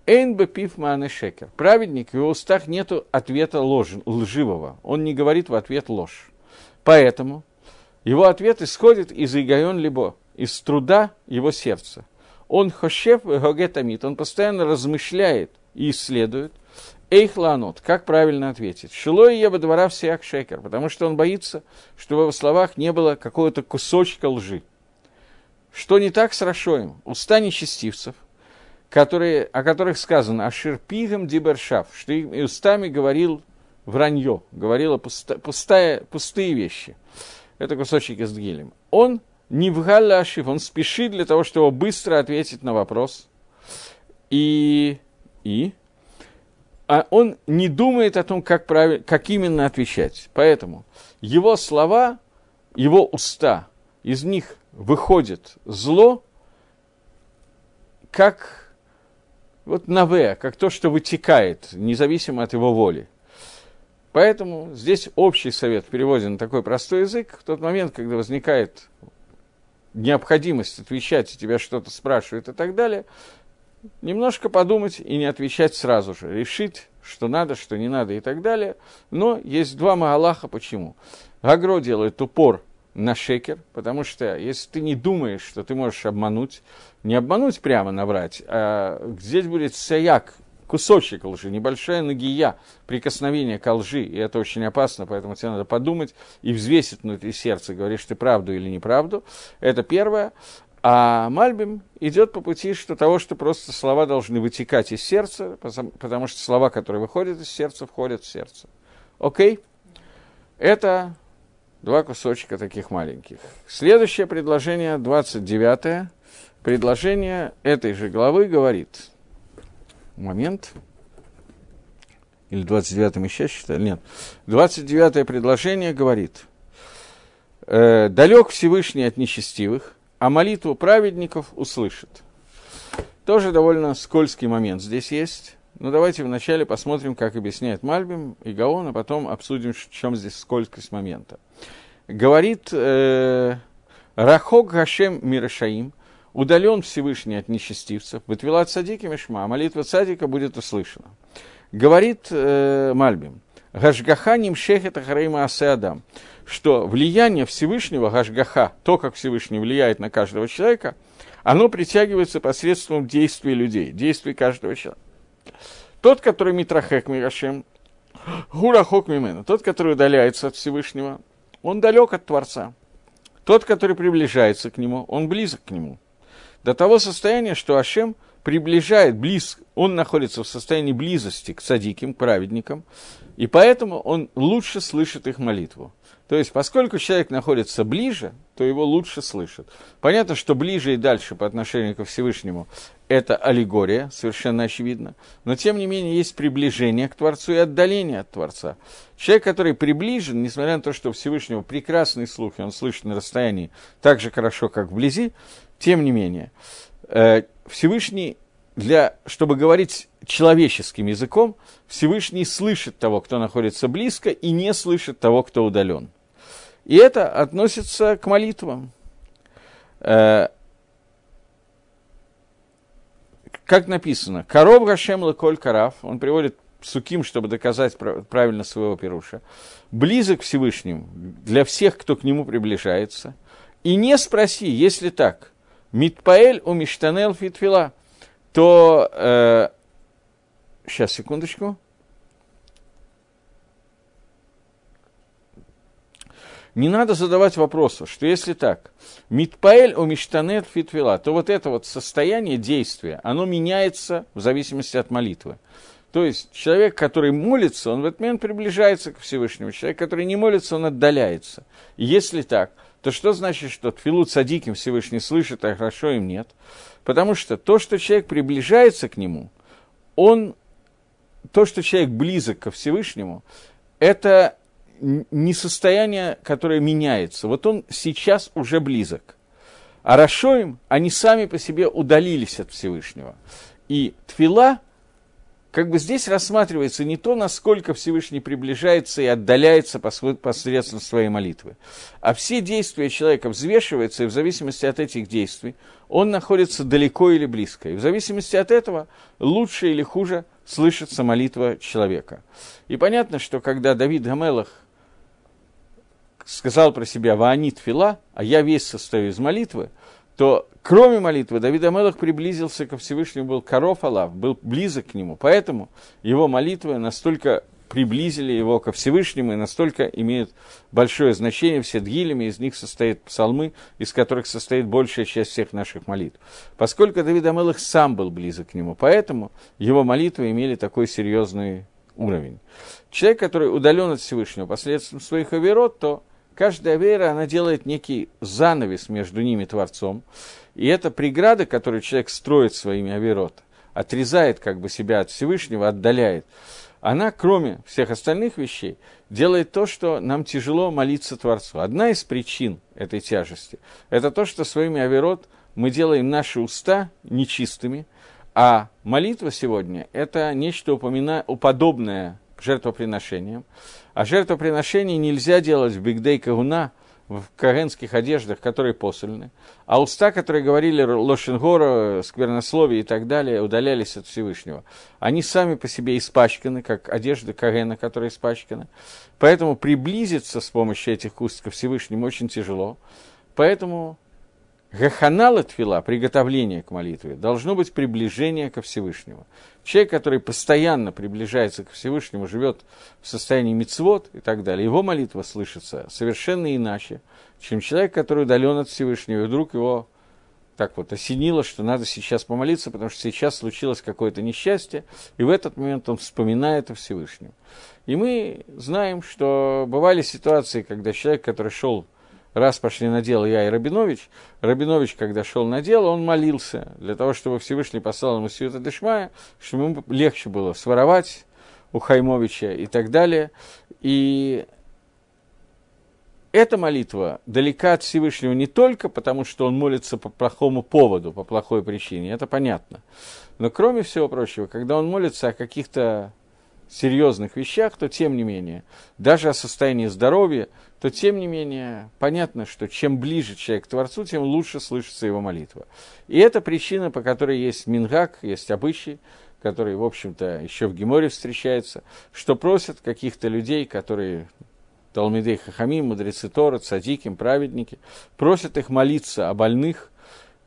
Эйн 0.09 0.33
бепив 0.33 0.73
шекер. 1.11 1.49
Праведник, 1.55 2.09
в 2.09 2.13
его 2.15 2.29
устах 2.29 2.67
нет 2.67 2.91
ответа 3.11 3.61
лож, 3.61 3.89
лживого. 4.07 4.79
Он 4.81 5.03
не 5.03 5.13
говорит 5.13 5.49
в 5.49 5.53
ответ 5.53 5.87
ложь. 5.87 6.31
Поэтому 6.83 7.43
его 8.03 8.23
ответ 8.23 8.63
исходит 8.63 9.11
из 9.11 9.35
Игайон 9.35 9.77
Либо, 9.77 10.15
из 10.35 10.59
труда 10.61 11.11
его 11.27 11.51
сердца. 11.51 12.05
Он 12.47 12.71
хошев 12.71 13.23
гогетамит, 13.23 14.03
он 14.03 14.15
постоянно 14.15 14.65
размышляет 14.65 15.51
и 15.75 15.91
исследует. 15.91 16.53
Эйхланот, 17.11 17.79
как 17.79 18.05
правильно 18.05 18.49
ответить? 18.49 18.91
Шилой 18.91 19.37
еба 19.37 19.59
двора 19.59 19.89
всех 19.89 20.23
шекер, 20.23 20.59
потому 20.59 20.89
что 20.89 21.05
он 21.05 21.17
боится, 21.17 21.61
что 21.95 22.31
в 22.31 22.31
словах 22.31 22.77
не 22.77 22.91
было 22.91 23.13
какого-то 23.13 23.61
кусочка 23.61 24.27
лжи. 24.27 24.63
Что 25.73 25.99
не 25.99 26.09
так 26.09 26.33
с 26.33 26.41
Рашоем? 26.41 27.01
Уста 27.05 27.39
нечестивцев, 27.39 28.15
которые, 28.89 29.45
о 29.45 29.63
которых 29.63 29.97
сказано 29.97 30.47
«Аширпигам 30.47 31.27
дибершав», 31.27 31.87
что 31.93 32.13
их 32.13 32.27
устами 32.43 32.87
говорил 32.87 33.41
вранье, 33.85 34.41
говорила 34.51 34.97
пуста, 34.97 35.37
пустая, 35.37 36.01
пустые 36.09 36.53
вещи. 36.53 36.95
Это 37.57 37.75
кусочек 37.75 38.19
из 38.19 38.31
Дгилем. 38.31 38.73
Он 38.91 39.21
не 39.49 39.69
в 39.71 39.83
Галашив, 39.83 40.47
он 40.47 40.59
спешит 40.59 41.11
для 41.11 41.25
того, 41.25 41.43
чтобы 41.43 41.71
быстро 41.71 42.19
ответить 42.19 42.63
на 42.63 42.73
вопрос. 42.73 43.27
И, 44.29 44.99
и 45.43 45.73
а 46.87 47.05
он 47.09 47.37
не 47.45 47.67
думает 47.67 48.17
о 48.17 48.23
том, 48.23 48.41
как, 48.41 48.65
правиль, 48.65 49.03
как 49.03 49.29
именно 49.29 49.65
отвечать. 49.65 50.29
Поэтому 50.33 50.85
его 51.21 51.55
слова, 51.55 52.19
его 52.75 53.05
уста, 53.05 53.67
из 54.01 54.23
них 54.23 54.55
выходит 54.79 55.57
зло, 55.65 56.23
как 58.11 58.71
вот 59.65 59.89
наве, 59.89 60.35
как 60.35 60.55
то, 60.55 60.69
что 60.69 60.89
вытекает, 60.89 61.73
независимо 61.73 62.43
от 62.43 62.53
его 62.53 62.73
воли. 62.73 63.07
Поэтому 64.13 64.73
здесь 64.73 65.09
общий 65.15 65.51
совет 65.51 65.85
в 65.85 65.89
переводе 65.89 66.29
на 66.29 66.37
такой 66.37 66.63
простой 66.63 67.01
язык. 67.01 67.37
В 67.39 67.43
тот 67.43 67.59
момент, 67.59 67.93
когда 67.93 68.15
возникает 68.15 68.87
необходимость 69.93 70.79
отвечать, 70.79 71.35
и 71.35 71.37
тебя 71.37 71.59
что-то 71.59 71.91
спрашивают 71.91 72.47
и 72.47 72.53
так 72.53 72.73
далее, 72.73 73.03
немножко 74.01 74.47
подумать 74.47 75.01
и 75.01 75.17
не 75.17 75.25
отвечать 75.25 75.75
сразу 75.75 76.13
же, 76.13 76.33
решить, 76.33 76.87
что 77.03 77.27
надо, 77.27 77.55
что 77.55 77.77
не 77.77 77.89
надо 77.89 78.13
и 78.13 78.21
так 78.21 78.41
далее. 78.41 78.77
Но 79.11 79.39
есть 79.43 79.75
два 79.77 79.97
Магалаха, 79.97 80.47
почему. 80.47 80.95
Гагро 81.43 81.81
делает 81.81 82.21
упор 82.21 82.63
на 82.93 83.15
шекер, 83.15 83.59
потому 83.73 84.03
что 84.03 84.37
если 84.37 84.69
ты 84.69 84.81
не 84.81 84.95
думаешь, 84.95 85.41
что 85.41 85.63
ты 85.63 85.75
можешь 85.75 86.05
обмануть, 86.05 86.61
не 87.03 87.15
обмануть 87.15 87.61
прямо 87.61 87.91
наврать, 87.91 88.41
а 88.47 89.01
здесь 89.19 89.45
будет 89.45 89.75
саяк, 89.75 90.35
кусочек 90.67 91.23
лжи, 91.23 91.49
небольшая 91.49 92.01
нагия, 92.01 92.57
прикосновение 92.85 93.57
к 93.59 93.73
лжи, 93.73 94.03
и 94.03 94.17
это 94.17 94.39
очень 94.39 94.63
опасно, 94.63 95.05
поэтому 95.05 95.35
тебе 95.35 95.49
надо 95.49 95.65
подумать 95.65 96.13
и 96.41 96.53
взвесить 96.53 97.03
внутри 97.03 97.31
сердца, 97.31 97.73
говоришь 97.73 98.05
ты 98.05 98.15
правду 98.15 98.53
или 98.53 98.69
неправду. 98.69 99.23
Это 99.59 99.83
первое. 99.83 100.31
А 100.81 101.29
Мальбим 101.29 101.81
идет 101.99 102.31
по 102.31 102.39
пути 102.39 102.73
что 102.73 102.95
того, 102.95 103.19
что 103.19 103.35
просто 103.35 103.73
слова 103.73 104.05
должны 104.05 104.39
вытекать 104.39 104.93
из 104.93 105.03
сердца, 105.03 105.57
потому 105.61 106.27
что 106.27 106.39
слова, 106.39 106.69
которые 106.69 107.01
выходят 107.01 107.39
из 107.41 107.49
сердца, 107.49 107.85
входят 107.85 108.23
в 108.23 108.27
сердце. 108.27 108.69
Окей? 109.17 109.59
Это 110.57 111.15
два 111.81 112.03
кусочка 112.03 112.57
таких 112.57 112.91
маленьких. 112.91 113.37
Следующее 113.67 114.27
предложение, 114.27 114.97
29 114.97 116.09
предложение 116.63 117.53
этой 117.63 117.93
же 117.93 118.09
главы 118.09 118.45
говорит– 118.45 119.09
момент. 120.19 120.73
Или 122.49 122.63
29 122.63 123.17
мы 123.17 123.29
сейчас 123.29 123.51
считали? 123.51 123.81
Нет. 123.81 123.99
29 124.47 125.25
предложение 125.25 125.93
говорит, 125.93 126.45
э, 127.67 128.09
«Далек 128.09 128.49
Всевышний 128.49 129.03
от 129.03 129.17
нечестивых, 129.17 129.95
а 130.17 130.29
молитву 130.29 130.75
праведников 130.75 131.47
услышит». 131.55 132.09
Тоже 133.25 133.51
довольно 133.51 133.93
скользкий 133.93 134.47
момент 134.47 134.81
здесь 134.81 135.11
есть. 135.11 135.55
Но 135.79 135.91
давайте 135.91 136.25
вначале 136.25 136.65
посмотрим, 136.65 137.15
как 137.15 137.37
объясняет 137.37 137.83
Мальбим 137.83 138.35
и 138.43 138.51
Гаон, 138.51 138.87
а 138.87 138.93
потом 138.93 139.29
обсудим, 139.29 139.71
в 139.71 139.89
чем 139.89 140.13
здесь 140.15 140.35
скользкость 140.35 140.91
момента. 140.91 141.39
Говорит 142.09 142.69
э, 142.73 143.55
Рахок 144.15 144.71
Гашем 144.71 145.19
Мирашаим, 145.21 145.93
удален 146.33 146.81
Всевышний 146.81 147.37
от 147.37 147.47
нечестивцев, 147.47 148.21
Бытвила 148.27 148.65
цадики 148.65 149.05
мишма, 149.05 149.45
а 149.45 149.47
молитва 149.47 149.83
цадика 149.83 150.27
будет 150.27 150.57
услышана. 150.57 151.07
Говорит 151.71 152.27
э, 152.29 152.91
Мальбим, 152.93 153.39
Гашгаха 153.71 154.37
нимшехет 154.37 154.97
ахарейма 154.97 155.45
адам, 155.45 156.01
что 156.45 156.87
влияние 156.87 157.45
Всевышнего, 157.45 158.09
Гашгаха, 158.09 158.73
то, 158.83 158.97
как 158.97 159.15
Всевышний 159.15 159.59
влияет 159.59 159.99
на 159.99 160.09
каждого 160.09 160.49
человека, 160.49 160.95
оно 161.43 161.69
притягивается 161.69 162.41
посредством 162.41 163.07
действий 163.07 163.53
людей, 163.53 163.91
действий 163.93 164.33
каждого 164.33 164.75
человека. 164.75 164.99
Тот, 166.01 166.21
который 166.21 166.53
митрахек 166.53 167.07
мирашем, 167.07 167.65
гурахок 168.53 169.07
мимена, 169.07 169.43
тот, 169.43 169.61
который 169.61 169.93
удаляется 169.93 170.47
от 170.47 170.55
Всевышнего, 170.55 171.19
он 171.61 171.81
далек 171.81 172.13
от 172.13 172.25
Творца. 172.25 172.73
Тот, 173.43 173.65
который 173.65 173.95
приближается 173.95 174.69
к 174.71 174.77
нему, 174.77 175.05
он 175.07 175.27
близок 175.27 175.63
к 175.65 175.71
нему 175.71 175.99
до 176.63 176.73
того 176.73 176.99
состояния, 176.99 177.55
что 177.55 177.77
Ашем 177.77 178.15
приближает, 178.43 179.17
близ, 179.17 179.59
он 179.75 179.95
находится 179.95 180.43
в 180.43 180.47
состоянии 180.47 180.91
близости 180.91 181.53
к 181.53 181.61
садиким, 181.61 182.13
к 182.13 182.17
праведникам, 182.17 182.83
и 183.37 183.47
поэтому 183.47 183.99
он 183.99 184.29
лучше 184.35 184.81
слышит 184.81 185.27
их 185.27 185.39
молитву. 185.39 185.93
То 186.29 186.35
есть, 186.35 186.51
поскольку 186.51 186.99
человек 186.99 187.31
находится 187.31 187.83
ближе, 187.83 188.33
то 188.55 188.63
его 188.63 188.85
лучше 188.85 189.23
слышат. 189.23 189.67
Понятно, 189.99 190.35
что 190.35 190.53
ближе 190.53 190.93
и 190.93 190.97
дальше 190.97 191.33
по 191.33 191.47
отношению 191.47 191.95
ко 191.95 192.05
Всевышнему 192.05 192.67
это 193.07 193.35
аллегория, 193.35 194.11
совершенно 194.13 194.65
очевидно. 194.65 195.15
Но, 195.43 195.55
тем 195.55 195.79
не 195.79 195.87
менее, 195.87 196.15
есть 196.15 196.35
приближение 196.35 197.09
к 197.09 197.15
Творцу 197.15 197.53
и 197.53 197.57
отдаление 197.57 198.19
от 198.19 198.29
Творца. 198.29 198.77
Человек, 199.17 199.43
который 199.43 199.73
приближен, 199.73 200.43
несмотря 200.43 200.77
на 200.77 200.83
то, 200.83 200.93
что 200.93 201.09
у 201.09 201.13
Всевышнего 201.13 201.63
прекрасный 201.63 202.27
слух, 202.27 202.59
и 202.59 202.61
он 202.61 202.71
слышит 202.71 203.05
на 203.05 203.15
расстоянии 203.15 203.71
так 203.99 204.19
же 204.19 204.29
хорошо, 204.29 204.69
как 204.69 204.91
вблизи, 204.91 205.31
тем 205.79 206.05
не 206.05 206.11
менее, 206.11 206.51
э, 207.07 207.41
Всевышний, 207.65 208.37
для, 208.75 209.17
чтобы 209.25 209.55
говорить 209.55 210.09
человеческим 210.27 211.07
языком, 211.07 211.55
Всевышний 211.87 212.45
слышит 212.45 212.99
того, 212.99 213.19
кто 213.19 213.39
находится 213.39 213.87
близко, 213.87 214.29
и 214.29 214.51
не 214.51 214.75
слышит 214.75 215.19
того, 215.19 215.41
кто 215.41 215.65
удален. 215.65 216.11
И 216.89 216.95
это 216.95 217.29
относится 217.29 218.17
к 218.17 218.25
молитвам. 218.25 218.91
Э, 219.99 220.47
как 223.63 223.87
написано, 223.87 224.43
«Коров 224.43 224.87
Гашем 224.87 225.23
Леколь 225.23 225.57
Карав», 225.57 225.93
он 226.01 226.17
приводит 226.17 226.57
суким, 226.81 227.23
чтобы 227.23 227.47
доказать 227.47 227.95
правильно 227.95 228.63
своего 228.63 228.95
пируша, 228.97 229.43
близок 229.91 230.41
Всевышнему 230.41 231.07
для 231.13 231.63
всех, 231.63 231.95
кто 231.95 232.15
к 232.15 232.23
нему 232.23 232.43
приближается, 232.43 233.35
и 233.83 233.95
не 233.95 234.17
спроси, 234.17 234.67
если 234.67 235.11
так, 235.11 235.51
Митпаэль 235.91 236.59
у 236.65 236.73
Миштанел 236.73 237.35
Фитфила, 237.35 237.93
то... 238.51 239.11
Э, 239.13 239.69
сейчас, 240.87 241.11
секундочку. 241.11 241.77
Не 246.79 246.87
надо 246.87 247.13
задавать 247.13 247.57
вопросу, 247.57 248.05
что 248.05 248.25
если 248.25 248.53
так, 248.53 248.93
Митпаэль 249.29 249.95
у 249.95 250.05
Миштанет 250.05 250.65
Фитвила, 250.65 251.17
то 251.17 251.33
вот 251.33 251.49
это 251.49 251.69
вот 251.69 251.85
состояние 251.85 252.55
действия, 252.55 253.19
оно 253.21 253.43
меняется 253.43 254.25
в 254.33 254.39
зависимости 254.39 254.95
от 254.95 255.11
молитвы. 255.11 255.57
То 256.13 256.23
есть 256.23 256.53
человек, 256.53 256.95
который 256.95 257.33
молится, 257.33 257.91
он 257.91 258.01
в 258.01 258.05
этот 258.05 258.21
момент 258.21 258.39
приближается 258.39 259.11
к 259.11 259.19
Всевышнему. 259.19 259.73
Человек, 259.73 259.99
который 259.99 260.23
не 260.23 260.37
молится, 260.37 260.77
он 260.77 260.85
отдаляется. 260.85 261.65
И 261.97 262.05
если 262.05 262.43
так, 262.43 262.71
то 263.01 263.11
что 263.11 263.33
значит, 263.33 263.71
что 263.71 263.91
Тфилу 263.91 264.23
Цадиким 264.23 264.73
Всевышний 264.73 265.19
слышит, 265.19 265.65
а 265.65 265.75
хорошо 265.75 266.11
им 266.11 266.29
нет? 266.29 266.47
Потому 267.03 267.35
что 267.35 267.57
то, 267.57 267.77
что 267.77 267.99
человек 267.99 268.27
приближается 268.27 269.09
к 269.09 269.17
нему, 269.17 269.49
он, 270.15 270.55
то, 271.51 271.65
что 271.65 271.83
человек 271.83 272.11
близок 272.11 272.59
ко 272.59 272.71
Всевышнему, 272.71 273.43
это 273.99 274.55
не 274.99 275.53
состояние, 275.53 276.37
которое 276.43 276.79
меняется. 276.79 277.47
Вот 277.47 277.65
он 277.65 277.85
сейчас 277.89 278.51
уже 278.55 278.79
близок. 278.79 279.35
А 280.03 280.17
Рашоим, 280.17 280.79
они 280.87 281.09
сами 281.09 281.45
по 281.45 281.57
себе 281.57 281.87
удалились 281.87 282.59
от 282.59 282.71
Всевышнего. 282.71 283.35
И 283.87 284.13
Тфила 284.27 284.79
как 285.71 285.91
бы 285.91 285.99
здесь 285.99 286.27
рассматривается 286.27 287.03
не 287.03 287.15
то, 287.15 287.35
насколько 287.35 287.93
Всевышний 287.93 288.39
приближается 288.39 289.21
и 289.21 289.27
отдаляется 289.27 289.99
посредством 289.99 290.99
своей 290.99 291.29
молитвы, 291.29 291.75
а 292.21 292.33
все 292.33 292.59
действия 292.59 293.09
человека 293.09 293.49
взвешиваются, 293.49 294.23
и 294.23 294.27
в 294.27 294.31
зависимости 294.31 294.87
от 294.87 294.99
этих 294.99 295.27
действий 295.27 295.75
он 296.07 296.31
находится 296.31 296.83
далеко 296.83 297.29
или 297.29 297.45
близко. 297.45 297.89
И 297.89 297.95
в 297.95 298.01
зависимости 298.01 298.55
от 298.55 298.71
этого 298.71 299.07
лучше 299.37 299.91
или 299.91 300.01
хуже 300.01 300.45
слышится 300.65 301.23
молитва 301.23 301.77
человека. 301.77 302.41
И 302.87 302.97
понятно, 302.97 303.37
что 303.37 303.59
когда 303.61 303.93
Давид 303.93 304.23
Гамелах 304.23 304.69
сказал 306.49 306.91
про 306.91 307.05
себя 307.05 307.35
«Ваанит 307.35 307.77
фила», 307.77 308.19
а 308.33 308.43
я 308.43 308.61
весь 308.61 308.85
состою 308.85 309.29
из 309.29 309.37
молитвы, 309.39 309.89
то 310.35 310.67
кроме 310.81 311.19
молитвы 311.19 311.59
Давид 311.59 311.83
Амелах 311.83 312.17
приблизился 312.17 312.87
ко 312.87 312.97
Всевышнему, 312.97 313.47
был 313.47 313.61
коров 313.61 314.03
Аллах, 314.03 314.31
был 314.31 314.57
близок 314.61 315.07
к 315.07 315.13
нему. 315.13 315.35
Поэтому 315.35 315.89
его 316.23 316.47
молитвы 316.47 316.97
настолько 316.97 317.63
приблизили 317.89 318.51
его 318.51 318.79
ко 318.79 318.91
Всевышнему 318.91 319.53
и 319.53 319.57
настолько 319.57 320.05
имеют 320.05 320.51
большое 320.91 321.33
значение. 321.33 321.81
Все 321.81 321.99
дгилями, 321.99 322.45
из 322.45 322.59
них 322.59 322.75
состоят 322.75 323.21
псалмы, 323.21 323.73
из 323.97 324.13
которых 324.13 324.47
состоит 324.47 324.87
большая 324.87 325.25
часть 325.25 325.51
всех 325.51 325.73
наших 325.73 326.07
молитв. 326.07 326.39
Поскольку 326.77 327.23
Давид 327.23 327.45
Амелах 327.45 327.79
сам 327.79 328.15
был 328.15 328.31
близок 328.31 328.69
к 328.69 328.73
нему, 328.73 328.95
поэтому 328.95 329.51
его 329.77 330.03
молитвы 330.03 330.51
имели 330.51 330.75
такой 330.75 331.07
серьезный 331.07 331.85
уровень. 332.15 332.59
Человек, 333.11 333.39
который 333.39 333.75
удален 333.75 334.11
от 334.11 334.19
Всевышнего 334.19 334.65
посредством 334.67 335.19
своих 335.19 335.53
оверот, 335.53 335.99
то 335.99 336.23
Каждая 336.59 336.97
вера, 336.97 337.31
она 337.31 337.47
делает 337.47 337.85
некий 337.85 338.27
занавес 338.41 339.07
между 339.07 339.41
ними 339.41 339.63
Творцом. 339.63 340.23
И 340.75 340.87
эта 340.87 341.09
преграда, 341.09 341.65
которую 341.65 342.01
человек 342.01 342.29
строит 342.29 342.75
своими 342.75 343.13
аверот, 343.13 343.63
отрезает 343.93 344.59
как 344.59 344.81
бы 344.81 344.89
себя 344.89 345.21
от 345.21 345.29
Всевышнего, 345.29 345.87
отдаляет, 345.87 346.45
она, 346.99 347.31
кроме 347.31 347.79
всех 347.85 348.11
остальных 348.11 348.57
вещей, 348.57 348.97
делает 349.29 349.71
то, 349.71 349.85
что 349.85 350.19
нам 350.19 350.43
тяжело 350.43 350.91
молиться 350.91 351.37
Творцу. 351.37 351.79
Одна 351.79 352.09
из 352.09 352.25
причин 352.25 352.81
этой 352.93 353.21
тяжести– 353.21 353.79
это 354.09 354.29
то, 354.29 354.43
что 354.43 354.65
своими 354.65 354.99
аверот 354.99 355.47
мы 355.75 355.91
делаем 355.91 356.29
наши 356.29 356.59
уста 356.59 357.09
нечистыми, 357.23 358.05
а 358.53 358.89
молитва 359.03 359.49
сегодня– 359.49 360.09
это 360.11 360.53
нечто 360.53 360.91
упомина... 360.91 361.45
уподобное 361.47 362.37
жертвоприношениям. 362.61 363.63
А 364.19 364.25
жертвоприношение 364.25 365.17
нельзя 365.17 365.61
делать 365.61 365.93
в 365.93 366.01
бигдей 366.01 366.39
кагуна, 366.39 366.91
в 367.29 367.45
каренских 367.55 368.13
одеждах, 368.13 368.59
которые 368.59 368.93
посольны. 368.93 369.49
А 369.85 370.01
уста, 370.01 370.33
которые 370.33 370.61
говорили 370.61 371.03
лошенгора, 371.03 372.21
сквернословие 372.21 372.99
и 372.99 373.03
так 373.03 373.27
далее, 373.27 373.61
удалялись 373.61 374.17
от 374.17 374.27
Всевышнего. 374.27 374.83
Они 375.19 375.41
сами 375.41 375.75
по 375.75 375.87
себе 375.87 376.17
испачканы, 376.17 376.81
как 376.81 377.07
одежда 377.07 377.53
Карена, 377.53 377.95
которая 377.95 378.29
испачкана. 378.29 378.89
Поэтому 379.37 379.77
приблизиться 379.77 380.59
с 380.59 380.69
помощью 380.69 381.13
этих 381.13 381.39
уст 381.39 381.61
ко 381.61 381.69
Всевышнему 381.69 382.25
очень 382.25 382.49
тяжело. 382.49 382.97
Поэтому 383.55 384.17
Гаханала 384.91 385.61
твила, 385.63 386.01
приготовление 386.01 386.81
к 386.81 386.89
молитве, 386.89 387.35
должно 387.35 387.75
быть 387.75 387.93
приближение 387.93 388.71
ко 388.71 388.81
Всевышнему. 388.81 389.45
Человек, 389.83 390.09
который 390.09 390.39
постоянно 390.39 391.11
приближается 391.11 391.83
к 391.83 391.91
Всевышнему, 391.91 392.47
живет 392.47 392.81
в 393.21 393.27
состоянии 393.27 393.73
мицвод 393.73 394.29
и 394.33 394.39
так 394.39 394.63
далее, 394.63 394.85
его 394.85 395.03
молитва 395.03 395.43
слышится 395.43 396.07
совершенно 396.09 396.75
иначе, 396.75 397.21
чем 397.59 397.81
человек, 397.81 398.13
который 398.15 398.43
удален 398.43 398.77
от 398.77 398.89
Всевышнего, 398.89 399.43
и 399.43 399.47
вдруг 399.47 399.75
его 399.75 400.07
так 400.75 400.97
вот 400.97 401.13
осенило, 401.13 401.61
что 401.61 401.83
надо 401.83 402.05
сейчас 402.05 402.45
помолиться, 402.45 402.89
потому 402.89 403.11
что 403.11 403.21
сейчас 403.21 403.57
случилось 403.57 404.01
какое-то 404.01 404.41
несчастье, 404.41 405.03
и 405.37 405.43
в 405.43 405.49
этот 405.49 405.77
момент 405.77 406.09
он 406.09 406.17
вспоминает 406.17 406.89
о 406.89 406.95
Всевышнем. 406.95 407.51
И 408.07 408.15
мы 408.15 408.65
знаем, 408.75 409.21
что 409.21 409.85
бывали 409.87 410.23
ситуации, 410.23 410.81
когда 410.81 411.11
человек, 411.11 411.43
который 411.43 411.69
шел 411.69 412.07
раз 412.53 412.79
пошли 412.79 413.07
на 413.07 413.21
дело 413.21 413.45
я 413.45 413.67
и 413.67 413.69
Рабинович, 413.69 414.29
Рабинович, 414.61 415.15
когда 415.15 415.43
шел 415.43 415.65
на 415.65 415.81
дело, 415.81 416.07
он 416.07 416.25
молился 416.25 416.93
для 416.97 417.15
того, 417.15 417.33
чтобы 417.33 417.59
Всевышний 417.59 417.99
послал 417.99 418.37
ему 418.37 418.49
Сиюта 418.49 418.79
Дешмая, 418.79 419.31
чтобы 419.59 419.85
ему 419.85 420.03
легче 420.07 420.49
было 420.49 420.73
своровать 420.73 421.45
у 421.93 421.99
Хаймовича 421.99 422.71
и 422.73 422.85
так 422.85 423.11
далее. 423.11 423.51
И 424.01 424.65
эта 426.51 426.77
молитва 426.77 427.41
далека 427.45 427.93
от 427.93 428.03
Всевышнего 428.03 428.53
не 428.53 428.67
только 428.67 429.09
потому, 429.09 429.45
что 429.45 429.65
он 429.65 429.77
молится 429.77 430.17
по 430.17 430.29
плохому 430.29 430.81
поводу, 430.81 431.31
по 431.31 431.43
плохой 431.43 431.83
причине, 431.83 432.31
это 432.31 432.47
понятно. 432.47 433.01
Но 433.59 433.69
кроме 433.69 434.01
всего 434.01 434.27
прочего, 434.27 434.65
когда 434.65 434.97
он 434.97 435.07
молится 435.07 435.49
о 435.49 435.53
каких-то 435.53 436.31
серьезных 436.89 437.55
вещах, 437.55 437.97
то 437.97 438.09
тем 438.09 438.35
не 438.35 438.43
менее, 438.43 438.83
даже 439.19 439.49
о 439.49 439.53
состоянии 439.53 440.07
здоровья, 440.07 440.69
то 440.99 441.09
тем 441.09 441.39
не 441.39 441.47
менее 441.47 442.09
понятно, 442.19 442.65
что 442.65 442.87
чем 442.87 443.19
ближе 443.19 443.55
человек 443.55 443.85
к 443.85 443.87
Творцу, 443.87 444.25
тем 444.25 444.43
лучше 444.43 444.79
слышится 444.79 445.25
его 445.25 445.39
молитва. 445.39 445.87
И 446.27 446.39
это 446.39 446.61
причина, 446.61 447.09
по 447.09 447.21
которой 447.21 447.57
есть 447.57 447.87
мингак, 447.87 448.39
есть 448.41 448.69
обычай, 448.69 449.19
который, 449.61 449.95
в 449.95 450.03
общем-то, 450.03 450.61
еще 450.61 450.87
в 450.87 450.93
Геморе 450.93 451.29
встречается, 451.29 452.03
что 452.31 452.55
просят 452.55 452.99
каких-то 453.01 453.47
людей, 453.47 453.85
которые 453.85 454.49
Талмидей 455.13 455.57
Хахамим, 455.57 456.07
мудрецы 456.07 456.49
Тора, 456.49 456.79
цадиким, 456.79 457.35
праведники, 457.35 457.97
просят 458.37 458.77
их 458.77 458.89
молиться 458.89 459.49
о 459.49 459.53
больных. 459.53 460.11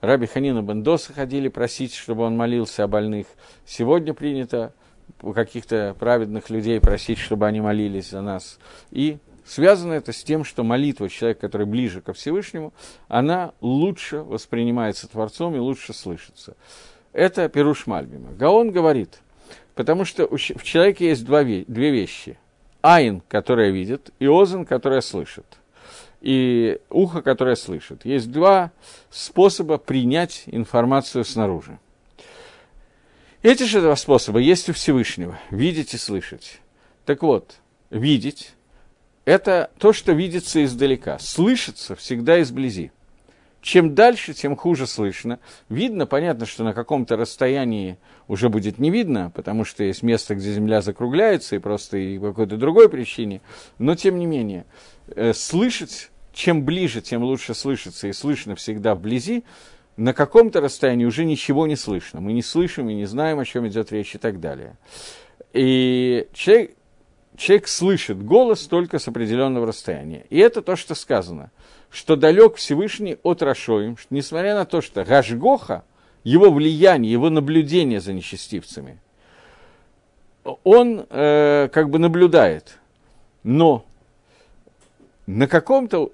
Раби 0.01 0.27
Ханина 0.27 0.63
Бендоса 0.63 1.13
ходили 1.13 1.49
просить, 1.49 1.95
чтобы 1.95 2.25
он 2.25 2.37
молился 2.37 2.85
о 2.85 2.89
больных. 2.89 3.27
Сегодня 3.65 4.15
принято 4.15 4.75
у 5.21 5.33
каких-то 5.33 5.95
праведных 5.99 6.51
людей 6.51 6.81
просить, 6.81 7.19
чтобы 7.19 7.47
они 7.47 7.61
молились 7.61 8.11
за 8.11 8.21
нас. 8.21 8.59
И 8.91 9.19
связано 9.45 9.93
это 9.95 10.13
с 10.13 10.23
тем, 10.23 10.45
что 10.45 10.65
молитва 10.65 11.09
человека, 11.09 11.43
который 11.43 11.67
ближе 11.67 12.01
ко 12.01 12.13
Всевышнему, 12.13 12.73
она 13.09 13.53
лучше 13.61 14.19
воспринимается 14.19 15.09
Творцом 15.09 15.55
и 15.57 15.59
лучше 15.59 15.93
слышится. 15.93 16.57
Это 17.13 17.49
Перуш 17.49 17.87
Мальбима. 17.87 18.33
Гаон 18.33 18.71
говорит, 18.71 19.21
потому 19.75 20.05
что 20.05 20.27
в 20.29 20.63
человеке 20.63 21.09
есть 21.09 21.25
два, 21.25 21.45
две 21.45 21.91
вещи. 21.91 22.39
Айн, 22.81 23.23
которая 23.29 23.71
видит, 23.71 24.11
и 24.19 24.27
озен, 24.27 24.65
которая 24.65 25.01
слышит. 25.03 25.47
И 26.21 26.79
ухо, 26.91 27.23
которое 27.23 27.57
слышит. 27.57 28.05
Есть 28.05 28.31
два 28.31 28.73
способа 29.11 29.79
принять 29.79 30.45
информацию 30.47 31.25
снаружи. 31.25 31.79
Эти 33.43 33.65
же 33.65 33.81
два 33.81 33.97
способа 33.97 34.39
есть 34.39 34.69
у 34.69 34.73
Всевышнего– 34.73 35.39
видеть 35.51 35.95
и 35.95 35.99
слышать. 35.99 36.61
Так 37.05 37.23
вот, 37.23 37.57
видеть– 37.91 38.55
это 39.25 39.71
то, 39.79 39.93
что 39.93 40.13
видится 40.13 40.65
издалека, 40.65 41.19
слышится 41.19 41.95
всегда 41.95 42.41
изблизи. 42.43 42.93
Чем 43.61 43.95
дальше, 43.95 44.35
тем 44.35 44.57
хуже 44.57 44.89
слышно. 44.89 45.39
Видно, 45.69 46.05
понятно, 46.05 46.47
что 46.47 46.65
на 46.65 46.75
каком-то 46.75 47.17
расстоянии 47.17 47.97
уже 48.27 48.49
будет 48.49 48.81
не 48.81 48.91
видно, 48.91 49.31
потому 49.33 49.65
что 49.65 49.85
есть 49.85 50.03
место, 50.03 50.35
где 50.35 50.53
Земля 50.53 50.83
закругляется, 50.83 51.55
и 51.55 51.61
просто 51.61 51.97
и 51.97 52.19
по 52.19 52.31
какой-то 52.31 52.57
другой 52.57 52.89
причине. 52.89 53.41
Но, 53.79 53.95
тем 53.95 54.19
не 54.19 54.27
менее, 54.27 54.67
э, 55.15 55.33
слышать, 55.33 56.11
чем 56.33 56.65
ближе, 56.65 57.01
тем 57.03 57.23
лучше 57.23 57.55
слышится, 57.55 58.09
и 58.09 58.13
слышно 58.13 58.57
всегда 58.57 58.97
вблизи, 58.97 59.45
на 59.97 60.13
каком-то 60.13 60.61
расстоянии 60.61 61.05
уже 61.05 61.25
ничего 61.25 61.69
не 61.69 61.77
слышно. 61.77 62.21
Мы 62.21 62.33
не 62.33 62.43
слышим 62.43 62.89
и 62.91 62.95
не 62.95 63.05
знаем, 63.05 63.39
о 63.39 63.45
чем 63.45 63.69
идет 63.69 63.93
речь 63.93 64.17
и 64.17 64.19
так 64.19 64.41
далее. 64.41 64.77
И 65.53 66.27
человек, 66.33 66.73
человек 67.37 67.69
слышит 67.69 68.23
голос 68.25 68.67
только 68.67 68.99
с 68.99 69.09
определенного 69.09 69.67
расстояния. 69.67 70.25
И 70.31 70.39
это 70.39 70.63
то, 70.63 70.77
что 70.77 70.95
сказано, 70.95 71.51
что 71.91 72.17
далек 72.17 72.57
Всевышний 72.57 73.19
от 73.23 73.43
Рашоим, 73.43 73.97
что 73.97 74.15
несмотря 74.15 74.55
на 74.55 74.65
то, 74.65 74.81
что 74.81 75.05
Гашгоха, 75.05 75.85
его 76.25 76.51
влияние, 76.51 77.13
его 77.13 77.31
наблюдение 77.31 78.01
за 78.01 78.13
нечестивцами, 78.13 78.99
он 80.65 81.07
э, 81.09 81.69
как 81.73 81.91
бы 81.91 81.99
наблюдает, 81.99 82.79
но 83.43 83.85
на 85.27 85.47
каком-то, 85.47 86.11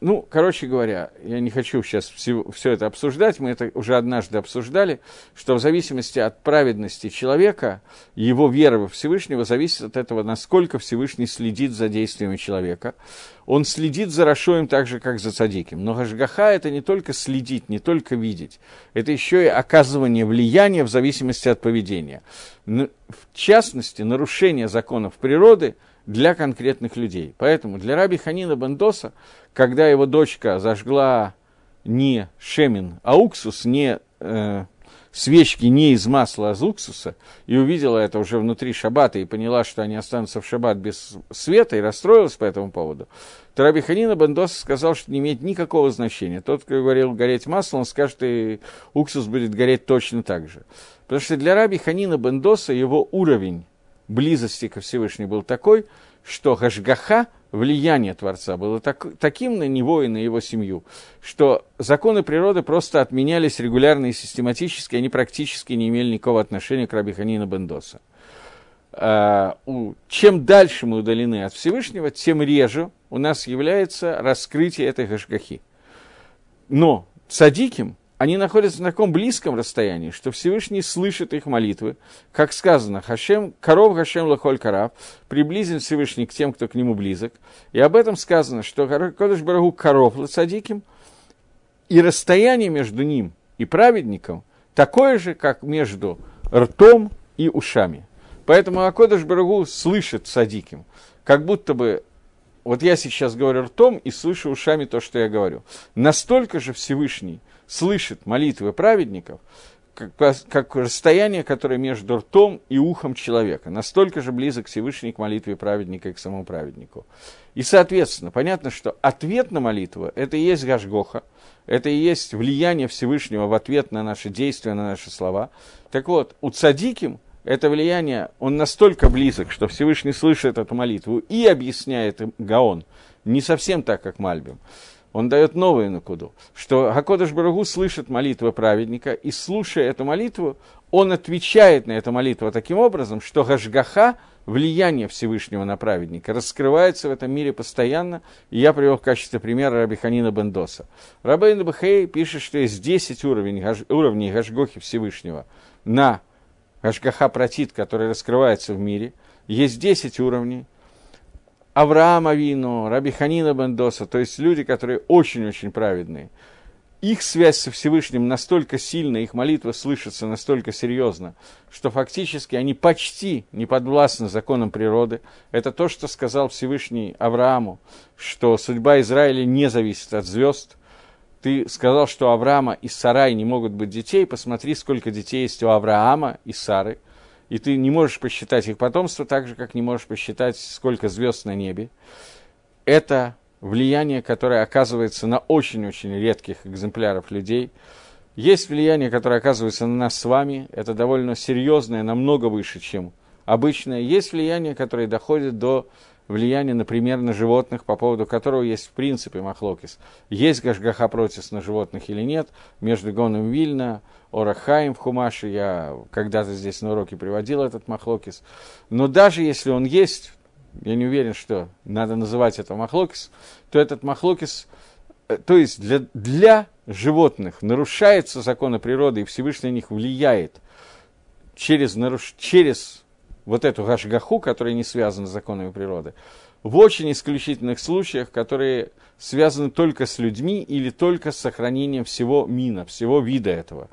ну, 0.00 0.22
короче 0.22 0.68
говоря, 0.68 1.10
я 1.24 1.40
не 1.40 1.50
хочу 1.50 1.82
сейчас 1.82 2.08
все, 2.08 2.44
все 2.52 2.70
это 2.70 2.86
обсуждать, 2.86 3.40
мы 3.40 3.50
это 3.50 3.72
уже 3.74 3.96
однажды 3.96 4.38
обсуждали, 4.38 5.00
что 5.34 5.54
в 5.54 5.58
зависимости 5.58 6.20
от 6.20 6.40
праведности 6.44 7.08
человека, 7.08 7.82
его 8.14 8.48
вера 8.48 8.78
во 8.78 8.86
Всевышнего 8.86 9.44
зависит 9.44 9.82
от 9.82 9.96
этого, 9.96 10.22
насколько 10.22 10.78
Всевышний 10.78 11.26
следит 11.26 11.72
за 11.72 11.88
действиями 11.88 12.36
человека. 12.36 12.94
Он 13.44 13.64
следит 13.64 14.10
за 14.10 14.24
Рашоем 14.24 14.68
так 14.68 14.86
же, 14.86 15.00
как 15.00 15.18
за 15.18 15.32
Цадиким. 15.32 15.82
Но 15.82 15.94
Гашгаха– 15.94 16.52
это 16.52 16.70
не 16.70 16.82
только 16.82 17.14
следить, 17.14 17.68
не 17.68 17.80
только 17.80 18.14
видеть, 18.14 18.60
это 18.94 19.10
еще 19.10 19.44
и 19.44 19.48
оказывание 19.48 20.24
влияния 20.24 20.84
в 20.84 20.88
зависимости 20.88 21.48
от 21.48 21.60
поведения. 21.60 22.22
В 22.66 22.86
частности, 23.32 24.02
нарушение 24.02 24.68
законов 24.68 25.14
природы– 25.14 25.74
для 26.08 26.34
конкретных 26.34 26.96
людей. 26.96 27.34
Поэтому 27.36 27.78
для 27.78 27.94
раби 27.94 28.16
Ханина 28.16 28.56
Бендоса, 28.56 29.12
когда 29.52 29.86
его 29.86 30.06
дочка 30.06 30.58
зажгла 30.58 31.34
не 31.84 32.28
шемин, 32.38 32.98
а 33.02 33.18
уксус, 33.18 33.66
не 33.66 33.98
э, 34.20 34.64
свечки 35.12 35.66
не 35.66 35.92
из 35.92 36.06
масла, 36.06 36.48
а 36.48 36.52
из 36.54 36.62
уксуса, 36.62 37.14
и 37.46 37.58
увидела 37.58 37.98
это 37.98 38.18
уже 38.18 38.38
внутри 38.38 38.72
шаббата 38.72 39.18
и 39.18 39.26
поняла, 39.26 39.64
что 39.64 39.82
они 39.82 39.96
останутся 39.96 40.40
в 40.40 40.46
шаббат 40.46 40.78
без 40.78 41.18
света, 41.30 41.76
и 41.76 41.80
расстроилась 41.80 42.36
по 42.36 42.46
этому 42.46 42.70
поводу, 42.70 43.06
то 43.54 43.62
Раби 43.62 43.82
Ханина 43.82 44.14
Бендос 44.14 44.56
сказал, 44.56 44.94
что 44.94 45.10
не 45.12 45.18
имеет 45.18 45.42
никакого 45.42 45.90
значения. 45.90 46.40
Тот, 46.40 46.62
кто 46.62 46.76
говорил 46.76 47.12
гореть 47.12 47.46
масло, 47.46 47.76
он 47.76 47.84
скажет, 47.84 48.16
и 48.22 48.60
уксус 48.94 49.26
будет 49.26 49.54
гореть 49.54 49.84
точно 49.84 50.22
так 50.22 50.48
же. 50.48 50.62
Потому 51.06 51.20
что 51.20 51.36
для 51.36 51.54
Раби 51.54 51.76
Ханина 51.76 52.16
Бендоса 52.16 52.72
его 52.72 53.06
уровень 53.10 53.66
близости 54.08 54.68
ко 54.68 54.80
Всевышнему 54.80 55.28
был 55.28 55.42
такой, 55.42 55.86
что 56.24 56.56
Гашгаха– 56.56 57.28
влияние 57.52 58.14
Творца 58.14 58.56
было 58.56 58.80
так, 58.80 59.06
таким 59.18 59.58
на 59.58 59.68
него 59.68 60.02
и 60.02 60.08
на 60.08 60.18
его 60.18 60.40
семью, 60.40 60.84
что 61.20 61.66
законы 61.78 62.22
природы 62.22 62.62
просто 62.62 63.00
отменялись 63.00 63.58
регулярно 63.58 64.06
и 64.06 64.12
систематически, 64.12 64.96
они 64.96 65.08
практически 65.08 65.72
не 65.72 65.88
имели 65.88 66.14
никакого 66.14 66.40
отношения 66.40 66.86
к 66.86 66.92
Рабиханина 66.92 67.46
Бендоса. 67.46 68.00
А, 68.92 69.58
у, 69.66 69.94
чем 70.08 70.44
дальше 70.44 70.86
мы 70.86 70.98
удалены 70.98 71.44
от 71.44 71.52
Всевышнего, 71.52 72.10
тем 72.10 72.42
реже 72.42 72.90
у 73.10 73.18
нас 73.18 73.46
является 73.46 74.20
раскрытие 74.20 74.88
этой 74.88 75.06
гашгахи. 75.06 75.60
Но 76.68 77.06
садиким 77.28 77.96
они 78.18 78.36
находятся 78.36 78.82
на 78.82 78.90
таком 78.90 79.12
близком 79.12 79.54
расстоянии, 79.54 80.10
что 80.10 80.32
Всевышний 80.32 80.82
слышит 80.82 81.32
их 81.32 81.46
молитвы. 81.46 81.96
Как 82.32 82.52
сказано, 82.52 83.00
Хашем, 83.00 83.54
коров 83.60 83.96
Хашем 83.96 84.26
лахоль 84.26 84.58
карав, 84.58 84.90
приблизен 85.28 85.78
Всевышний 85.78 86.26
к 86.26 86.34
тем, 86.34 86.52
кто 86.52 86.66
к 86.66 86.74
нему 86.74 86.94
близок. 86.94 87.32
И 87.72 87.78
об 87.78 87.94
этом 87.94 88.16
сказано, 88.16 88.64
что 88.64 88.88
Кодыш 89.16 89.42
Барагу 89.42 89.70
коров 89.70 90.16
лацадиким, 90.16 90.82
и 91.88 92.02
расстояние 92.02 92.68
между 92.68 93.04
ним 93.04 93.32
и 93.56 93.64
праведником 93.64 94.42
такое 94.74 95.18
же, 95.18 95.34
как 95.34 95.62
между 95.62 96.18
ртом 96.52 97.12
и 97.36 97.48
ушами. 97.48 98.04
Поэтому 98.46 98.84
Акодыш 98.84 99.22
Барагу 99.22 99.64
слышит 99.64 100.26
садиким, 100.26 100.84
как 101.22 101.44
будто 101.44 101.72
бы 101.72 102.02
вот 102.64 102.82
я 102.82 102.96
сейчас 102.96 103.36
говорю 103.36 103.62
ртом 103.62 103.96
и 103.96 104.10
слышу 104.10 104.50
ушами 104.50 104.84
то, 104.84 105.00
что 105.00 105.18
я 105.18 105.28
говорю. 105.28 105.62
Настолько 105.94 106.60
же 106.60 106.72
Всевышний 106.72 107.40
слышит 107.68 108.26
молитвы 108.26 108.72
праведников, 108.72 109.40
как, 110.16 110.74
расстояние, 110.76 111.42
которое 111.42 111.76
между 111.76 112.18
ртом 112.18 112.60
и 112.68 112.78
ухом 112.78 113.14
человека. 113.14 113.70
Настолько 113.70 114.20
же 114.20 114.32
близок 114.32 114.66
Всевышний 114.66 115.12
к 115.12 115.18
молитве 115.18 115.56
праведника 115.56 116.08
и 116.08 116.12
к 116.12 116.18
самому 116.18 116.44
праведнику. 116.44 117.06
И, 117.54 117.62
соответственно, 117.62 118.30
понятно, 118.30 118.70
что 118.70 118.96
ответ 119.02 119.50
на 119.50 119.60
молитву– 119.60 120.10
это 120.14 120.36
и 120.36 120.40
есть 120.40 120.64
Гашгоха, 120.64 121.24
это 121.66 121.88
и 121.90 121.96
есть 121.96 122.32
влияние 122.32 122.88
Всевышнего 122.88 123.46
в 123.46 123.54
ответ 123.54 123.90
на 123.92 124.02
наши 124.02 124.28
действия, 124.28 124.74
на 124.74 124.90
наши 124.90 125.10
слова. 125.10 125.50
Так 125.90 126.08
вот, 126.08 126.36
у 126.40 126.50
цадиким 126.50 127.18
это 127.44 127.68
влияние, 127.68 128.30
он 128.38 128.56
настолько 128.56 129.08
близок, 129.08 129.50
что 129.50 129.68
Всевышний 129.68 130.12
слышит 130.12 130.58
эту 130.58 130.74
молитву 130.74 131.18
и 131.18 131.46
объясняет 131.46 132.20
Гаон, 132.38 132.84
не 133.24 133.40
совсем 133.40 133.82
так, 133.82 134.02
как 134.02 134.18
Мальбим 134.18 134.58
он 135.18 135.28
дает 135.28 135.56
новую 135.56 135.90
накуду, 135.90 136.32
что 136.54 136.92
Хакодыш 136.92 137.32
Барагу 137.32 137.64
слышит 137.64 138.08
молитву 138.08 138.52
праведника, 138.52 139.12
и 139.12 139.32
слушая 139.32 139.90
эту 139.90 140.04
молитву, 140.04 140.56
он 140.92 141.10
отвечает 141.10 141.88
на 141.88 141.92
эту 141.98 142.12
молитву 142.12 142.52
таким 142.52 142.78
образом, 142.78 143.20
что 143.20 143.42
Гашгаха, 143.42 144.16
влияние 144.46 145.08
Всевышнего 145.08 145.64
на 145.64 145.76
праведника, 145.76 146.32
раскрывается 146.32 147.08
в 147.08 147.10
этом 147.10 147.32
мире 147.32 147.52
постоянно, 147.52 148.22
и 148.50 148.60
я 148.60 148.72
привел 148.72 148.96
в 148.96 149.02
качестве 149.02 149.40
примера 149.40 149.82
Рабиханина 149.82 150.30
Бендоса. 150.30 150.86
Рабейн 151.24 151.64
Бахей 151.64 152.06
пишет, 152.06 152.40
что 152.40 152.58
есть 152.58 152.80
10 152.80 153.24
уровней, 153.24 153.64
уровней 153.88 154.30
Гашгохи 154.30 154.78
Всевышнего 154.78 155.46
на 155.84 156.20
Гашгаха 156.80 157.28
Протит, 157.28 157.72
который 157.72 158.08
раскрывается 158.08 158.72
в 158.72 158.78
мире, 158.78 159.14
есть 159.48 159.80
10 159.80 160.20
уровней– 160.20 160.66
Авраама 161.78 162.34
Вину, 162.34 162.88
Раби 162.88 163.12
Ханина 163.12 163.54
Бендоса, 163.54 164.04
то 164.04 164.18
есть 164.18 164.40
люди, 164.40 164.64
которые 164.64 164.98
очень-очень 165.06 165.70
праведные. 165.70 166.28
Их 167.02 167.22
связь 167.22 167.58
со 167.58 167.70
Всевышним 167.70 168.26
настолько 168.26 168.78
сильна, 168.78 169.18
их 169.18 169.32
молитва 169.32 169.70
слышится 169.70 170.26
настолько 170.26 170.72
серьезно, 170.72 171.36
что 171.70 171.92
фактически 171.92 172.56
они 172.56 172.74
почти 172.74 173.44
не 173.52 173.66
подвластны 173.66 174.28
законам 174.28 174.72
природы. 174.72 175.20
Это 175.52 175.70
то, 175.70 175.88
что 175.88 176.08
сказал 176.08 176.48
Всевышний 176.48 177.14
Аврааму, 177.20 177.78
что 178.16 178.58
судьба 178.58 178.98
Израиля 178.98 179.44
не 179.44 179.70
зависит 179.70 180.12
от 180.14 180.26
звезд. 180.26 180.76
Ты 181.42 181.68
сказал, 181.68 182.08
что 182.08 182.32
Авраама 182.32 182.72
и 182.72 182.88
Сарай 182.88 183.34
не 183.34 183.44
могут 183.44 183.70
быть 183.70 183.90
детей, 183.90 184.26
посмотри, 184.26 184.74
сколько 184.74 185.12
детей 185.12 185.42
есть 185.42 185.62
у 185.62 185.68
Авраама 185.68 186.38
и 186.44 186.52
Сары– 186.52 186.98
и 187.48 187.58
ты 187.58 187.76
не 187.76 187.90
можешь 187.90 188.20
посчитать 188.20 188.68
их 188.68 188.78
потомство 188.78 189.24
так 189.24 189.48
же, 189.48 189.54
как 189.54 189.74
не 189.74 189.82
можешь 189.82 190.06
посчитать, 190.06 190.56
сколько 190.56 191.08
звезд 191.08 191.44
на 191.44 191.54
небе. 191.54 191.88
Это 192.84 193.36
влияние, 193.60 194.22
которое 194.22 194.62
оказывается 194.62 195.26
на 195.26 195.38
очень-очень 195.38 196.14
редких 196.14 196.58
экземпляров 196.64 197.30
людей. 197.30 197.70
Есть 198.36 198.68
влияние, 198.68 199.10
которое 199.10 199.36
оказывается 199.36 199.86
на 199.86 199.96
нас 199.96 200.14
с 200.14 200.24
вами, 200.24 200.68
это 200.72 200.94
довольно 200.94 201.34
серьезное, 201.34 202.02
намного 202.02 202.46
выше, 202.46 202.78
чем 202.78 203.12
обычное. 203.44 204.00
Есть 204.00 204.32
влияние, 204.32 204.74
которое 204.74 205.06
доходит 205.06 205.58
до 205.58 205.88
влияние, 206.28 206.74
например, 206.74 207.18
на 207.18 207.32
животных, 207.32 207.84
по 207.84 207.96
поводу 207.96 208.26
которого 208.26 208.62
есть 208.62 208.86
в 208.86 208.90
принципе 208.90 209.40
махлокис. 209.40 209.98
Есть 210.30 210.62
гашгаха 210.62 211.08
протис 211.08 211.50
на 211.50 211.60
животных 211.60 212.08
или 212.08 212.22
нет, 212.22 212.48
между 212.80 213.12
Гоном 213.12 213.50
Вильна, 213.50 214.02
Орахаем 214.30 214.92
в 214.92 214.98
Хумаше, 214.98 215.48
я 215.48 215.96
когда-то 216.10 216.52
здесь 216.52 216.82
на 216.82 216.92
уроке 216.92 217.16
приводил 217.16 217.62
этот 217.62 217.88
махлокис. 217.88 218.42
Но 218.90 219.08
даже 219.08 219.42
если 219.42 219.70
он 219.70 219.84
есть, 219.84 220.32
я 220.82 220.94
не 220.94 221.06
уверен, 221.06 221.32
что 221.32 221.68
надо 221.84 222.14
называть 222.14 222.58
это 222.58 222.74
махлокис, 222.74 223.30
то 223.70 223.78
этот 223.78 224.02
махлокис, 224.02 224.68
э, 225.28 225.38
то 225.38 225.56
есть 225.56 225.80
для, 225.80 226.04
для 226.12 226.66
животных 226.86 227.62
нарушается 227.62 228.42
законы 228.42 228.78
природы, 228.78 229.22
и 229.22 229.24
Всевышний 229.24 229.70
на 229.70 229.74
них 229.74 229.90
влияет 229.90 230.60
через, 231.54 231.96
наруш... 231.96 232.34
через 232.36 233.04
вот 233.48 233.64
эту 233.64 233.82
гашгаху, 233.82 234.40
которая 234.40 234.74
не 234.74 234.84
связана 234.84 235.26
с 235.26 235.30
законами 235.30 235.70
природы, 235.70 236.12
в 236.62 236.76
очень 236.76 237.10
исключительных 237.10 237.78
случаях, 237.78 238.30
которые 238.30 238.90
связаны 239.16 239.70
только 239.70 240.04
с 240.04 240.18
людьми 240.18 240.62
или 240.62 240.90
только 240.90 241.32
с 241.32 241.38
сохранением 241.38 242.04
всего 242.04 242.44
мина, 242.46 242.84
всего 242.84 243.20
вида 243.20 243.48
этого. 243.48 243.88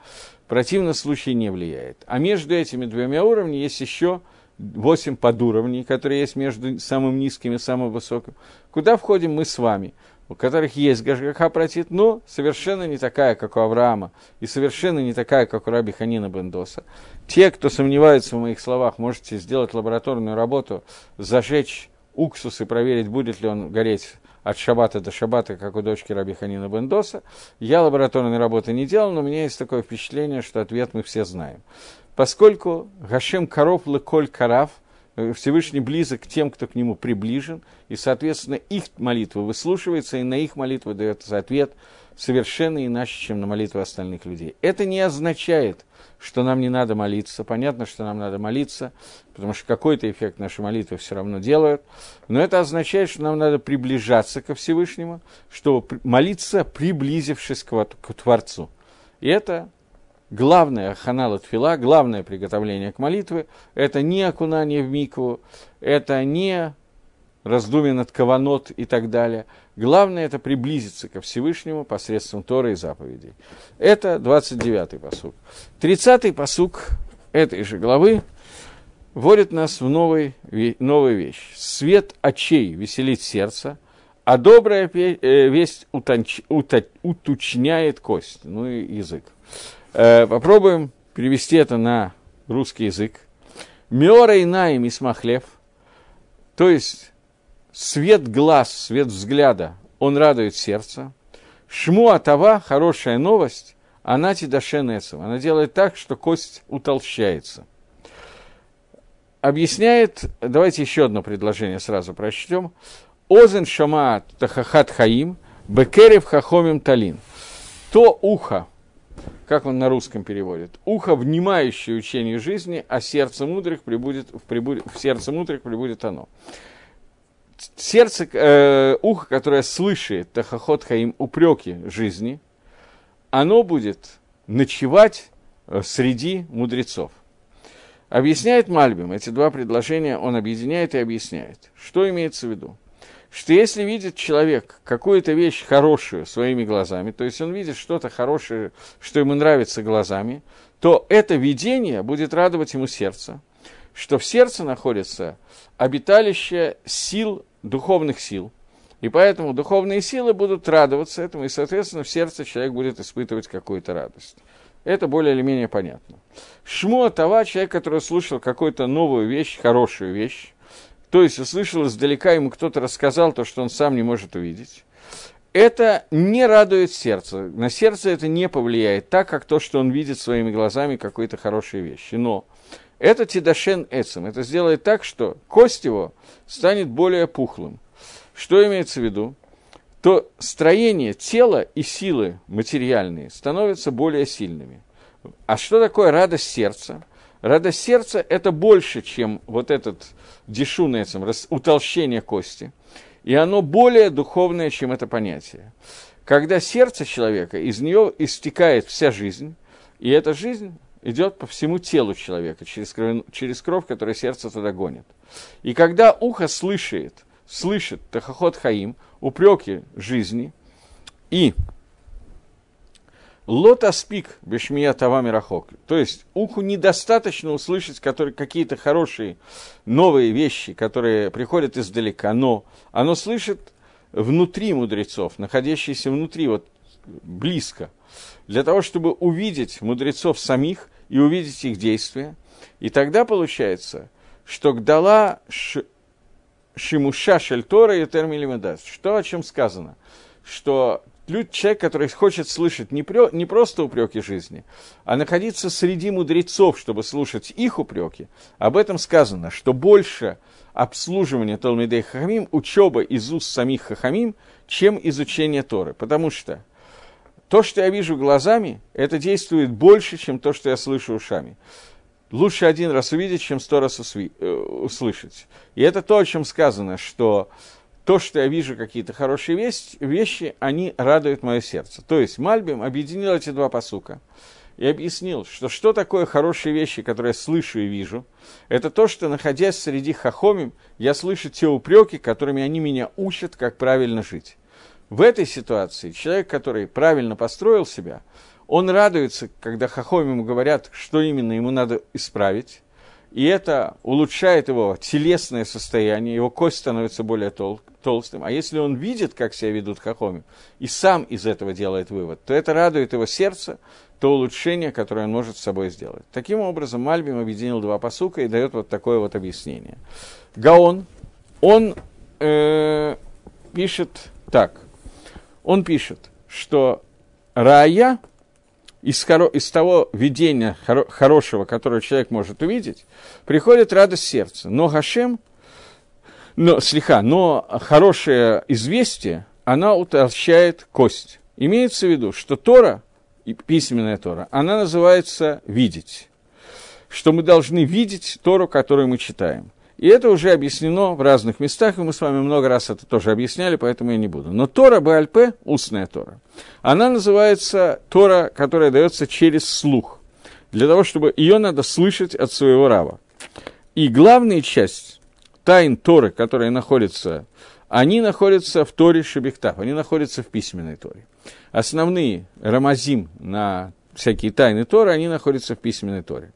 В 0.45 0.49
противном 0.49 0.93
случае 0.93 1.35
не 1.35 1.49
влияет. 1.49 2.03
А 2.05 2.19
между 2.19 2.53
этими 2.53 2.85
двумя 2.85 3.23
уровнями 3.23 3.55
есть 3.55 3.79
еще 3.79 4.19
восемь 4.57 5.15
подуровней, 5.15 5.85
которые 5.85 6.19
есть 6.19 6.35
между 6.35 6.77
самым 6.79 7.17
низким 7.17 7.53
и 7.53 7.57
самым 7.57 7.91
высоким. 7.91 8.33
Куда 8.71 8.97
входим 8.97 9.35
мы 9.35 9.45
с 9.45 9.57
вами? 9.57 9.93
У 10.27 10.35
которых 10.35 10.75
есть 10.75 11.03
Гашгаха 11.03 11.49
протит, 11.49 11.91
но 11.91 12.21
совершенно 12.25 12.87
не 12.87 12.97
такая, 12.97 13.35
как 13.35 13.55
у 13.57 13.59
Авраама, 13.59 14.11
и 14.39 14.47
совершенно 14.47 14.99
не 14.99 15.13
такая, 15.13 15.45
как 15.45 15.67
у 15.67 15.71
Раби 15.71 15.91
Ханина 15.91 16.29
Бендоса. 16.29 16.83
Те, 17.27 17.51
кто 17.51 17.69
сомневается 17.69 18.35
в 18.35 18.39
моих 18.39 18.59
словах, 18.59 18.97
можете 18.97 19.37
сделать 19.37 19.73
лабораторную 19.73 20.35
работу, 20.35 20.83
зажечь 21.17 21.89
уксус 22.13 22.61
и 22.61 22.65
проверить, 22.65 23.07
будет 23.07 23.41
ли 23.41 23.47
он 23.47 23.71
гореть 23.71 24.15
от 24.43 24.57
шабата 24.57 24.99
до 24.99 25.11
шабата, 25.11 25.57
как 25.57 25.75
у 25.75 25.81
дочки 25.81 26.11
Раби 26.11 26.33
Ханина 26.33 26.69
Бендоса. 26.69 27.23
Я 27.59 27.81
лабораторной 27.81 28.37
работы 28.37 28.73
не 28.73 28.85
делал, 28.85 29.11
но 29.11 29.21
у 29.21 29.23
меня 29.23 29.43
есть 29.43 29.57
такое 29.57 29.81
впечатление, 29.81 30.41
что 30.41 30.61
ответ 30.61 30.93
мы 30.93 31.03
все 31.03 31.25
знаем. 31.25 31.61
Поскольку 32.15 32.87
Гашем 32.99 33.47
Коров 33.47 33.85
Леколь 33.85 34.27
Карав– 34.27 34.69
Всевышний 35.33 35.79
близок 35.79 36.21
к 36.21 36.27
тем, 36.27 36.51
кто 36.51 36.67
к 36.67 36.75
нему 36.75 36.95
приближен, 36.95 37.61
и, 37.87 37.95
соответственно, 37.95 38.55
их 38.55 38.85
молитва 38.97 39.41
выслушивается, 39.41 40.17
и 40.17 40.23
на 40.23 40.37
их 40.37 40.55
молитву 40.55 40.93
дается 40.93 41.37
ответ 41.37 41.73
совершенно 42.17 42.85
иначе, 42.85 43.17
чем 43.19 43.39
на 43.39 43.47
молитвы 43.47 43.81
остальных 43.81 44.25
людей. 44.25 44.55
Это 44.61 44.85
не 44.85 44.99
означает, 44.99 45.85
что 46.19 46.43
нам 46.43 46.59
не 46.59 46.69
надо 46.69 46.95
молиться. 46.95 47.43
Понятно, 47.43 47.85
что 47.85 48.03
нам 48.03 48.17
надо 48.17 48.39
молиться, 48.39 48.93
потому 49.33 49.53
что 49.53 49.65
какой-то 49.67 50.09
эффект 50.09 50.39
наши 50.39 50.61
молитвы 50.61 50.97
все 50.97 51.15
равно 51.15 51.39
делают. 51.39 51.81
Но 52.27 52.39
это 52.39 52.59
означает, 52.59 53.09
что 53.09 53.21
нам 53.23 53.37
надо 53.37 53.59
приближаться 53.59 54.41
ко 54.41 54.55
Всевышнему, 54.55 55.21
чтобы 55.49 55.99
молиться, 56.03 56.63
приблизившись 56.63 57.63
к, 57.63 57.85
к 57.85 58.13
Творцу. 58.13 58.69
И 59.19 59.27
это 59.27 59.69
главное 60.29 60.95
ханала 60.95 61.39
тфила, 61.39 61.77
главное 61.77 62.23
приготовление 62.23 62.91
к 62.91 62.99
молитве, 62.99 63.47
это 63.73 64.01
не 64.01 64.23
окунание 64.23 64.83
в 64.83 64.89
микву, 64.89 65.39
это 65.79 66.23
не 66.23 66.73
раздумие 67.43 67.93
над 67.93 68.11
каванот 68.11 68.71
и 68.71 68.85
так 68.85 69.09
далее. 69.09 69.45
Главное– 69.75 70.25
это 70.27 70.39
приблизиться 70.39 71.07
ко 71.07 71.21
Всевышнему 71.21 71.85
посредством 71.85 72.43
Торы 72.43 72.71
и 72.71 72.75
заповедей. 72.75 73.33
Это 73.77 74.15
29-й 74.15 74.99
посук. 74.99 75.35
30-й 75.79 76.33
посук 76.33 76.89
этой 77.31 77.63
же 77.63 77.77
главы 77.77 78.23
вводит 79.13 79.51
нас 79.51 79.81
в 79.81 79.89
новый, 79.89 80.35
новую 80.79 81.17
вещь. 81.17 81.53
Свет 81.55 82.15
очей 82.21 82.73
веселит 82.73 83.21
сердце, 83.21 83.77
а 84.23 84.37
добрая 84.37 84.89
э, 84.93 85.49
весть 85.49 85.87
утонч, 85.91 86.41
уточняет 86.49 87.99
кость, 87.99 88.41
ну 88.43 88.65
и 88.65 88.95
язык. 88.95 89.23
Э, 89.97 90.27
попробуем 90.27 90.91
перевести 91.13 91.55
это 91.55 91.77
на 91.77 92.11
русский 92.49 92.83
язык. 92.85 93.21
Меора 93.89 94.43
инаем 94.43 94.83
и 94.83 94.89
смахлев, 94.89 95.43
то 96.57 96.69
есть 96.69 97.13
свет 97.71 98.27
глаз, 98.27 98.73
свет 98.73 99.07
взгляда, 99.07 99.77
он 99.99 100.17
радует 100.17 100.53
сердце. 100.53 101.13
Шму 101.69 102.09
атава, 102.09 102.59
хорошая 102.59 103.17
новость, 103.17 103.77
она 104.03 104.35
тидашенецем, 104.35 105.21
она 105.21 105.37
делает 105.37 105.73
так, 105.73 105.95
что 105.95 106.17
кость 106.17 106.63
утолщается. 106.67 107.65
Объясняет, 109.39 110.25
давайте 110.41 110.81
еще 110.81 111.05
одно 111.05 111.23
предложение 111.23 111.79
сразу 111.79 112.13
прочтем. 112.13 112.73
Озен 113.29 113.65
шамаат 113.65 114.25
тахахат 114.39 114.91
хаим, 114.91 115.37
бекерев 115.69 116.25
хахомим 116.25 116.81
талин. 116.81 117.17
То 117.93 118.19
ухо, 118.21 118.67
как 119.47 119.65
он 119.65 119.79
на 119.79 119.89
русском 119.89 120.23
переводит, 120.23 120.79
ухо, 120.85 121.15
внимающее 121.15 121.95
учению 121.95 122.39
жизни, 122.39 122.85
а 122.87 123.01
сердце 123.01 123.45
мудрых 123.45 123.83
прибудет, 123.83 124.27
прибудет, 124.47 124.83
в 124.91 124.99
сердце 124.99 125.31
мудрых 125.31 125.61
прибудет 125.61 126.03
оно. 126.05 126.27
Сердце, 127.75 128.27
э, 128.33 128.97
ухо, 129.01 129.27
которое 129.27 129.61
слышит 129.61 130.31
тахахот 130.33 130.83
хаим 130.83 131.15
упреки 131.17 131.77
жизни, 131.85 132.39
оно 133.29 133.63
будет 133.63 134.19
ночевать 134.47 135.31
э, 135.67 135.81
среди 135.83 136.45
мудрецов. 136.49 137.11
Объясняет 138.09 138.67
Мальбим, 138.67 139.11
эти 139.11 139.29
два 139.29 139.51
предложения 139.51 140.17
он 140.17 140.35
объединяет 140.35 140.95
и 140.95 140.99
объясняет. 140.99 141.71
Что 141.75 142.09
имеется 142.09 142.47
в 142.47 142.51
виду? 142.51 142.77
Что 143.35 143.51
если 143.51 143.83
видит 143.83 144.15
человек 144.15 144.79
какую-то 144.85 145.33
вещь 145.33 145.65
хорошую 145.65 146.25
своими 146.25 146.63
глазами, 146.63 147.11
то 147.11 147.25
есть 147.25 147.41
он 147.41 147.51
видит 147.51 147.75
что-то 147.75 148.09
хорошее, 148.09 148.71
что 149.01 149.19
ему 149.19 149.35
нравится 149.35 149.83
глазами, 149.83 150.41
то 150.79 151.05
это 151.09 151.35
видение 151.35 152.01
будет 152.01 152.33
радовать 152.33 152.73
ему 152.75 152.87
сердце, 152.87 153.41
что 153.93 154.19
в 154.19 154.23
сердце 154.23 154.63
находится 154.63 155.37
обиталище 155.75 156.77
сил, 156.85 157.45
духовных 157.61 158.21
сил, 158.21 158.53
и 159.01 159.09
поэтому 159.09 159.53
духовные 159.53 160.01
силы 160.01 160.33
будут 160.33 160.69
радоваться 160.69 161.21
этому, 161.21 161.43
и, 161.43 161.49
соответственно, 161.49 162.03
в 162.03 162.09
сердце 162.09 162.45
человек 162.45 162.71
будет 162.71 163.01
испытывать 163.01 163.49
какую-то 163.49 163.93
радость. 163.93 164.37
Это 164.85 165.07
более 165.09 165.35
или 165.35 165.41
менее 165.41 165.67
понятно. 165.67 166.19
Шмуа 166.63 167.09
Това, 167.09 167.43
человек, 167.43 167.69
который 167.69 167.99
слушал 167.99 168.39
какую-то 168.39 168.87
новую 168.87 169.27
вещь, 169.27 169.59
хорошую 169.59 170.13
вещь, 170.13 170.53
то 171.15 171.23
есть 171.23 171.39
услышал 171.39 171.85
издалека, 171.85 172.33
ему 172.33 172.49
кто-то 172.49 172.81
рассказал 172.81 173.31
то, 173.31 173.45
что 173.45 173.61
он 173.61 173.69
сам 173.69 173.95
не 173.95 174.03
может 174.03 174.35
увидеть, 174.35 174.83
это 175.53 176.03
не 176.11 176.45
радует 176.45 176.91
сердце. 176.91 177.37
На 177.37 177.69
сердце 177.69 178.09
это 178.09 178.27
не 178.27 178.49
повлияет 178.49 179.09
так, 179.09 179.29
как 179.29 179.45
то, 179.45 179.61
что 179.61 179.79
он 179.79 179.91
видит 179.91 180.19
своими 180.19 180.51
глазами 180.51 180.97
какой-то 180.97 181.37
хорошие 181.37 181.83
вещи. 181.83 182.15
Но 182.15 182.43
это 182.99 183.25
тидашен 183.25 183.87
эцем. 183.91 184.25
Это 184.25 184.43
сделает 184.43 184.83
так, 184.83 185.05
что 185.05 185.37
кость 185.47 185.85
его 185.85 186.13
станет 186.47 186.89
более 186.89 187.27
пухлым. 187.27 187.79
Что 188.33 188.67
имеется 188.67 188.99
в 188.99 189.05
виду? 189.05 189.35
То 190.01 190.29
строение 190.37 191.13
тела 191.13 191.61
и 191.61 191.81
силы 191.81 192.41
материальные 192.47 193.29
становятся 193.29 193.91
более 193.91 194.25
сильными. 194.25 194.83
А 195.45 195.55
что 195.55 195.79
такое 195.79 196.11
радость 196.11 196.49
сердца? 196.49 197.05
Радость 197.45 197.79
сердца– 197.79 198.25
это 198.29 198.51
больше, 198.51 199.03
чем 199.03 199.39
вот 199.45 199.69
этот 199.69 200.07
дешунецем, 200.47 201.31
утолщение 201.51 202.21
кости. 202.21 202.71
И 203.23 203.35
оно 203.35 203.61
более 203.61 204.09
духовное, 204.09 204.71
чем 204.71 204.91
это 204.91 205.05
понятие. 205.05 205.71
Когда 206.23 206.59
сердце 206.59 207.05
человека, 207.05 207.59
из 207.59 207.81
нее 207.81 208.11
истекает 208.17 208.87
вся 208.87 209.11
жизнь, 209.11 209.53
и 209.99 210.09
эта 210.09 210.33
жизнь 210.33 210.75
идет 211.03 211.37
по 211.37 211.45
всему 211.45 211.77
телу 211.77 212.15
человека, 212.15 212.65
через 212.65 212.91
кровь, 212.93 213.21
через 213.31 213.61
кровь, 213.61 213.85
которая 213.85 214.15
сердце 214.15 214.49
туда 214.49 214.71
гонит. 214.71 215.05
И 215.61 215.75
когда 215.75 216.13
ухо 216.19 216.47
слышит, 216.47 217.25
слышит 217.45 218.01
Тахохот 218.09 218.55
Хаим, 218.55 218.95
упреки 219.21 219.83
жизни, 219.95 220.51
и 221.29 221.53
Лота 223.47 223.91
спик 223.91 224.39
бешмия 224.41 224.93
тава 224.93 225.21
мирахок. 225.21 225.69
То 225.85 225.97
есть 225.97 226.25
уху 226.33 226.61
недостаточно 226.61 227.51
услышать 227.51 227.99
которые, 227.99 228.33
какие-то 228.33 228.75
хорошие 228.75 229.37
новые 229.85 230.31
вещи, 230.31 230.73
которые 230.73 231.29
приходят 231.29 231.77
издалека, 231.77 232.33
но 232.33 232.65
оно 232.91 233.13
слышит 233.13 233.71
внутри 234.11 234.73
мудрецов, 234.73 235.37
находящиеся 235.37 236.09
внутри, 236.09 236.47
вот 236.47 236.67
близко, 237.05 237.91
для 238.47 238.63
того, 238.63 238.81
чтобы 238.81 239.11
увидеть 239.11 239.81
мудрецов 239.81 240.39
самих 240.39 240.89
и 241.09 241.19
увидеть 241.19 241.63
их 241.65 241.77
действия. 241.77 242.35
И 242.79 242.89
тогда 242.89 243.25
получается, 243.25 244.09
что 244.43 244.73
Гдала 244.73 245.39
Шимуша 246.75 247.39
Шельтора 247.39 247.97
и 247.97 248.05
Термилимедас. 248.05 248.83
Что 248.83 249.17
о 249.17 249.23
чем 249.23 249.43
сказано? 249.43 249.95
Что 250.43 251.03
человек, 251.51 251.79
который 251.79 252.07
хочет 252.09 252.47
слышать 252.47 252.91
не, 252.91 253.03
прё, 253.03 253.29
не 253.31 253.45
просто 253.45 253.83
упреки 253.83 254.21
жизни, 254.21 254.63
а 255.03 255.15
находиться 255.15 255.69
среди 255.69 256.11
мудрецов, 256.11 256.79
чтобы 256.79 257.03
слушать 257.03 257.51
их 257.55 257.79
упреки, 257.79 258.27
об 258.57 258.77
этом 258.77 258.97
сказано, 258.97 259.49
что 259.51 259.73
больше 259.73 260.37
обслуживания 260.73 261.57
Талмидей 261.57 262.01
Хахамим, 262.01 262.47
учеба 262.51 263.01
из 263.01 263.31
уст 263.31 263.49
самих 263.49 263.83
Хахамим, 263.83 264.35
чем 264.67 264.99
изучение 265.01 265.63
Торы. 265.63 265.93
Потому 265.93 266.29
что 266.29 266.63
то, 267.49 267.63
что 267.63 267.81
я 267.81 267.89
вижу 267.89 268.17
глазами, 268.17 268.81
это 268.93 269.17
действует 269.17 269.71
больше, 269.71 270.17
чем 270.17 270.39
то, 270.39 270.53
что 270.53 270.69
я 270.69 270.77
слышу 270.77 271.13
ушами. 271.13 271.57
Лучше 272.31 272.65
один 272.65 272.91
раз 272.91 273.11
увидеть, 273.11 273.41
чем 273.41 273.59
сто 273.59 273.79
раз 273.79 273.99
э, 274.15 274.27
услышать. 274.47 275.47
И 275.75 275.81
это 275.83 276.01
то, 276.01 276.17
о 276.17 276.25
чем 276.25 276.43
сказано, 276.43 276.97
что 276.97 277.49
то, 278.05 278.19
что 278.19 278.39
я 278.39 278.47
вижу 278.47 278.77
какие-то 278.77 279.13
хорошие 279.13 279.57
вещи, 279.57 279.97
вещи, 279.99 280.55
они 280.59 280.93
радуют 280.97 281.43
мое 281.43 281.59
сердце. 281.59 282.03
То 282.03 282.19
есть 282.19 282.37
Мальбим 282.37 282.83
объединил 282.83 283.33
эти 283.33 283.49
два 283.49 283.67
посука 283.67 284.21
и 284.77 284.85
объяснил, 284.85 285.43
что 285.43 285.69
что 285.69 285.91
такое 285.91 286.25
хорошие 286.25 286.73
вещи, 286.73 287.01
которые 287.01 287.31
я 287.31 287.33
слышу 287.33 287.79
и 287.79 287.87
вижу, 287.87 288.25
это 288.69 288.91
то, 288.91 289.07
что, 289.07 289.27
находясь 289.27 289.77
среди 289.77 290.13
хахомим, 290.13 290.73
я 290.99 291.13
слышу 291.13 291.49
те 291.49 291.67
упреки, 291.67 292.17
которыми 292.17 292.61
они 292.61 292.79
меня 292.79 293.09
учат, 293.15 293.55
как 293.55 293.77
правильно 293.77 294.21
жить. 294.21 294.57
В 295.09 295.21
этой 295.21 295.45
ситуации 295.45 296.11
человек, 296.11 296.47
который 296.47 296.87
правильно 296.87 297.35
построил 297.35 297.85
себя, 297.85 298.21
он 298.67 298.89
радуется, 298.89 299.49
когда 299.59 299.87
хахомим 299.87 300.45
говорят, 300.45 300.89
что 300.91 301.21
именно 301.21 301.53
ему 301.53 301.71
надо 301.71 302.01
исправить, 302.13 302.81
и 303.35 303.43
это 303.43 303.97
улучшает 304.01 304.69
его 304.69 304.95
телесное 304.95 305.65
состояние, 305.65 306.35
его 306.35 306.49
кость 306.49 306.77
становится 306.77 307.21
более 307.21 307.49
тол 307.49 307.81
толстым. 308.01 308.45
А 308.45 308.49
если 308.49 308.79
он 308.79 308.95
видит, 308.95 309.33
как 309.33 309.53
себя 309.53 309.71
ведут 309.71 309.99
хахоми, 309.99 310.43
и 310.79 310.87
сам 310.87 311.23
из 311.23 311.45
этого 311.45 311.73
делает 311.73 312.11
вывод, 312.11 312.39
то 312.45 312.53
это 312.53 312.73
радует 312.73 313.11
его 313.11 313.25
сердце, 313.25 313.77
то 314.21 314.35
улучшение, 314.35 314.93
которое 314.93 315.25
он 315.25 315.33
может 315.33 315.57
с 315.57 315.59
собой 315.59 315.89
сделать. 315.89 316.23
Таким 316.31 316.61
образом, 316.61 317.01
Мальбим 317.01 317.37
объединил 317.37 317.81
два 317.81 317.99
посука 317.99 318.41
и 318.41 318.47
дает 318.47 318.71
вот 318.73 318.87
такое 318.87 319.19
вот 319.19 319.35
объяснение. 319.35 319.97
Гаон, 320.55 321.05
он 321.59 321.93
э, 322.39 323.17
пишет 323.73 324.29
так. 324.49 324.79
Он 325.65 325.83
пишет, 325.83 326.29
что 326.47 327.03
рая 327.53 328.17
из, 329.05 329.23
хоро, 329.23 329.45
из 329.45 329.69
того 329.69 330.09
видения 330.13 330.75
хоро, 330.83 331.05
хорошего, 331.07 331.65
которое 331.65 332.01
человек 332.01 332.31
может 332.31 332.63
увидеть, 332.63 333.05
приходит 333.45 333.93
радость 333.93 334.23
сердца. 334.23 334.67
Но 334.67 334.87
Гашем, 334.87 335.39
но, 336.55 336.79
слегка, 336.79 337.21
но 337.21 337.67
хорошее 337.83 338.63
известие, 338.67 339.45
она 339.63 339.93
утолщает 339.93 340.87
кость. 340.91 341.39
Имеется 341.55 342.07
в 342.07 342.09
виду, 342.09 342.31
что 342.31 342.55
Тора, 342.55 343.03
письменная 343.67 344.17
Тора, 344.17 344.47
она 344.49 344.79
называется 344.79 345.61
«видеть». 345.67 346.27
Что 347.07 347.31
мы 347.31 347.43
должны 347.43 347.85
видеть 347.85 348.39
Тору, 348.41 348.67
которую 348.67 349.07
мы 349.07 349.19
читаем. 349.19 349.69
И 349.97 350.07
это 350.07 350.29
уже 350.29 350.51
объяснено 350.51 351.13
в 351.13 351.21
разных 351.21 351.59
местах, 351.59 351.97
и 351.97 352.01
мы 352.01 352.11
с 352.11 352.19
вами 352.19 352.39
много 352.39 352.67
раз 352.67 352.89
это 352.89 353.05
тоже 353.05 353.31
объясняли, 353.31 353.77
поэтому 353.77 354.11
я 354.11 354.17
не 354.17 354.27
буду. 354.27 354.51
Но 354.51 354.67
Тора 354.67 354.99
БЛП, 354.99 355.55
устная 355.63 356.05
Тора, 356.05 356.39
она 356.81 357.09
называется 357.09 358.01
Тора, 358.09 358.51
которая 358.53 358.91
дается 358.91 359.25
через 359.25 359.67
слух. 359.67 360.19
Для 360.71 360.87
того, 360.87 361.05
чтобы 361.05 361.33
ее 361.37 361.57
надо 361.57 361.83
слышать 361.83 362.35
от 362.35 362.51
своего 362.51 362.89
рава. 362.89 363.19
И 363.95 364.09
главная 364.09 364.61
часть 364.61 365.21
тайн 365.63 365.95
Торы, 365.95 366.31
которые 366.31 366.69
находятся, 366.71 367.45
они 367.87 368.19
находятся 368.19 368.83
в 368.83 368.91
Торе 368.91 369.23
Шебехтав, 369.23 369.79
они 369.79 369.93
находятся 369.93 370.43
в 370.43 370.47
письменной 370.47 370.97
Торе. 370.97 371.25
Основные 371.71 372.45
рамазим 372.61 373.29
на 373.39 373.93
всякие 374.13 374.51
тайны 374.51 374.83
Торы, 374.83 375.11
они 375.11 375.29
находятся 375.29 375.75
в 375.75 375.79
письменной 375.79 376.23
Торе. 376.23 376.51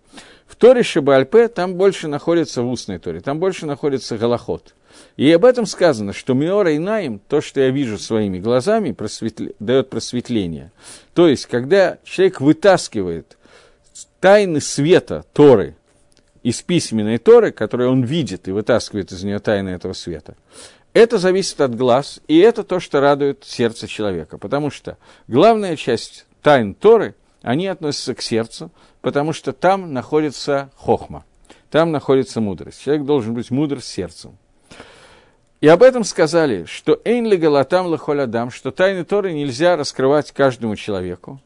В 0.50 0.56
Торе 0.56 0.82
Шабальпе 0.82 1.48
там 1.48 1.76
больше 1.76 2.08
находится 2.08 2.64
в 2.64 2.72
устной 2.72 2.98
Торе, 2.98 3.22
там 3.22 3.38
больше 3.38 3.68
находится 3.68 4.18
Галахот. 4.18 4.74
И 5.16 5.32
об 5.32 5.46
этом 5.46 5.68
сказано, 5.68 6.12
что 6.12 6.34
Миора 6.34 6.74
и 6.74 6.80
Наим, 6.80 7.20
то, 7.20 7.40
что 7.40 7.62
я 7.62 7.70
вижу 7.70 8.00
своими 8.00 8.40
глазами, 8.40 8.92
просветле, 8.92 9.54
дает 9.60 9.92
просветление. 9.92 10.72
То 11.14 11.28
есть, 11.28 11.46
когда 11.46 12.00
человек 12.04 12.42
вытаскивает 12.42 13.38
тайны 14.20 14.60
света 14.60 15.24
Торы 15.34 15.76
из 16.42 16.64
письменной 16.64 17.20
Торы, 17.20 17.52
которые 17.52 17.90
он 17.90 18.02
видит 18.02 18.48
и 18.48 18.52
вытаскивает 18.52 19.12
из 19.12 19.24
нее 19.24 19.38
тайны 19.38 19.70
этого 19.70 19.94
света, 19.94 20.36
это 20.94 21.20
зависит 21.20 21.62
от 21.62 21.76
глаз, 21.76 22.22
и 22.28 22.40
это 22.40 22.64
то, 22.64 22.80
что 22.80 23.00
радует 23.00 23.44
сердце 23.46 23.88
человека. 23.88 24.40
Потому 24.40 24.72
что 24.72 24.98
главная 25.28 25.76
часть 25.76 26.26
тайн 26.42 26.74
Торы, 26.74 27.14
они 27.42 27.68
относятся 27.68 28.16
к 28.16 28.22
сердцу, 28.22 28.72
потому 29.02 29.34
что 29.34 29.54
там 29.54 29.94
находится 29.94 30.70
хохма, 30.76 31.26
там 31.70 31.92
находится 31.92 32.42
мудрость. 32.42 32.82
Человек 32.82 33.06
должен 33.06 33.34
быть 33.34 33.52
мудр 33.52 33.82
сердцем. 33.82 34.38
И 35.62 35.68
об 35.68 35.84
этом 35.84 36.06
сказали, 36.06 36.64
что 36.64 37.02
«Эйн 37.04 37.26
ли 37.26 37.36
галатам 37.36 37.88
лахолядам», 37.88 38.50
что 38.50 38.72
тайны 38.72 39.04
Торы 39.04 39.34
нельзя 39.34 39.76
раскрывать 39.76 40.32
каждому 40.32 40.78
человеку. 40.78 41.42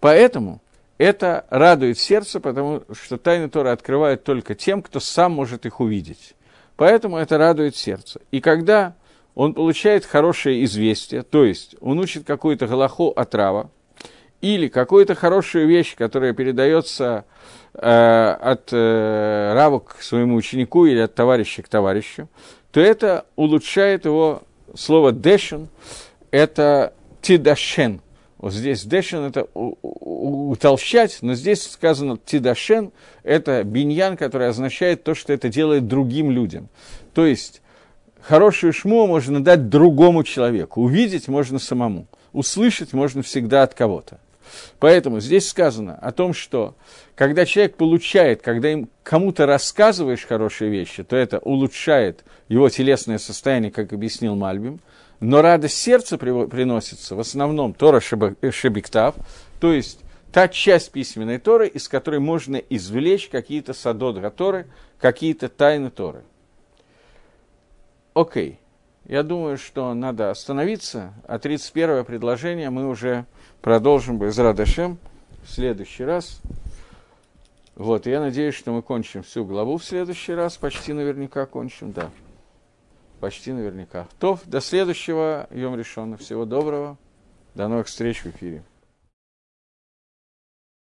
Поэтому 0.00 0.60
это 0.98 1.46
радует 1.48 1.98
сердце, 1.98 2.40
потому 2.40 2.82
что 2.92 3.16
тайны 3.16 3.48
Торы 3.48 3.70
открывают 3.70 4.22
только 4.22 4.54
тем, 4.54 4.82
кто 4.82 5.00
сам 5.00 5.32
может 5.32 5.64
их 5.64 5.80
увидеть. 5.80 6.34
Поэтому 6.76 7.16
это 7.16 7.38
радует 7.38 7.74
сердце. 7.74 8.20
И 8.30 8.40
когда 8.40 8.94
он 9.34 9.54
получает 9.54 10.04
хорошее 10.04 10.64
известие, 10.64 11.22
то 11.22 11.44
есть 11.44 11.74
он 11.80 11.98
учит 12.00 12.26
какую-то 12.26 12.66
галаху 12.66 13.08
от 13.08 13.34
Рава, 13.34 13.70
или 14.40 14.68
какую-то 14.68 15.14
хорошую 15.14 15.66
вещь, 15.66 15.96
которая 15.96 16.32
передается 16.32 17.24
э, 17.74 18.36
от 18.40 18.68
э, 18.72 19.52
Рава 19.54 19.80
к 19.80 20.02
своему 20.02 20.36
ученику 20.36 20.86
или 20.86 21.00
от 21.00 21.14
товарища 21.14 21.62
к 21.62 21.68
товарищу, 21.68 22.28
то 22.70 22.80
это 22.80 23.24
улучшает 23.36 24.04
его 24.04 24.42
слово 24.74 25.12
«дэшен», 25.12 25.68
это 26.30 26.92
«тидашен». 27.22 28.00
Вот 28.38 28.52
здесь 28.52 28.84
«дэшен»– 28.84 29.24
это 29.26 29.48
утолщать, 29.52 31.18
но 31.22 31.34
здесь 31.34 31.68
сказано 31.68 32.18
«тидашен»– 32.24 32.92
это 33.24 33.64
биньян, 33.64 34.16
который 34.16 34.48
означает 34.48 35.02
то, 35.02 35.14
что 35.14 35.32
это 35.32 35.48
делает 35.48 35.88
другим 35.88 36.30
людям. 36.30 36.68
То 37.14 37.26
есть 37.26 37.62
хорошую 38.20 38.72
шму 38.72 39.08
можно 39.08 39.42
дать 39.42 39.68
другому 39.68 40.22
человеку, 40.22 40.82
увидеть 40.82 41.26
можно 41.26 41.58
самому, 41.58 42.06
услышать 42.32 42.92
можно 42.92 43.22
всегда 43.22 43.64
от 43.64 43.74
кого-то. 43.74 44.20
Поэтому 44.78 45.20
здесь 45.20 45.48
сказано 45.48 45.96
о 45.96 46.12
том, 46.12 46.32
что 46.34 46.74
когда 47.14 47.44
человек 47.46 47.76
получает, 47.76 48.42
когда 48.42 48.70
им 48.70 48.88
кому-то 49.02 49.46
рассказываешь 49.46 50.26
хорошие 50.26 50.70
вещи, 50.70 51.02
то 51.02 51.16
это 51.16 51.38
улучшает 51.38 52.24
его 52.48 52.68
телесное 52.68 53.18
состояние, 53.18 53.70
как 53.70 53.92
объяснил 53.92 54.34
Мальбим, 54.34 54.80
но 55.20 55.42
радость 55.42 55.78
сердца 55.78 56.16
приносится 56.16 57.16
в 57.16 57.20
основном 57.20 57.74
Тора 57.74 58.00
Шебиктав, 58.00 59.16
то 59.60 59.72
есть 59.72 60.00
та 60.32 60.46
часть 60.48 60.92
письменной 60.92 61.38
Торы, 61.38 61.66
из 61.68 61.88
которой 61.88 62.20
можно 62.20 62.56
извлечь 62.56 63.28
какие-то 63.28 63.72
садот 63.72 64.36
Торы, 64.36 64.66
какие-то 65.00 65.48
тайны 65.48 65.90
Торы. 65.90 66.22
Окей. 68.14 68.60
Я 69.04 69.22
думаю, 69.22 69.56
что 69.56 69.94
надо 69.94 70.30
остановиться, 70.30 71.14
а 71.26 71.38
31 71.38 72.04
предложение 72.04 72.68
мы 72.68 72.86
уже 72.88 73.24
продолжим 73.60 74.18
без 74.18 74.38
Радашем 74.38 74.98
в 75.44 75.50
следующий 75.50 76.04
раз. 76.04 76.40
Вот, 77.74 78.06
я 78.06 78.20
надеюсь, 78.20 78.54
что 78.54 78.72
мы 78.72 78.82
кончим 78.82 79.22
всю 79.22 79.44
главу 79.44 79.78
в 79.78 79.84
следующий 79.84 80.34
раз, 80.34 80.56
почти 80.56 80.92
наверняка 80.92 81.46
кончим, 81.46 81.92
да. 81.92 82.10
Почти 83.20 83.52
наверняка. 83.52 84.06
То, 84.18 84.38
до 84.46 84.60
следующего, 84.60 85.48
Йом 85.50 85.76
решено. 85.76 86.16
Всего 86.16 86.44
доброго. 86.44 86.96
До 87.54 87.66
новых 87.66 87.88
встреч 87.88 88.22
в 88.22 88.26
эфире. 88.26 88.62